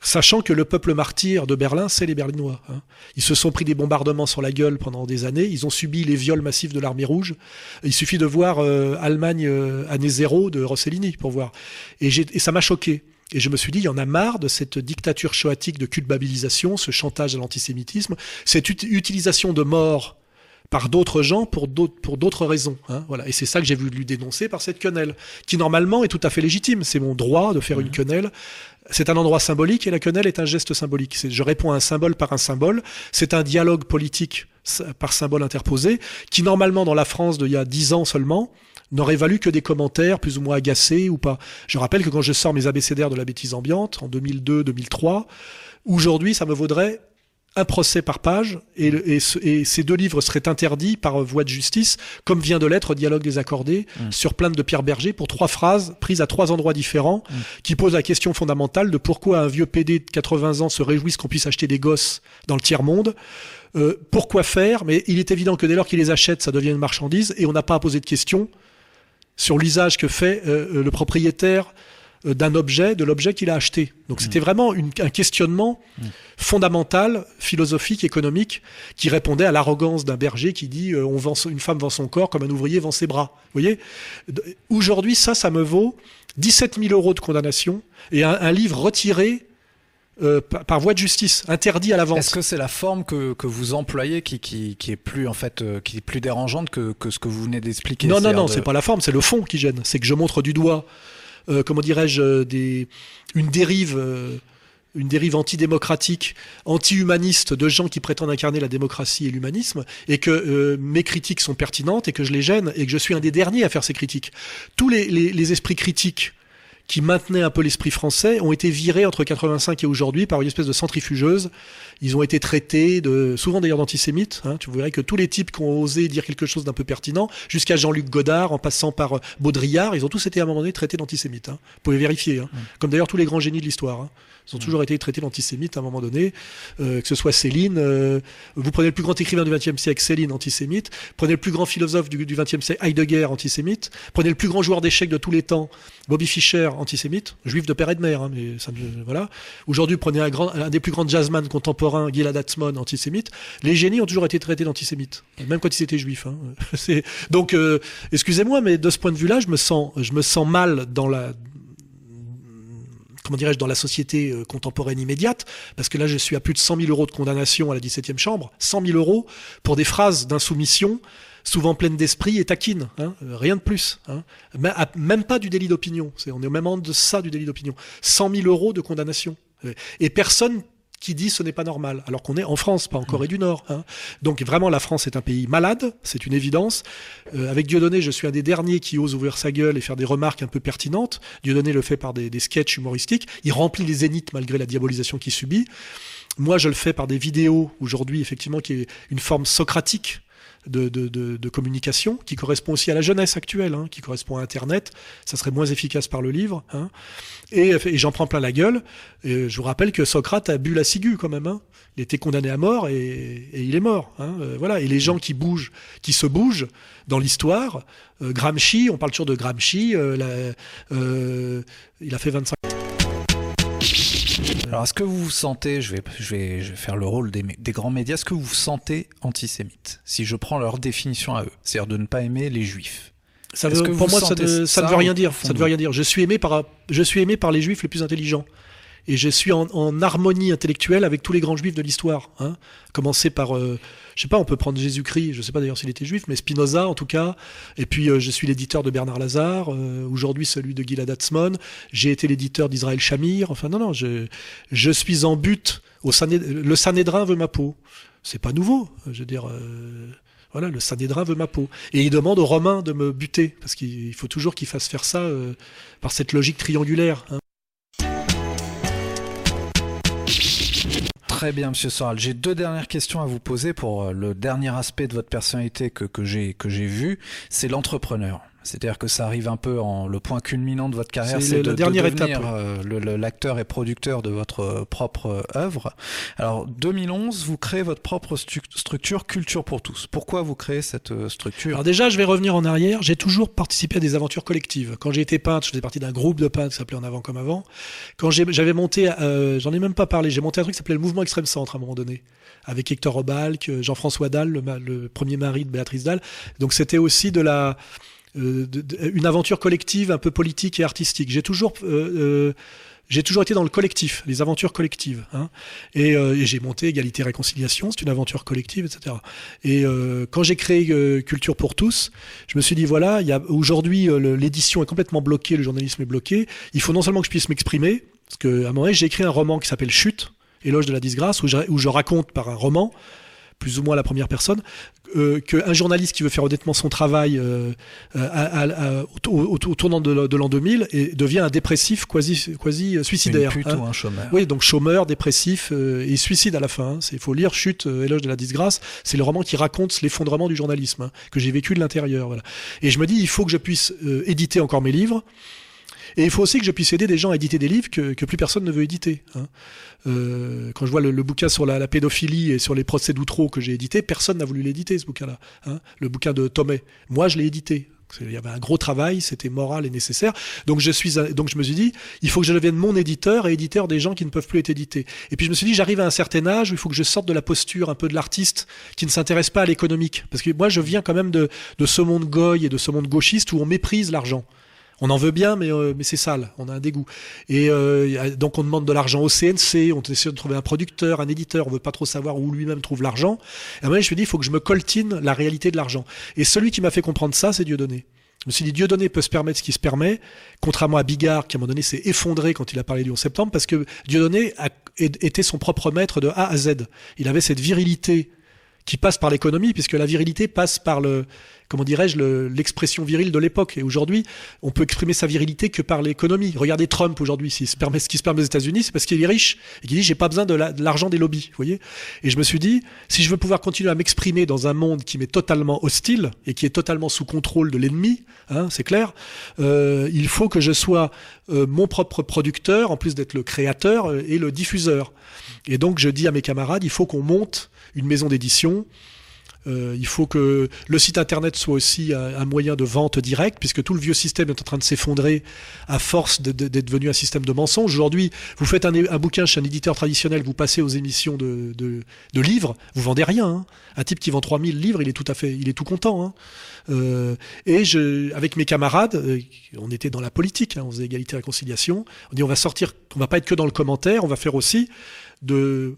[0.00, 2.60] sachant que le peuple martyr de Berlin, c'est les Berlinois.
[2.68, 2.82] hein.
[3.16, 5.44] Ils se sont pris des bombardements sur la gueule pendant des années.
[5.46, 7.34] Ils ont subi les viols massifs de l'armée rouge.
[7.82, 11.52] Il suffit de voir euh, Allemagne euh, année zéro de Rossellini pour voir.
[12.00, 13.02] Et, et ça m'a choqué.
[13.32, 15.86] Et je me suis dit, il y en a marre de cette dictature choatique de
[15.86, 20.17] culpabilisation, ce chantage à l'antisémitisme, cette ut- utilisation de mort
[20.70, 22.76] par d'autres gens pour d'autres pour d'autres raisons.
[22.88, 23.26] hein, voilà.
[23.26, 25.14] Et c'est ça que j'ai voulu dénoncer par cette quenelle,
[25.46, 26.84] qui normalement est tout à fait légitime.
[26.84, 28.30] C'est mon droit de faire une quenelle.
[28.90, 31.14] C'est un endroit symbolique et la quenelle est un geste symbolique.
[31.16, 32.82] C'est- Je réponds à un symbole par un symbole.
[33.12, 34.46] C'est un dialogue politique
[34.98, 35.98] par symbole interposé,
[36.30, 38.52] qui normalement dans la France d'il y a dix ans seulement
[38.92, 41.38] n'aurait valu que des commentaires plus ou moins agacés ou pas.
[41.66, 45.26] Je rappelle que quand je sors mes abécédaires de la bêtise ambiante en 2002-2003,
[45.86, 47.00] aujourd'hui ça me vaudrait
[47.56, 51.22] un procès par page et, le- et ce- et ces deux livres seraient interdits par
[51.24, 55.26] voie de justice, comme vient de l'être Dialogue désaccordé sur plainte de Pierre Berger pour
[55.26, 57.24] trois phrases prises à trois endroits différents
[57.64, 61.16] qui posent la question fondamentale de pourquoi un vieux PD de 80 ans se réjouisse
[61.16, 63.16] qu'on puisse acheter des gosses dans le tiers-monde.
[63.76, 64.84] Euh, pourquoi faire?
[64.84, 67.44] Mais il est évident que dès lors qu'il les achète, ça devient une marchandise et
[67.46, 68.48] on n'a pas à poser de questions
[69.36, 71.72] sur l'usage que fait euh, le propriétaire euh,
[72.34, 73.92] d'un objet, de l'objet qu'il a acheté.
[74.08, 75.80] Donc c'était vraiment une- un questionnement
[76.36, 78.62] fondamental, philosophique, économique,
[78.96, 81.90] qui répondait à l'arrogance d'un berger qui dit euh, on vend son- une femme vend
[81.90, 83.32] son corps comme un ouvrier vend ses bras.
[83.52, 83.78] Vous voyez?
[84.70, 85.96] Aujourd'hui, ça, ça me vaut
[86.36, 89.44] 17 000 euros de condamnation et un, un livre retiré
[90.22, 92.18] euh, par, par voie de justice, interdit à la vente.
[92.18, 95.32] Est-ce que c'est la forme que, que vous employez qui, qui, qui est plus en
[95.32, 98.08] fait euh, qui est plus dérangeante que, que ce que vous venez d'expliquer?
[98.08, 99.80] Non, non, non, de- c'est pas la forme, c'est le fond qui gêne.
[99.84, 100.84] C'est que je montre du doigt,
[101.48, 102.84] euh, comment dirais-je, euh,
[103.34, 104.36] une dérive, euh,
[104.94, 106.34] une dérive antidémocratique,
[106.64, 111.54] anti-humaniste de gens qui prétendent incarner la démocratie et l'humanisme, et que mes critiques sont
[111.54, 113.84] pertinentes et que je les gêne et que je suis un des derniers à faire
[113.84, 114.32] ces critiques.
[114.76, 116.32] Tous les, les, les esprits critiques
[116.88, 120.48] qui maintenaient un peu l'esprit français ont été virés entre 85 et aujourd'hui par une
[120.48, 121.50] espèce de centrifugeuse.
[122.00, 124.42] Ils ont été traités de, souvent d'ailleurs d'antisémites.
[124.44, 124.56] Hein.
[124.58, 127.28] Tu verrais que tous les types qui ont osé dire quelque chose d'un peu pertinent,
[127.48, 130.60] jusqu'à Jean-Luc Godard, en passant par euh, Baudrillard, ils ont tous été à un moment
[130.60, 131.48] donné traités d'antisémites.
[131.48, 131.58] Hein.
[131.74, 132.38] Vous pouvez vérifier.
[132.38, 132.48] Hein.
[132.78, 134.08] Comme d'ailleurs tous les grands génies de l'histoire.
[134.50, 136.32] Ils ont toujours été traités d'antisémites à un moment donné.
[136.80, 138.20] Euh, que ce soit Céline, euh,
[138.56, 140.90] vous prenez le plus grand écrivain du XXe siècle, Céline, antisémite.
[141.16, 143.90] Prenez le plus grand philosophe du XXe siècle, Heidegger, antisémite.
[144.14, 145.68] Prenez le plus grand joueur d'échecs de tous les temps,
[146.08, 148.72] Bobby Fischer, antisémite, juif de père et de mère, hein, mais ça
[149.04, 149.28] voilà.
[149.66, 153.30] Aujourd'hui, prenez un, grand, un des plus grands jazzman contemporains, Gilad Atzmon, antisémite.
[153.62, 156.26] Les génies ont toujours été traités d'antisémites, même quand ils étaient juifs.
[156.26, 156.36] Hein.
[156.74, 157.78] C'est- Donc, euh,
[158.12, 161.08] excusez-moi, mais de ce point de vue-là, je me sens, je me sens mal dans
[161.08, 161.32] la
[163.28, 165.44] comment dirais-je, dans la société euh, contemporaine immédiate,
[165.76, 167.80] parce que là, je suis à plus de 100 000 euros de condamnation à la
[167.80, 169.26] 17e chambre, 100 000 euros
[169.62, 171.00] pour des phrases d'insoumission,
[171.44, 174.00] souvent pleines d'esprit et taquines, hein, euh, rien de plus.
[174.08, 174.24] Hein.
[174.96, 177.74] Même- pas du délit d'opinion, on est au même en deçà du délit d'opinion.
[178.00, 179.36] 100 000 euros de condamnation.
[179.64, 180.62] Euh, Et personne
[181.00, 183.38] qui dit ce n'est pas normal, alors qu'on est en France, pas en Corée du
[183.38, 183.64] Nord.
[183.68, 183.84] hein.
[184.22, 186.82] Donc vraiment, la France est un pays malade, c'est une évidence.
[187.34, 189.96] Euh, avec Dieudonné, je suis un des derniers qui ose ouvrir sa gueule et faire
[189.96, 191.20] des remarques un peu pertinentes.
[191.42, 193.28] Dieudonné le fait par des, des sketchs humoristiques.
[193.44, 195.66] Il remplit les zéniths malgré la diabolisation qu'il subit.
[196.36, 200.20] Moi, je le fais par des vidéos aujourd'hui, effectivement, qui est une forme socratique
[200.68, 204.92] de, communication, qui correspond aussi à la jeunesse actuelle, hein, qui correspond à Internet.
[205.24, 206.62] Ça serait moins efficace par le livre.
[206.72, 206.90] Hein.
[207.50, 208.82] Et, j'en prends plein la gueule.
[209.24, 211.46] Je vous rappelle que Socrate a bu la ciguë quand même.
[211.46, 211.60] Hein.
[211.98, 214.12] Il était condamné à mort et, il est mort.
[214.20, 214.36] Hein.
[214.40, 214.80] Euh, voilà.
[214.80, 216.68] Et les gens qui bougent, qui se bougent
[217.08, 217.84] dans l'histoire,
[218.22, 220.44] euh, Gramsci, on parle toujours de Gramsci, euh,
[222.00, 222.67] il a fait 25
[224.68, 227.30] Alors, est-ce que vous vous sentez, je vais, je vais, je vais faire le rôle
[227.30, 231.34] des, des grands médias, est-ce que vous vous sentez antisémite Si je prends leur définition
[231.36, 233.12] à eux, c'est-à-dire de ne pas aimer les juifs?
[233.54, 235.32] Ça veut- que pour moi, ça ne, ça ne ça veut rien dire.
[235.42, 235.92] Ça ne veut rien dire.
[235.92, 238.44] Je suis aimé par, je suis aimé par les juifs les plus intelligents.
[239.10, 242.28] Et je suis en, en harmonie intellectuelle avec tous les grands juifs de l'histoire.
[242.40, 242.56] Hein.
[242.92, 243.78] Commencer par, euh,
[244.18, 246.34] je sais pas, on peut prendre Jésus-Christ, je sais pas d'ailleurs s'il était juif, mais
[246.34, 247.36] Spinoza en tout cas.
[247.76, 251.52] Et puis euh, je suis l'éditeur de Bernard Lazare, euh, aujourd'hui celui de Gilad Atzmon.
[251.92, 253.52] J'ai été l'éditeur d'Israël Shamir.
[253.52, 254.26] Enfin non, non, je,
[254.72, 255.82] je suis en but.
[256.02, 257.76] Au le Sanhédrin veut ma peau.
[258.24, 258.88] C'est pas nouveau.
[259.08, 259.48] Je veux dire.
[259.48, 260.08] euh,
[260.50, 261.68] voilà, le Sanhédrin veut ma peau.
[261.92, 265.04] Et il demande aux Romains de me buter, parce qu'il faut toujours qu'ils fassent faire
[265.04, 265.30] ça
[266.00, 267.24] par cette logique triangulaire.
[267.30, 267.38] hein.
[271.38, 272.18] Très bien, Monsieur Soral.
[272.18, 275.88] J'ai deux dernières questions à vous poser pour euh, le dernier aspect de votre personnalité
[275.88, 278.40] que, que j'ai que j'ai vu, c'est l'entrepreneur.
[278.68, 281.70] C'est-à-dire que ça arrive un peu en le point culminant de votre carrière, C'est de,
[281.70, 285.94] la dernière de devenir étape, euh, l'acteur et producteur de votre euh, propre euh, œuvre.
[286.36, 290.06] Alors 2011, vous créez votre propre stu- structure Culture pour tous.
[290.06, 291.70] Pourquoi vous créez cette structure?
[291.72, 293.02] Alors déjà, je vais revenir en arrière.
[293.02, 294.96] J'ai toujours participé à des aventures collectives.
[295.00, 297.20] Quand j'ai été peintre, je faisais partie d'un groupe de peintres qui s'appelait En avant
[297.20, 297.64] comme avant.
[298.18, 300.78] Quand j'ai- j'avais monté, euh, j'en ai même pas parlé, j'ai monté un truc qui
[300.78, 302.22] s'appelait le Mouvement Extrême Centre à un moment donné,
[302.64, 306.20] avec Hector Obalk, Jean-François Dalle, le, le premier mari de Béatrice Dalle.
[306.58, 307.76] Donc c'était aussi de la
[308.34, 311.30] de- une aventure collective un peu politique et artistique.
[311.30, 312.54] J'ai toujours euh,
[313.14, 315.24] euh, toujours été dans le collectif, les aventures collectives.
[315.32, 315.48] Hein.
[315.94, 319.16] Et, euh, j'ai monté Égalité Réconciliation, c'est une aventure collective, etc.
[319.64, 322.10] Et euh, quand j'ai créé euh, Culture pour tous,
[322.46, 325.62] je me suis dit voilà, il y a aujourd'hui euh, l'édition est complètement bloquée, le
[325.62, 326.46] journalisme est bloqué.
[326.74, 329.24] Il faut non seulement que je puisse m'exprimer, parce qu'à un moment donné, j'ai écrit
[329.24, 330.32] un roman qui s'appelle Chute,
[330.64, 331.48] Éloge de la disgrâce, où
[331.78, 332.92] je raconte par un roman
[333.58, 334.62] plus ou moins à la première personne,
[335.16, 337.72] euh, qu'un journaliste qui veut faire honnêtement son travail euh,
[338.14, 342.54] euh, à- à- à- au, tournant de, de l'an 2000 et devient un dépressif quasi,
[342.62, 343.50] quasi suicidaire.
[343.52, 343.82] pute hein.
[343.88, 346.84] un chômeur Oui, donc chômeur, dépressif euh, et suicide à la fin.
[346.94, 346.98] hein.
[347.00, 348.80] C'est- Il faut lire Chute, euh, éloge de la disgrâce.
[349.02, 352.26] C'est le roman qui raconte l'effondrement du journalisme hein, que j'ai vécu de l'intérieur.
[352.28, 352.42] Voilà.
[352.82, 355.24] Et je me dis, il faut que je puisse euh, éditer encore mes livres.
[356.18, 358.12] Et il faut aussi que je puisse aider des gens à éditer des livres que,
[358.12, 359.22] plus personne ne veut éditer.
[359.36, 359.46] hein.
[360.08, 363.60] Euh, quand je vois le, bouquin sur la, pédophilie et sur les procès d'Outreau que
[363.60, 365.38] j'ai édité, personne n'a voulu l'éditer, ce bouquin-là.
[365.66, 365.78] hein.
[366.00, 366.82] Le bouquin de Tomé.
[367.08, 367.88] Moi, je l'ai édité.
[368.20, 370.32] Il y avait un gros travail, c'était moral et nécessaire.
[370.66, 371.92] Donc je me suis dit,
[372.22, 374.58] il faut que je devienne mon éditeur et éditeur des gens qui ne peuvent plus
[374.58, 375.04] être édités.
[375.30, 376.94] Et puis je me suis dit, j'arrive à un certain âge où il faut que
[376.94, 378.66] je sorte de la posture un peu de l'artiste
[378.96, 380.24] qui ne s'intéresse pas à l'économique.
[380.30, 381.48] Parce que moi, je viens quand même de
[381.84, 384.44] ce monde goy et de ce monde gauchiste où on méprise l'argent.
[385.00, 387.04] On en veut bien, mais, euh, mais c'est sale, on a un dégoût.
[387.48, 391.20] Et euh, donc on demande de l'argent au CNC, on essaie de trouver un producteur,
[391.20, 393.38] un éditeur, on veut pas trop savoir où lui-même trouve l'argent.
[393.80, 395.70] Et à un moment, je me dis, il faut que je me coltine la réalité
[395.70, 396.04] de l'argent.
[396.36, 398.06] Et celui qui m'a fait comprendre ça, c'est Dieudonné.
[398.42, 400.20] Je me suis dit, Dieudonné peut se permettre ce qui se permet,
[400.60, 403.10] contrairement à Bigard, qui à un moment donné s'est effondré quand il a parlé du
[403.10, 404.68] 11 septembre, parce que Dieudonné a,
[404.98, 406.86] était son propre maître de A à Z.
[407.18, 408.30] Il avait cette virilité
[408.84, 411.26] qui passe par l'économie, puisque la virilité passe par le,
[411.68, 413.76] comment dirais-je, le- l'expression virile de l'époque.
[413.76, 414.24] Et aujourd'hui,
[414.62, 416.52] on peut exprimer sa virilité que par l'économie.
[416.56, 417.76] Regardez Trump aujourd'hui, ce qui se
[418.22, 420.54] permet aux États-Unis, c'est parce qu'il est riche et qu'il dit j'ai pas besoin de
[420.54, 421.48] l'argent des lobbies.
[421.50, 421.80] Vous voyez
[422.22, 425.04] Et je me suis dit, si je veux pouvoir continuer à m'exprimer dans un monde
[425.04, 429.12] qui m'est totalement hostile et qui est totalement sous contrôle de l'ennemi, hein, c'est clair,
[429.60, 431.10] euh, il faut que je sois
[431.50, 435.12] euh, mon propre producteur, en plus d'être le créateur euh, et le diffuseur.
[435.66, 438.86] Et donc je dis à mes camarades, il faut qu'on monte une maison d'édition.
[439.66, 443.82] Euh, il faut que le site internet soit aussi un, moyen de vente directe, puisque
[443.82, 445.42] tout le vieux système est en train de s'effondrer
[445.88, 447.92] à force d'être devenu un système de mensonges.
[447.92, 451.74] Aujourd'hui, vous faites un, un bouquin chez un éditeur traditionnel, vous passez aux émissions de,
[452.34, 453.46] livres, vous vendez rien.
[453.46, 453.66] hein.
[453.96, 456.24] Un type qui vend 3000 livres, il est tout à fait, il est tout content.
[456.24, 456.34] hein.
[456.90, 457.36] Euh,
[457.66, 457.82] et
[458.34, 459.40] avec mes camarades, euh,
[459.76, 462.04] on était dans la politique, hein, on faisait égalité et réconciliation.
[462.32, 464.36] On dit on va sortir, on va pas être que dans le commentaire, on va
[464.36, 464.88] faire aussi
[465.42, 465.96] de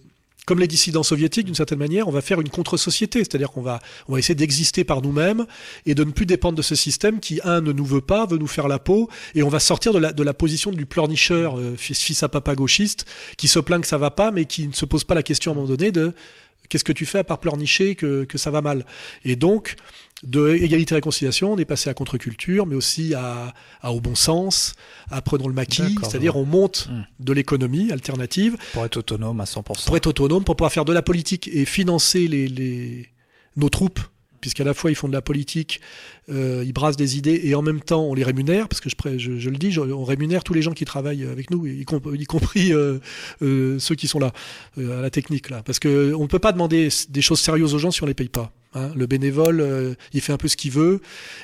[0.50, 3.78] comme les dissidents soviétiques, d'une certaine manière, on va faire une contre-société, c'est-à-dire qu'on va,
[4.08, 5.46] on va essayer d'exister par nous-mêmes
[5.86, 8.36] et de ne plus dépendre de ce système qui, un, ne nous veut pas, veut
[8.36, 12.00] nous faire la peau, et on va sortir de la, position du pleurnicheur, euh, fils,
[12.00, 14.84] fils à papa gauchiste, qui se plaint que ça va pas, mais qui ne se
[14.86, 16.14] pose pas la question à un moment donné de
[16.70, 18.86] qu'est-ce que tu fais à part pleurnicher que, que ça va mal?
[19.26, 19.76] Et donc,
[20.22, 23.52] de égalité et réconciliation, on est passé à contre-culture, mais aussi à,
[23.82, 24.74] à au bon sens,
[25.10, 27.02] à prenons le maquis, c'est-à-dire on monte Hmm.
[27.18, 29.84] de l'économie alternative Pour être autonome à 100%.
[29.86, 33.08] pour être autonome, pour pouvoir faire de la politique et financer les, les,
[33.56, 34.00] nos troupes
[34.40, 35.80] puisqu'à la fois ils font de la politique,
[36.30, 39.18] euh, ils brassent des idées et en même temps on les rémunère, parce que je,
[39.18, 42.08] je, je le dis, on rémunère tous les gens qui travaillent avec nous, y, comp
[42.12, 42.98] y compris euh,
[43.42, 44.32] euh, ceux qui sont là,
[44.78, 47.74] euh, à la technique là, parce que on ne peut pas demander des choses sérieuses
[47.74, 48.52] aux gens si on les paye pas.
[48.74, 48.92] Hein.
[48.94, 51.00] Le bénévole, euh, il fait un peu ce qu'il veut.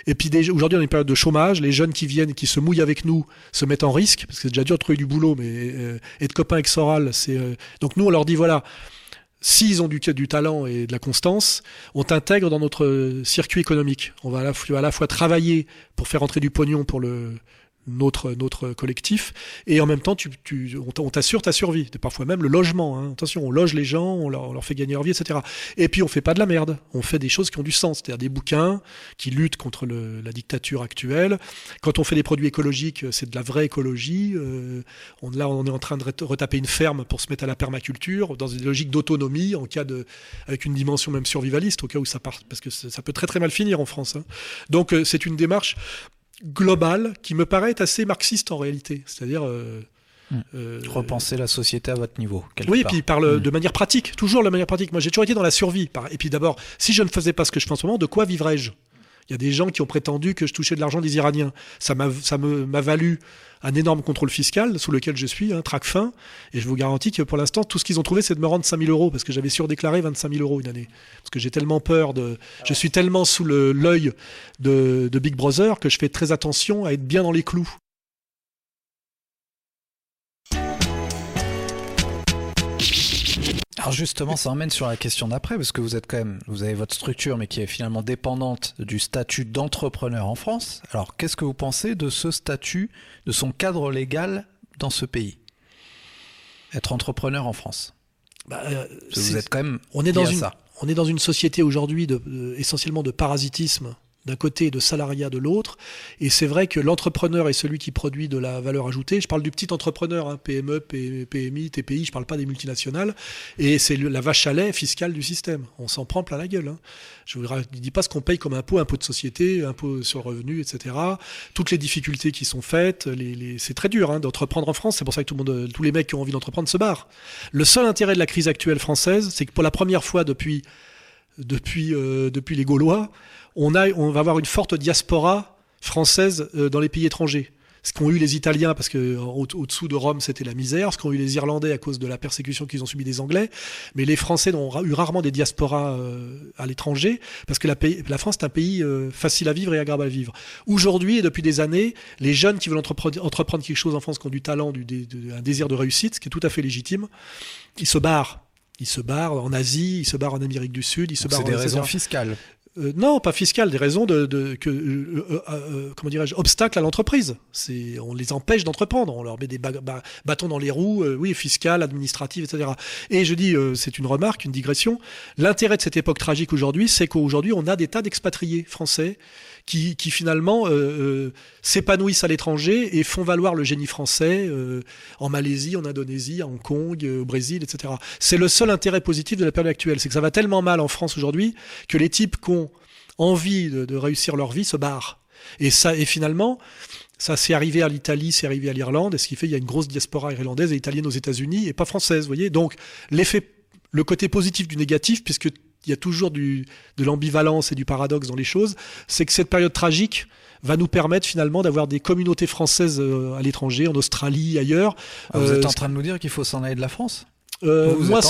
[0.06, 1.60] Et puis aujourd'hui, on est une période de chômage.
[1.60, 4.42] Les jeunes qui viennent, qui se mouillent avec nous, se mettent en risque parce que
[4.42, 5.74] c'est déjà dur de trouver du boulot, mais
[6.20, 7.38] être copain avec Soral, c'est
[7.80, 8.62] donc nous on leur dit voilà
[9.40, 11.62] s'ils ont du, talent et de la constance,
[11.94, 14.12] on t'intègre dans notre circuit économique.
[14.24, 17.34] On va à la, à la fois travailler pour faire entrer du pognon pour le,
[17.86, 19.32] notre, notre collectif,
[19.66, 21.90] et en même temps, tu, tu, on t'assure ta survie.
[22.00, 22.98] Parfois même le logement.
[22.98, 23.12] Hein.
[23.12, 25.40] Attention, on loge les gens, on leur, on leur, fait gagner leur vie, etc.
[25.76, 26.78] Et puis on fait pas de la merde.
[26.94, 28.80] On fait des choses qui ont du sens, c'est-à-dire des bouquins
[29.16, 31.38] qui luttent contre le, la dictature actuelle.
[31.80, 34.32] Quand on fait des produits écologiques, c'est de la vraie écologie.
[34.34, 34.82] Euh,
[35.22, 37.56] on, là, on est en train de retaper une ferme pour se mettre à la
[37.56, 40.06] permaculture dans une logique d'autonomie, en cas de,
[40.46, 43.26] avec une dimension même survivaliste, au cas où ça part, parce que ça peut très
[43.26, 44.16] très mal finir en France.
[44.16, 44.24] Hein.
[44.70, 45.76] Donc euh, c'est une démarche
[46.44, 49.02] globale qui me paraît assez marxiste en réalité.
[49.06, 49.44] C'est-à-dire.
[49.44, 49.82] Euh,
[50.30, 50.36] mmh.
[50.54, 52.44] euh, Repenser la société à votre niveau.
[52.60, 52.76] Oui, part.
[52.76, 53.40] et puis il parle mmh.
[53.40, 54.92] de manière pratique, toujours de manière pratique.
[54.92, 55.90] Moi, j'ai toujours été dans la survie.
[56.10, 57.98] Et puis d'abord, si je ne faisais pas ce que je fais en ce moment,
[57.98, 58.72] de quoi vivrais-je?
[59.28, 61.52] Il y a des gens qui ont prétendu que je touchais de l'argent des Iraniens.
[61.78, 62.08] Ça m'a
[62.80, 63.18] valu
[63.62, 66.12] un énorme contrôle fiscal sous lequel je suis, un trac fin.
[66.52, 68.46] Et je vous garantis que pour l'instant, tout ce qu'ils ont trouvé, c'est de me
[68.46, 70.88] rendre 5000 euros parce que j'avais surdéclaré 25 000 euros une année.
[71.18, 72.38] Parce que j'ai tellement peur de.
[72.64, 74.12] Je suis tellement sous l'œil
[74.60, 77.68] de, de Big Brother que je fais très attention à être bien dans les clous.
[83.86, 86.64] Alors justement, ça emmène sur la question d'après, parce que vous êtes quand même, vous
[86.64, 90.82] avez votre structure, mais qui est finalement dépendante du statut d'entrepreneur en France.
[90.90, 92.90] Alors, qu'est-ce que vous pensez de ce statut,
[93.26, 94.48] de son cadre légal
[94.80, 95.38] dans ce pays?
[96.74, 97.94] Être entrepreneur en France?
[98.48, 99.78] Bah, euh, vous êtes quand même.
[99.94, 100.54] On est dans une, ça.
[100.82, 103.94] on est dans une société aujourd'hui de, de, essentiellement de parasitisme
[104.26, 105.78] d'un côté et de salariat de l'autre.
[106.20, 109.20] Et c'est vrai que l'entrepreneur est celui qui produit de la valeur ajoutée.
[109.20, 113.14] Je parle du petit entrepreneur, hein, PME, PMI, TPI, je parle pas des multinationales.
[113.58, 115.64] Et c'est la vache à lait fiscale du système.
[115.78, 116.68] On s'en prend plein la gueule.
[116.68, 116.78] Hein.
[117.24, 120.60] Je ne dis pas ce qu'on paye comme impôt, impôt de société, impôt sur revenu,
[120.60, 120.94] etc.
[121.54, 123.58] Toutes les difficultés qui sont faites, les, les...
[123.58, 124.96] c'est très dur hein, d'entreprendre en France.
[124.98, 126.76] C'est pour ça que tout le monde, tous les mecs qui ont envie d'entreprendre se
[126.76, 127.08] barrent.
[127.52, 130.62] Le seul intérêt de la crise actuelle française, c'est que pour la première fois depuis
[131.38, 133.10] depuis euh, depuis les Gaulois,
[133.54, 137.52] on, a, on va avoir une forte diaspora française euh, dans les pays étrangers.
[137.82, 140.92] Ce qu'ont eu les Italiens, parce que au-dessous de Rome, c'était la misère.
[140.92, 143.48] Ce qu'ont eu les Irlandais à cause de la persécution qu'ils ont subi des Anglais.
[143.94, 147.76] Mais les Français ont eu rarement des diasporas euh, à l'étranger, parce que la,
[148.08, 150.32] la France est un pays euh, facile à vivre et agréable à vivre.
[150.66, 154.26] Aujourd'hui, et depuis des années, les jeunes qui veulent entreprendre, quelque chose en France, qui
[154.26, 156.62] ont du talent, du, du, un désir de réussite, ce qui est tout à fait
[156.62, 157.06] légitime,
[157.78, 158.45] ils se barrent.
[158.78, 161.40] Ils se barrent en Asie, ils se barrent en Amérique du Sud, ils se barrent.
[161.40, 162.36] C'est des raisons fiscales.
[162.78, 166.82] Euh, non, pas fiscales, des raisons de, de que euh, euh, comment dirais-je, obstacles à
[166.82, 167.36] l'entreprise.
[167.52, 171.04] C'est, on les empêche d'entreprendre, on leur met des ba ba bâtons dans les roues,
[171.04, 172.70] oui, fiscales, administratives, etc.
[173.10, 175.00] Et je dis, c'est une remarque, une digression.
[175.38, 179.18] L'intérêt de cette époque tragique aujourd'hui, c'est qu'aujourd'hui, on a des tas d'expatriés français
[179.66, 184.48] qui, qui finalement euh, s'épanouissent à l'étranger et font valoir le génie français
[185.18, 187.94] en Malaisie, en Indonésie, à Hong Kong, au Brésil, etc.
[188.20, 190.80] C'est le seul intérêt positif de la période actuelle, c'est que ça va tellement mal
[190.80, 191.54] en France aujourd'hui
[191.88, 192.70] que les types qui ont
[193.18, 195.20] envie de, de, réussir leur vie se barrent.
[195.58, 196.58] Et ça, et finalement,
[197.18, 199.54] ça s'est arrivé à l'Italie, c'est arrivé à l'Irlande, et ce qui fait qu'il y
[199.54, 202.50] a une grosse diaspora irlandaise et italienne aux États-Unis et pas française, vous voyez.
[202.50, 202.74] Donc
[203.10, 203.42] l'effet,
[203.90, 205.48] le côté positif du négatif, puisque
[205.86, 208.74] il y a toujours du, de l'ambivalence et du paradoxe dans les choses,
[209.06, 210.26] c'est que cette période tragique
[210.62, 214.96] va nous permettre finalement d'avoir des communautés françaises à l'étranger, en Australie, ailleurs.
[215.32, 216.88] Ah, vous euh, êtes en train de nous dire qu'il faut s'en aller de la
[216.88, 217.26] France?
[217.62, 218.20] Euh, vous moi,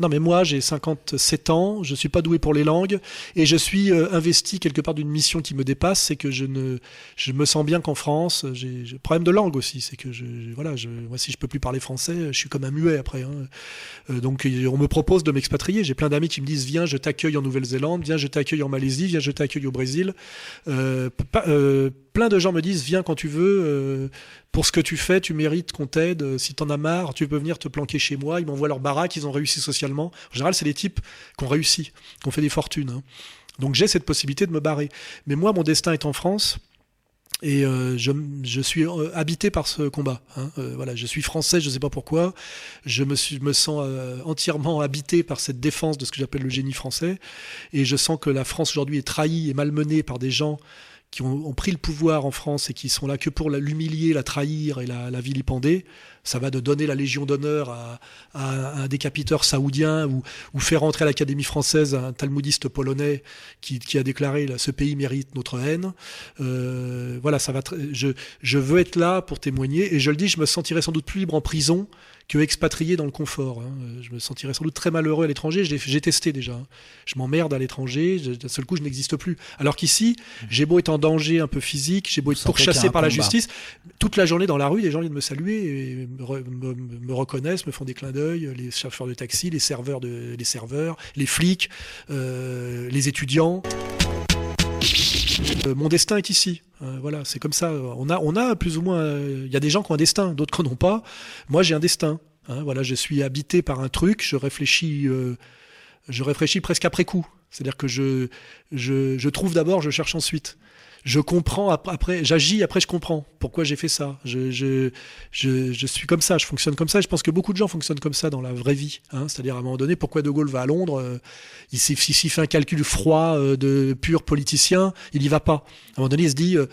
[0.00, 2.98] non mais moi j'ai 57 ans, je suis pas doué pour les langues
[3.34, 6.44] et je suis euh, investi quelque part d'une mission qui me dépasse, c'est que je
[6.44, 6.78] ne,
[7.16, 8.44] je me sens bien qu'en France.
[8.52, 10.24] J'ai problème de langue aussi, c'est que je,
[10.54, 13.22] voilà, je, moi si je peux plus parler français, je suis comme un muet après.
[13.22, 13.48] Hein.
[14.10, 15.82] Euh, donc on me propose de m'expatrier.
[15.82, 18.68] J'ai plein d'amis qui me disent viens, je t'accueille en Nouvelle-Zélande, viens, je t'accueille en
[18.68, 20.14] Malaisie, viens, je t'accueille au Brésil.
[22.14, 23.60] Plein de gens me disent viens quand tu veux.
[23.62, 24.08] Euh,
[24.52, 26.38] pour ce que tu fais, tu mérites qu'on t'aide.
[26.38, 28.40] Si t'en as marre, tu peux venir te planquer chez moi.
[28.40, 30.06] Ils m'envoient leur baraque, ils ont réussi socialement.
[30.30, 31.00] En général, c'est les types
[31.36, 31.92] qui ont réussi,
[32.22, 32.90] qui ont fait des fortunes.
[32.90, 33.02] Hein.
[33.58, 34.88] Donc j'ai cette possibilité de me barrer.
[35.26, 36.58] Mais moi, mon destin est en France.
[37.42, 38.12] Et euh, je,
[38.42, 40.22] je, suis euh, habité par ce combat.
[40.36, 40.50] Hein.
[40.58, 42.32] Euh, voilà, je suis français, je ne sais pas pourquoi.
[42.86, 46.42] Je me, suis, me sens euh, entièrement habité par cette défense de ce que j'appelle
[46.42, 47.18] le génie français.
[47.72, 50.58] Et je sens que la France aujourd'hui est trahie et malmenée par des gens
[51.14, 54.24] qui ont, pris le pouvoir en France et qui sont là que pour l'humilier, la
[54.24, 55.84] trahir et la, vilipender.
[56.24, 58.00] Ça va de donner la Légion d'honneur à,
[58.34, 63.22] un décapiteur saoudien ou, faire entrer à l'Académie française un talmudiste polonais
[63.60, 65.92] qui, qui, a déclaré ce pays mérite notre haine.
[66.40, 67.60] Euh, voilà, ça va.
[67.92, 68.08] Je,
[68.42, 71.06] je veux être là pour témoigner et je le dis, je me sentirais sans doute
[71.06, 71.86] plus libre en prison
[72.28, 73.60] que expatrié dans le confort.
[73.60, 73.72] Hein.
[74.00, 75.64] Je me sentirais sans doute très malheureux à l'étranger.
[75.64, 76.52] J'ai testé déjà.
[76.52, 76.66] Hein.
[77.06, 78.18] Je m'emmerde à l'étranger.
[78.18, 79.36] D'un seul coup, je n'existe plus.
[79.58, 80.16] Alors qu'ici,
[80.50, 83.48] j'ai beau être en danger un peu physique, j'ai beau être pourchassé par la justice,
[83.98, 87.72] toute la journée dans la rue, les gens viennent me saluer, et me, reconnaissent, me
[87.72, 88.50] font des clins d'œil.
[88.56, 91.70] Les chauffeurs de taxi, les serveurs, de, les serveurs, les flics,
[92.10, 93.62] euh, les étudiants.
[95.66, 96.62] Euh, mon destin est ici.
[96.82, 97.72] Euh, voilà, c'est comme ça.
[97.72, 99.18] On a, on a plus ou moins.
[99.18, 101.02] Il y a des gens qui ont un destin, d'autres qui n'en ont pas.
[101.48, 102.20] Moi, j'ai un destin.
[102.48, 102.62] Hein.
[102.62, 104.22] voilà, je suis habité par un truc.
[104.22, 105.36] Je réfléchis, euh,
[106.08, 107.26] je réfléchis presque après coup.
[107.50, 108.28] C'est-à-dire que je,
[108.72, 110.58] je, je trouve d'abord, je cherche ensuite
[111.04, 114.18] je comprends après, j'agis après je comprends pourquoi j'ai fait ça.
[114.24, 114.90] Je, je,
[115.30, 117.02] je, je, suis comme ça, je fonctionne comme ça.
[117.02, 119.00] je pense que beaucoup de gens fonctionnent comme ça dans la vraie vie.
[119.12, 119.28] Hein.
[119.28, 121.18] C'est-à-dire à un moment donné, pourquoi De Gaulle va à Londres euh,
[121.72, 125.52] Il s'il fait un calcul froid euh, de pur politicien, il y va pas.
[125.52, 125.62] À un
[125.98, 126.66] moment donné, il se dit, euh,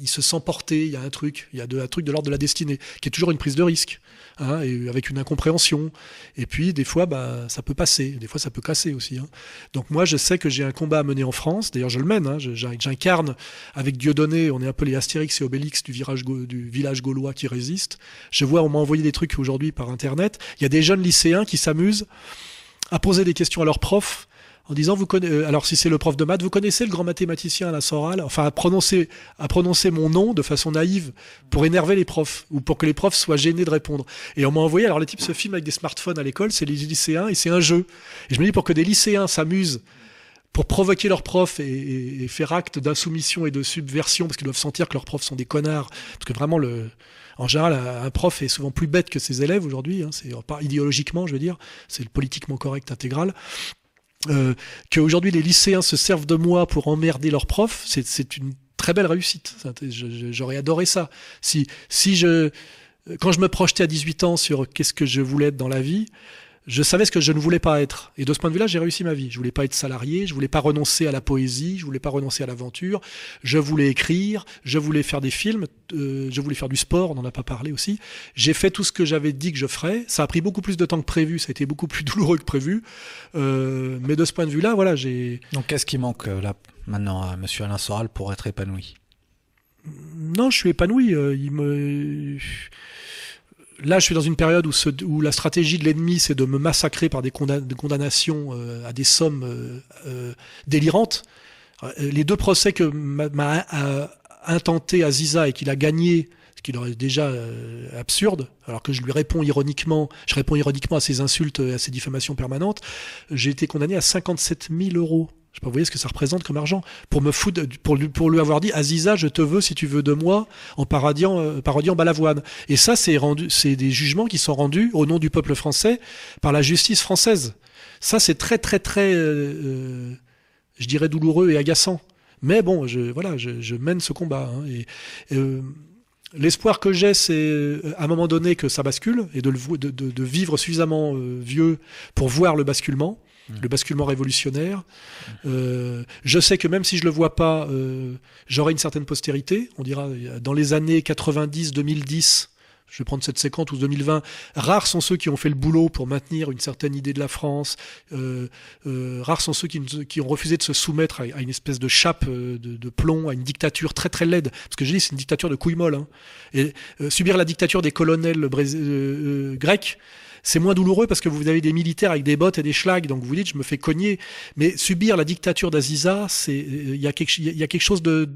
[0.00, 0.86] il se sent porté.
[0.86, 2.38] Il y a un truc, il y a de, un truc de l'ordre de la
[2.38, 4.00] destinée, qui est toujours une prise de risque.
[4.40, 5.90] Hein, et avec une incompréhension.
[6.38, 9.18] Et puis des fois, bah, ça peut passer, des fois ça peut casser aussi.
[9.18, 9.28] Hein.
[9.74, 11.70] Donc moi, je sais que j'ai un combat à mener en France.
[11.70, 12.26] D'ailleurs, je le mène.
[12.26, 13.36] Hein, J'incarne
[13.74, 17.34] avec Dieudonné, on est un peu les Astérix et Obélix du, virage, du village gaulois
[17.34, 17.98] qui résiste.
[18.30, 20.38] Je vois, on m'a envoyé des trucs aujourd'hui par Internet.
[20.58, 22.06] Il y a des jeunes lycéens qui s'amusent
[22.90, 24.26] à poser des questions à leurs profs
[24.68, 26.90] en disant vous connaissez, euh, alors si c'est le prof de maths, vous connaissez le
[26.90, 29.08] grand mathématicien à la Soral, enfin à prononcer,
[29.38, 31.12] à prononcer mon nom de façon naïve
[31.50, 34.06] pour énerver les profs ou pour que les profs soient gênés de répondre.
[34.36, 36.66] Et on m'a envoyé, alors les types se filment avec des smartphones à l'école, c'est
[36.66, 37.86] les lycéens et c'est un jeu.
[38.30, 39.82] Et je me dis pour que des lycéens s'amusent
[40.52, 44.88] pour provoquer leurs profs et, faire acte d'insoumission et de subversion parce qu'ils doivent sentir
[44.88, 46.90] que leurs profs sont des connards, parce que vraiment le
[47.38, 50.02] en général, un prof est souvent plus bête que ses élèves aujourd'hui.
[50.02, 51.56] Hein, c'est pas idéologiquement, je veux dire,
[51.88, 53.32] c'est le politiquement correct intégral
[54.28, 54.54] euh,
[54.90, 59.06] qu'aujourd'hui les lycéens se servent de moi pour emmerder leurs profs, c'est une très belle
[59.06, 59.56] réussite.
[60.30, 61.10] J'aurais adoré ça.
[61.40, 62.50] Si, si je,
[63.20, 65.80] quand je me projetais à 18 ans sur qu'est-ce que je voulais être dans la
[65.80, 66.06] vie,
[66.70, 68.12] je savais ce que je ne voulais pas être.
[68.16, 69.28] Et de ce point de vue-là, j'ai réussi ma vie.
[69.28, 72.10] Je voulais pas être salarié, je voulais pas renoncer à la poésie, je voulais pas
[72.10, 73.00] renoncer à l'aventure,
[73.42, 77.14] je voulais écrire, je voulais faire des films, euh, je voulais faire du sport, on
[77.14, 77.98] n'en a pas parlé aussi.
[78.36, 80.04] J'ai fait tout ce que j'avais dit que je ferais.
[80.06, 82.38] Ça a pris beaucoup plus de temps que prévu, ça a été beaucoup plus douloureux
[82.38, 82.84] que prévu.
[83.34, 85.40] Euh, mais de ce point de vue-là, voilà, j'ai...
[85.52, 86.54] Donc qu'est-ce qui manque euh, là
[86.86, 88.94] maintenant à Monsieur Alain Soral pour être épanoui?
[90.14, 91.08] Non, je suis épanoui.
[91.08, 92.38] il me
[93.84, 97.08] là, je suis dans une période où, la stratégie de l'ennemi, c'est de me massacrer
[97.08, 100.32] par des, condamnations euh, à des sommes euh, euh,
[100.66, 101.22] délirantes.
[101.98, 103.64] Les deux procès que m'a
[104.44, 107.32] intenté Aziza et qu'il a gagné, ce qui leur est déjà
[107.98, 111.90] absurde, alors que je lui réponds ironiquement, je réponds ironiquement à ses insultes, à ses
[111.90, 112.82] diffamations permanentes,
[113.30, 116.08] j'ai été condamné à 57 000 euros je sais pas, vous voyez ce que ça
[116.08, 119.42] représente comme argent pour me foutre, pour lui, pour lui avoir dit, Aziza, je te
[119.42, 120.46] veux si tu veux de moi,
[120.76, 122.42] en parodiant, euh, parodiant Balavoine.
[122.68, 126.00] Et ça, c'est rendu, c'est des jugements qui sont rendus au nom du peuple français
[126.40, 127.54] par la justice française.
[128.00, 130.14] Ça, c'est très, très, très, euh, euh,
[130.78, 132.00] je dirais douloureux et agaçant.
[132.42, 134.50] Mais bon, je, voilà, je, je mène ce combat.
[134.54, 134.86] Hein, et,
[135.34, 135.60] euh,
[136.32, 139.90] L'espoir que j'ai, c'est à un moment donné que ça bascule et de, le, de,
[139.90, 141.78] de, de vivre suffisamment vieux
[142.14, 143.18] pour voir le basculement
[143.62, 144.82] le basculement révolutionnaire.
[145.46, 148.14] Euh, je sais que même si je le vois pas, euh,
[148.46, 149.70] j'aurai une certaine postérité.
[149.78, 150.08] On dira
[150.40, 152.50] dans les années 90, 2010.
[152.88, 154.20] Je vais prendre cette séquence ou 2020.
[154.56, 157.28] Rares sont ceux qui ont fait le boulot pour maintenir une certaine idée de la
[157.28, 157.76] France.
[158.12, 158.48] Euh,
[159.22, 162.90] rares sont ceux qui, ont refusé de se soumettre à, une espèce de chape de,
[162.90, 164.50] plomb, à une dictature très très laide.
[164.50, 165.94] Parce que je dis, c'est une dictature de couilles molles.
[165.94, 166.08] Hein.
[166.52, 166.74] Et
[167.10, 168.48] subir la dictature des colonels
[169.56, 169.96] grecs,
[170.42, 173.06] c'est moins douloureux parce que vous avez des militaires avec des bottes et des schlags,
[173.06, 174.18] donc vous dites je me fais cogner.
[174.56, 178.02] Mais subir la dictature d'Aziza, c'est il y a quelque il y a quelque chose
[178.02, 178.28] de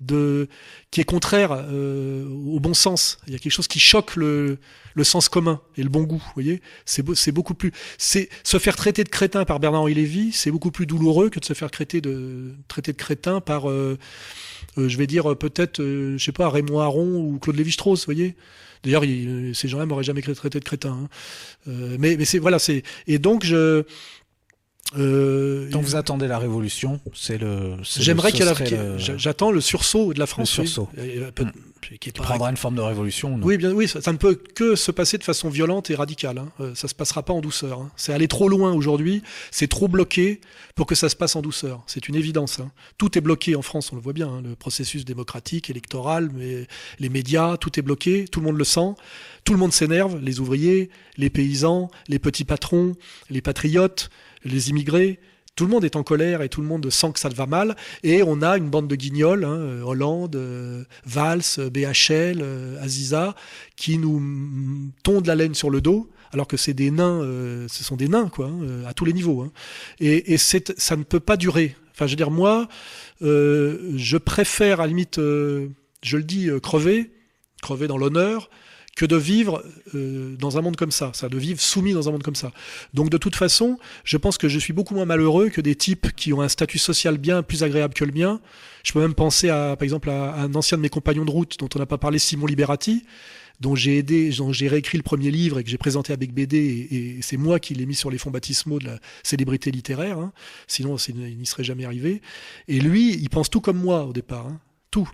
[0.00, 0.48] de
[0.90, 3.18] qui est contraire euh, au bon sens.
[3.26, 4.58] Il y a quelque chose qui choque le,
[4.94, 6.22] le sens commun et le bon goût.
[6.24, 10.32] Vous voyez, c'est c'est beaucoup plus c'est se faire traiter de crétin par Bernard-Henri Lévy,
[10.32, 13.98] c'est beaucoup plus douloureux que de se faire traiter de traiter de crétin par euh,
[14.78, 18.00] euh, je vais dire peut-être je sais pas Raymond Aron ou Claude Lévi-Strauss.
[18.00, 18.36] Vous voyez.
[18.82, 19.02] D'ailleurs,
[19.54, 20.98] ces gens-là m'auraient jamais traité de crétin.
[21.04, 21.08] Hein.
[21.68, 23.84] Euh, mais, mais c'est voilà, c'est et donc je.
[24.98, 27.76] Euh, donc vous attendez la révolution, c'est le.
[27.82, 28.52] J'aimerais qu'elle.
[28.98, 30.58] J'attends le sursaut de la France.
[30.58, 30.88] Le sursaut.
[30.98, 31.30] Euh,
[32.00, 33.36] qui prendra une forme de révolution.
[33.38, 35.94] non Oui, bien, oui, ça, ça ne peut que se passer de façon violente et
[35.94, 36.38] radicale.
[36.38, 36.48] Hein.
[36.60, 37.80] Euh, ça se passera pas en douceur.
[37.80, 37.90] hein.
[37.96, 39.22] C'est aller trop loin aujourd'hui.
[39.50, 40.40] C'est trop bloqué
[40.74, 41.82] pour que ça se passe en douceur.
[41.86, 42.60] C'est une évidence.
[42.60, 42.70] hein.
[42.98, 44.28] Tout est bloqué en France, on le voit bien.
[44.28, 44.42] hein.
[44.42, 46.66] Le processus démocratique, électoral, mais
[46.98, 48.26] les médias, tout est bloqué.
[48.26, 48.94] Tout le monde le sent.
[49.44, 50.18] Tout le monde s'énerve.
[50.20, 52.94] Les ouvriers, les paysans, les petits patrons,
[53.30, 54.10] les patriotes,
[54.44, 55.18] les immigrés.
[55.60, 57.76] Tout le monde est en colère et tout le monde sent que ça va mal.
[58.02, 63.34] Et on a une bande de guignols, hein, Hollande, euh, Valls, euh, BHL, euh, Aziza,
[63.76, 67.84] qui nous tondent la laine sur le dos, alors que c'est des nains, euh, ce
[67.84, 69.42] sont des nains, quoi, hein, à tous les niveaux.
[69.42, 69.52] hein.
[70.00, 71.76] Et, ça ne peut pas durer.
[71.92, 72.66] Enfin, je veux dire, moi,
[73.20, 77.10] je préfère, à la limite, je le dis, crever,
[77.60, 78.48] crever dans l'honneur,
[79.00, 79.64] que de vivre
[79.94, 82.52] euh, dans un monde comme ça, ça, de vivre soumis dans un monde comme ça.
[82.92, 86.14] Donc de toute façon, je pense que je suis beaucoup moins malheureux que des types
[86.14, 88.42] qui ont un statut social bien plus agréable que le mien.
[88.82, 91.58] Je peux même penser à, par exemple, à un ancien de mes compagnons de route
[91.58, 93.06] dont on n'a pas parlé, Simon Liberati,
[93.58, 96.58] dont j'ai aidé, dont j'ai réécrit le premier livre et que j'ai présenté avec BD,
[96.90, 100.18] et, c'est moi qui l'ai mis sur les fonds baptismaux de la célébrité littéraire.
[100.18, 100.30] hein.
[100.66, 102.20] Sinon, il n'y serait jamais arrivé.
[102.68, 104.60] Et lui, il pense tout comme moi au départ, hein.
[104.90, 105.08] tout.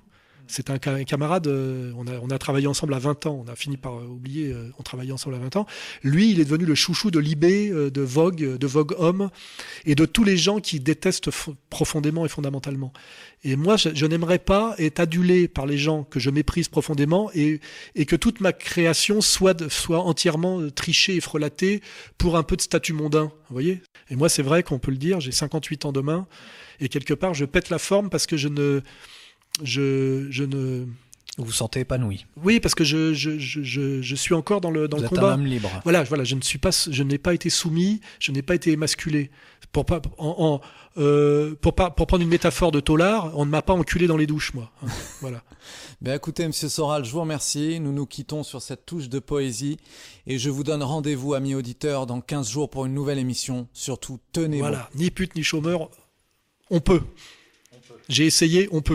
[0.49, 3.77] C'est un ca- camarade, euh, on, a, travaillé ensemble à 20 ans, on a fini
[3.77, 5.67] par euh, oublier, euh, on travaillait ensemble à 20 ans.
[6.03, 9.31] Lui, il est devenu le chouchou de Libé, de Vogue, de Vogue Homme,
[9.85, 11.31] et de tous les gens qui détestent
[11.71, 12.93] profondément et fondamentalement.
[13.45, 17.61] Et moi, je, n'aimerais pas être adulé par les gens que je méprise profondément et,
[18.07, 21.83] que toute ma création soit, soit entièrement trichée et frelatée
[22.19, 23.33] pour un peu de statut mondain.
[23.49, 23.83] Vous voyez?
[24.11, 26.27] Et moi, c'est vrai qu'on peut le dire, j'ai 58 ans demain,
[26.81, 28.81] et quelque part, je pète la forme parce que je ne...
[29.63, 30.85] Je, je ne...
[31.39, 32.25] Vous vous sentez épanoui.
[32.43, 35.07] Oui, parce que je, je, je, je, je suis encore dans le, dans Vous le
[35.07, 35.33] êtes combat.
[35.33, 35.71] un homme libre.
[35.85, 38.73] Voilà, voilà, je ne suis pas, je n'ai pas été soumis, je n'ai pas été
[38.73, 39.31] émasculé.
[39.71, 40.61] Pour pas, en, en,
[40.99, 44.17] euh, pour pas, pour prendre une métaphore de Tollard, on ne m'a pas enculé dans
[44.17, 44.73] les douches, moi.
[44.83, 44.87] Hein,
[45.21, 45.43] voilà.
[46.01, 47.81] Ben écoutez, Monsieur Soral, je vous remercie.
[47.81, 49.77] Nous nous quittons sur cette touche de poésie
[50.27, 53.69] et je vous donne rendez-vous, amis auditeurs, dans 15 jours pour une nouvelle émission.
[53.75, 54.69] Surtout, tenez bon.
[54.69, 55.91] Voilà, ni pute ni chômeur,
[56.71, 57.03] on peut.
[58.09, 58.95] J'ai essayé, on peut.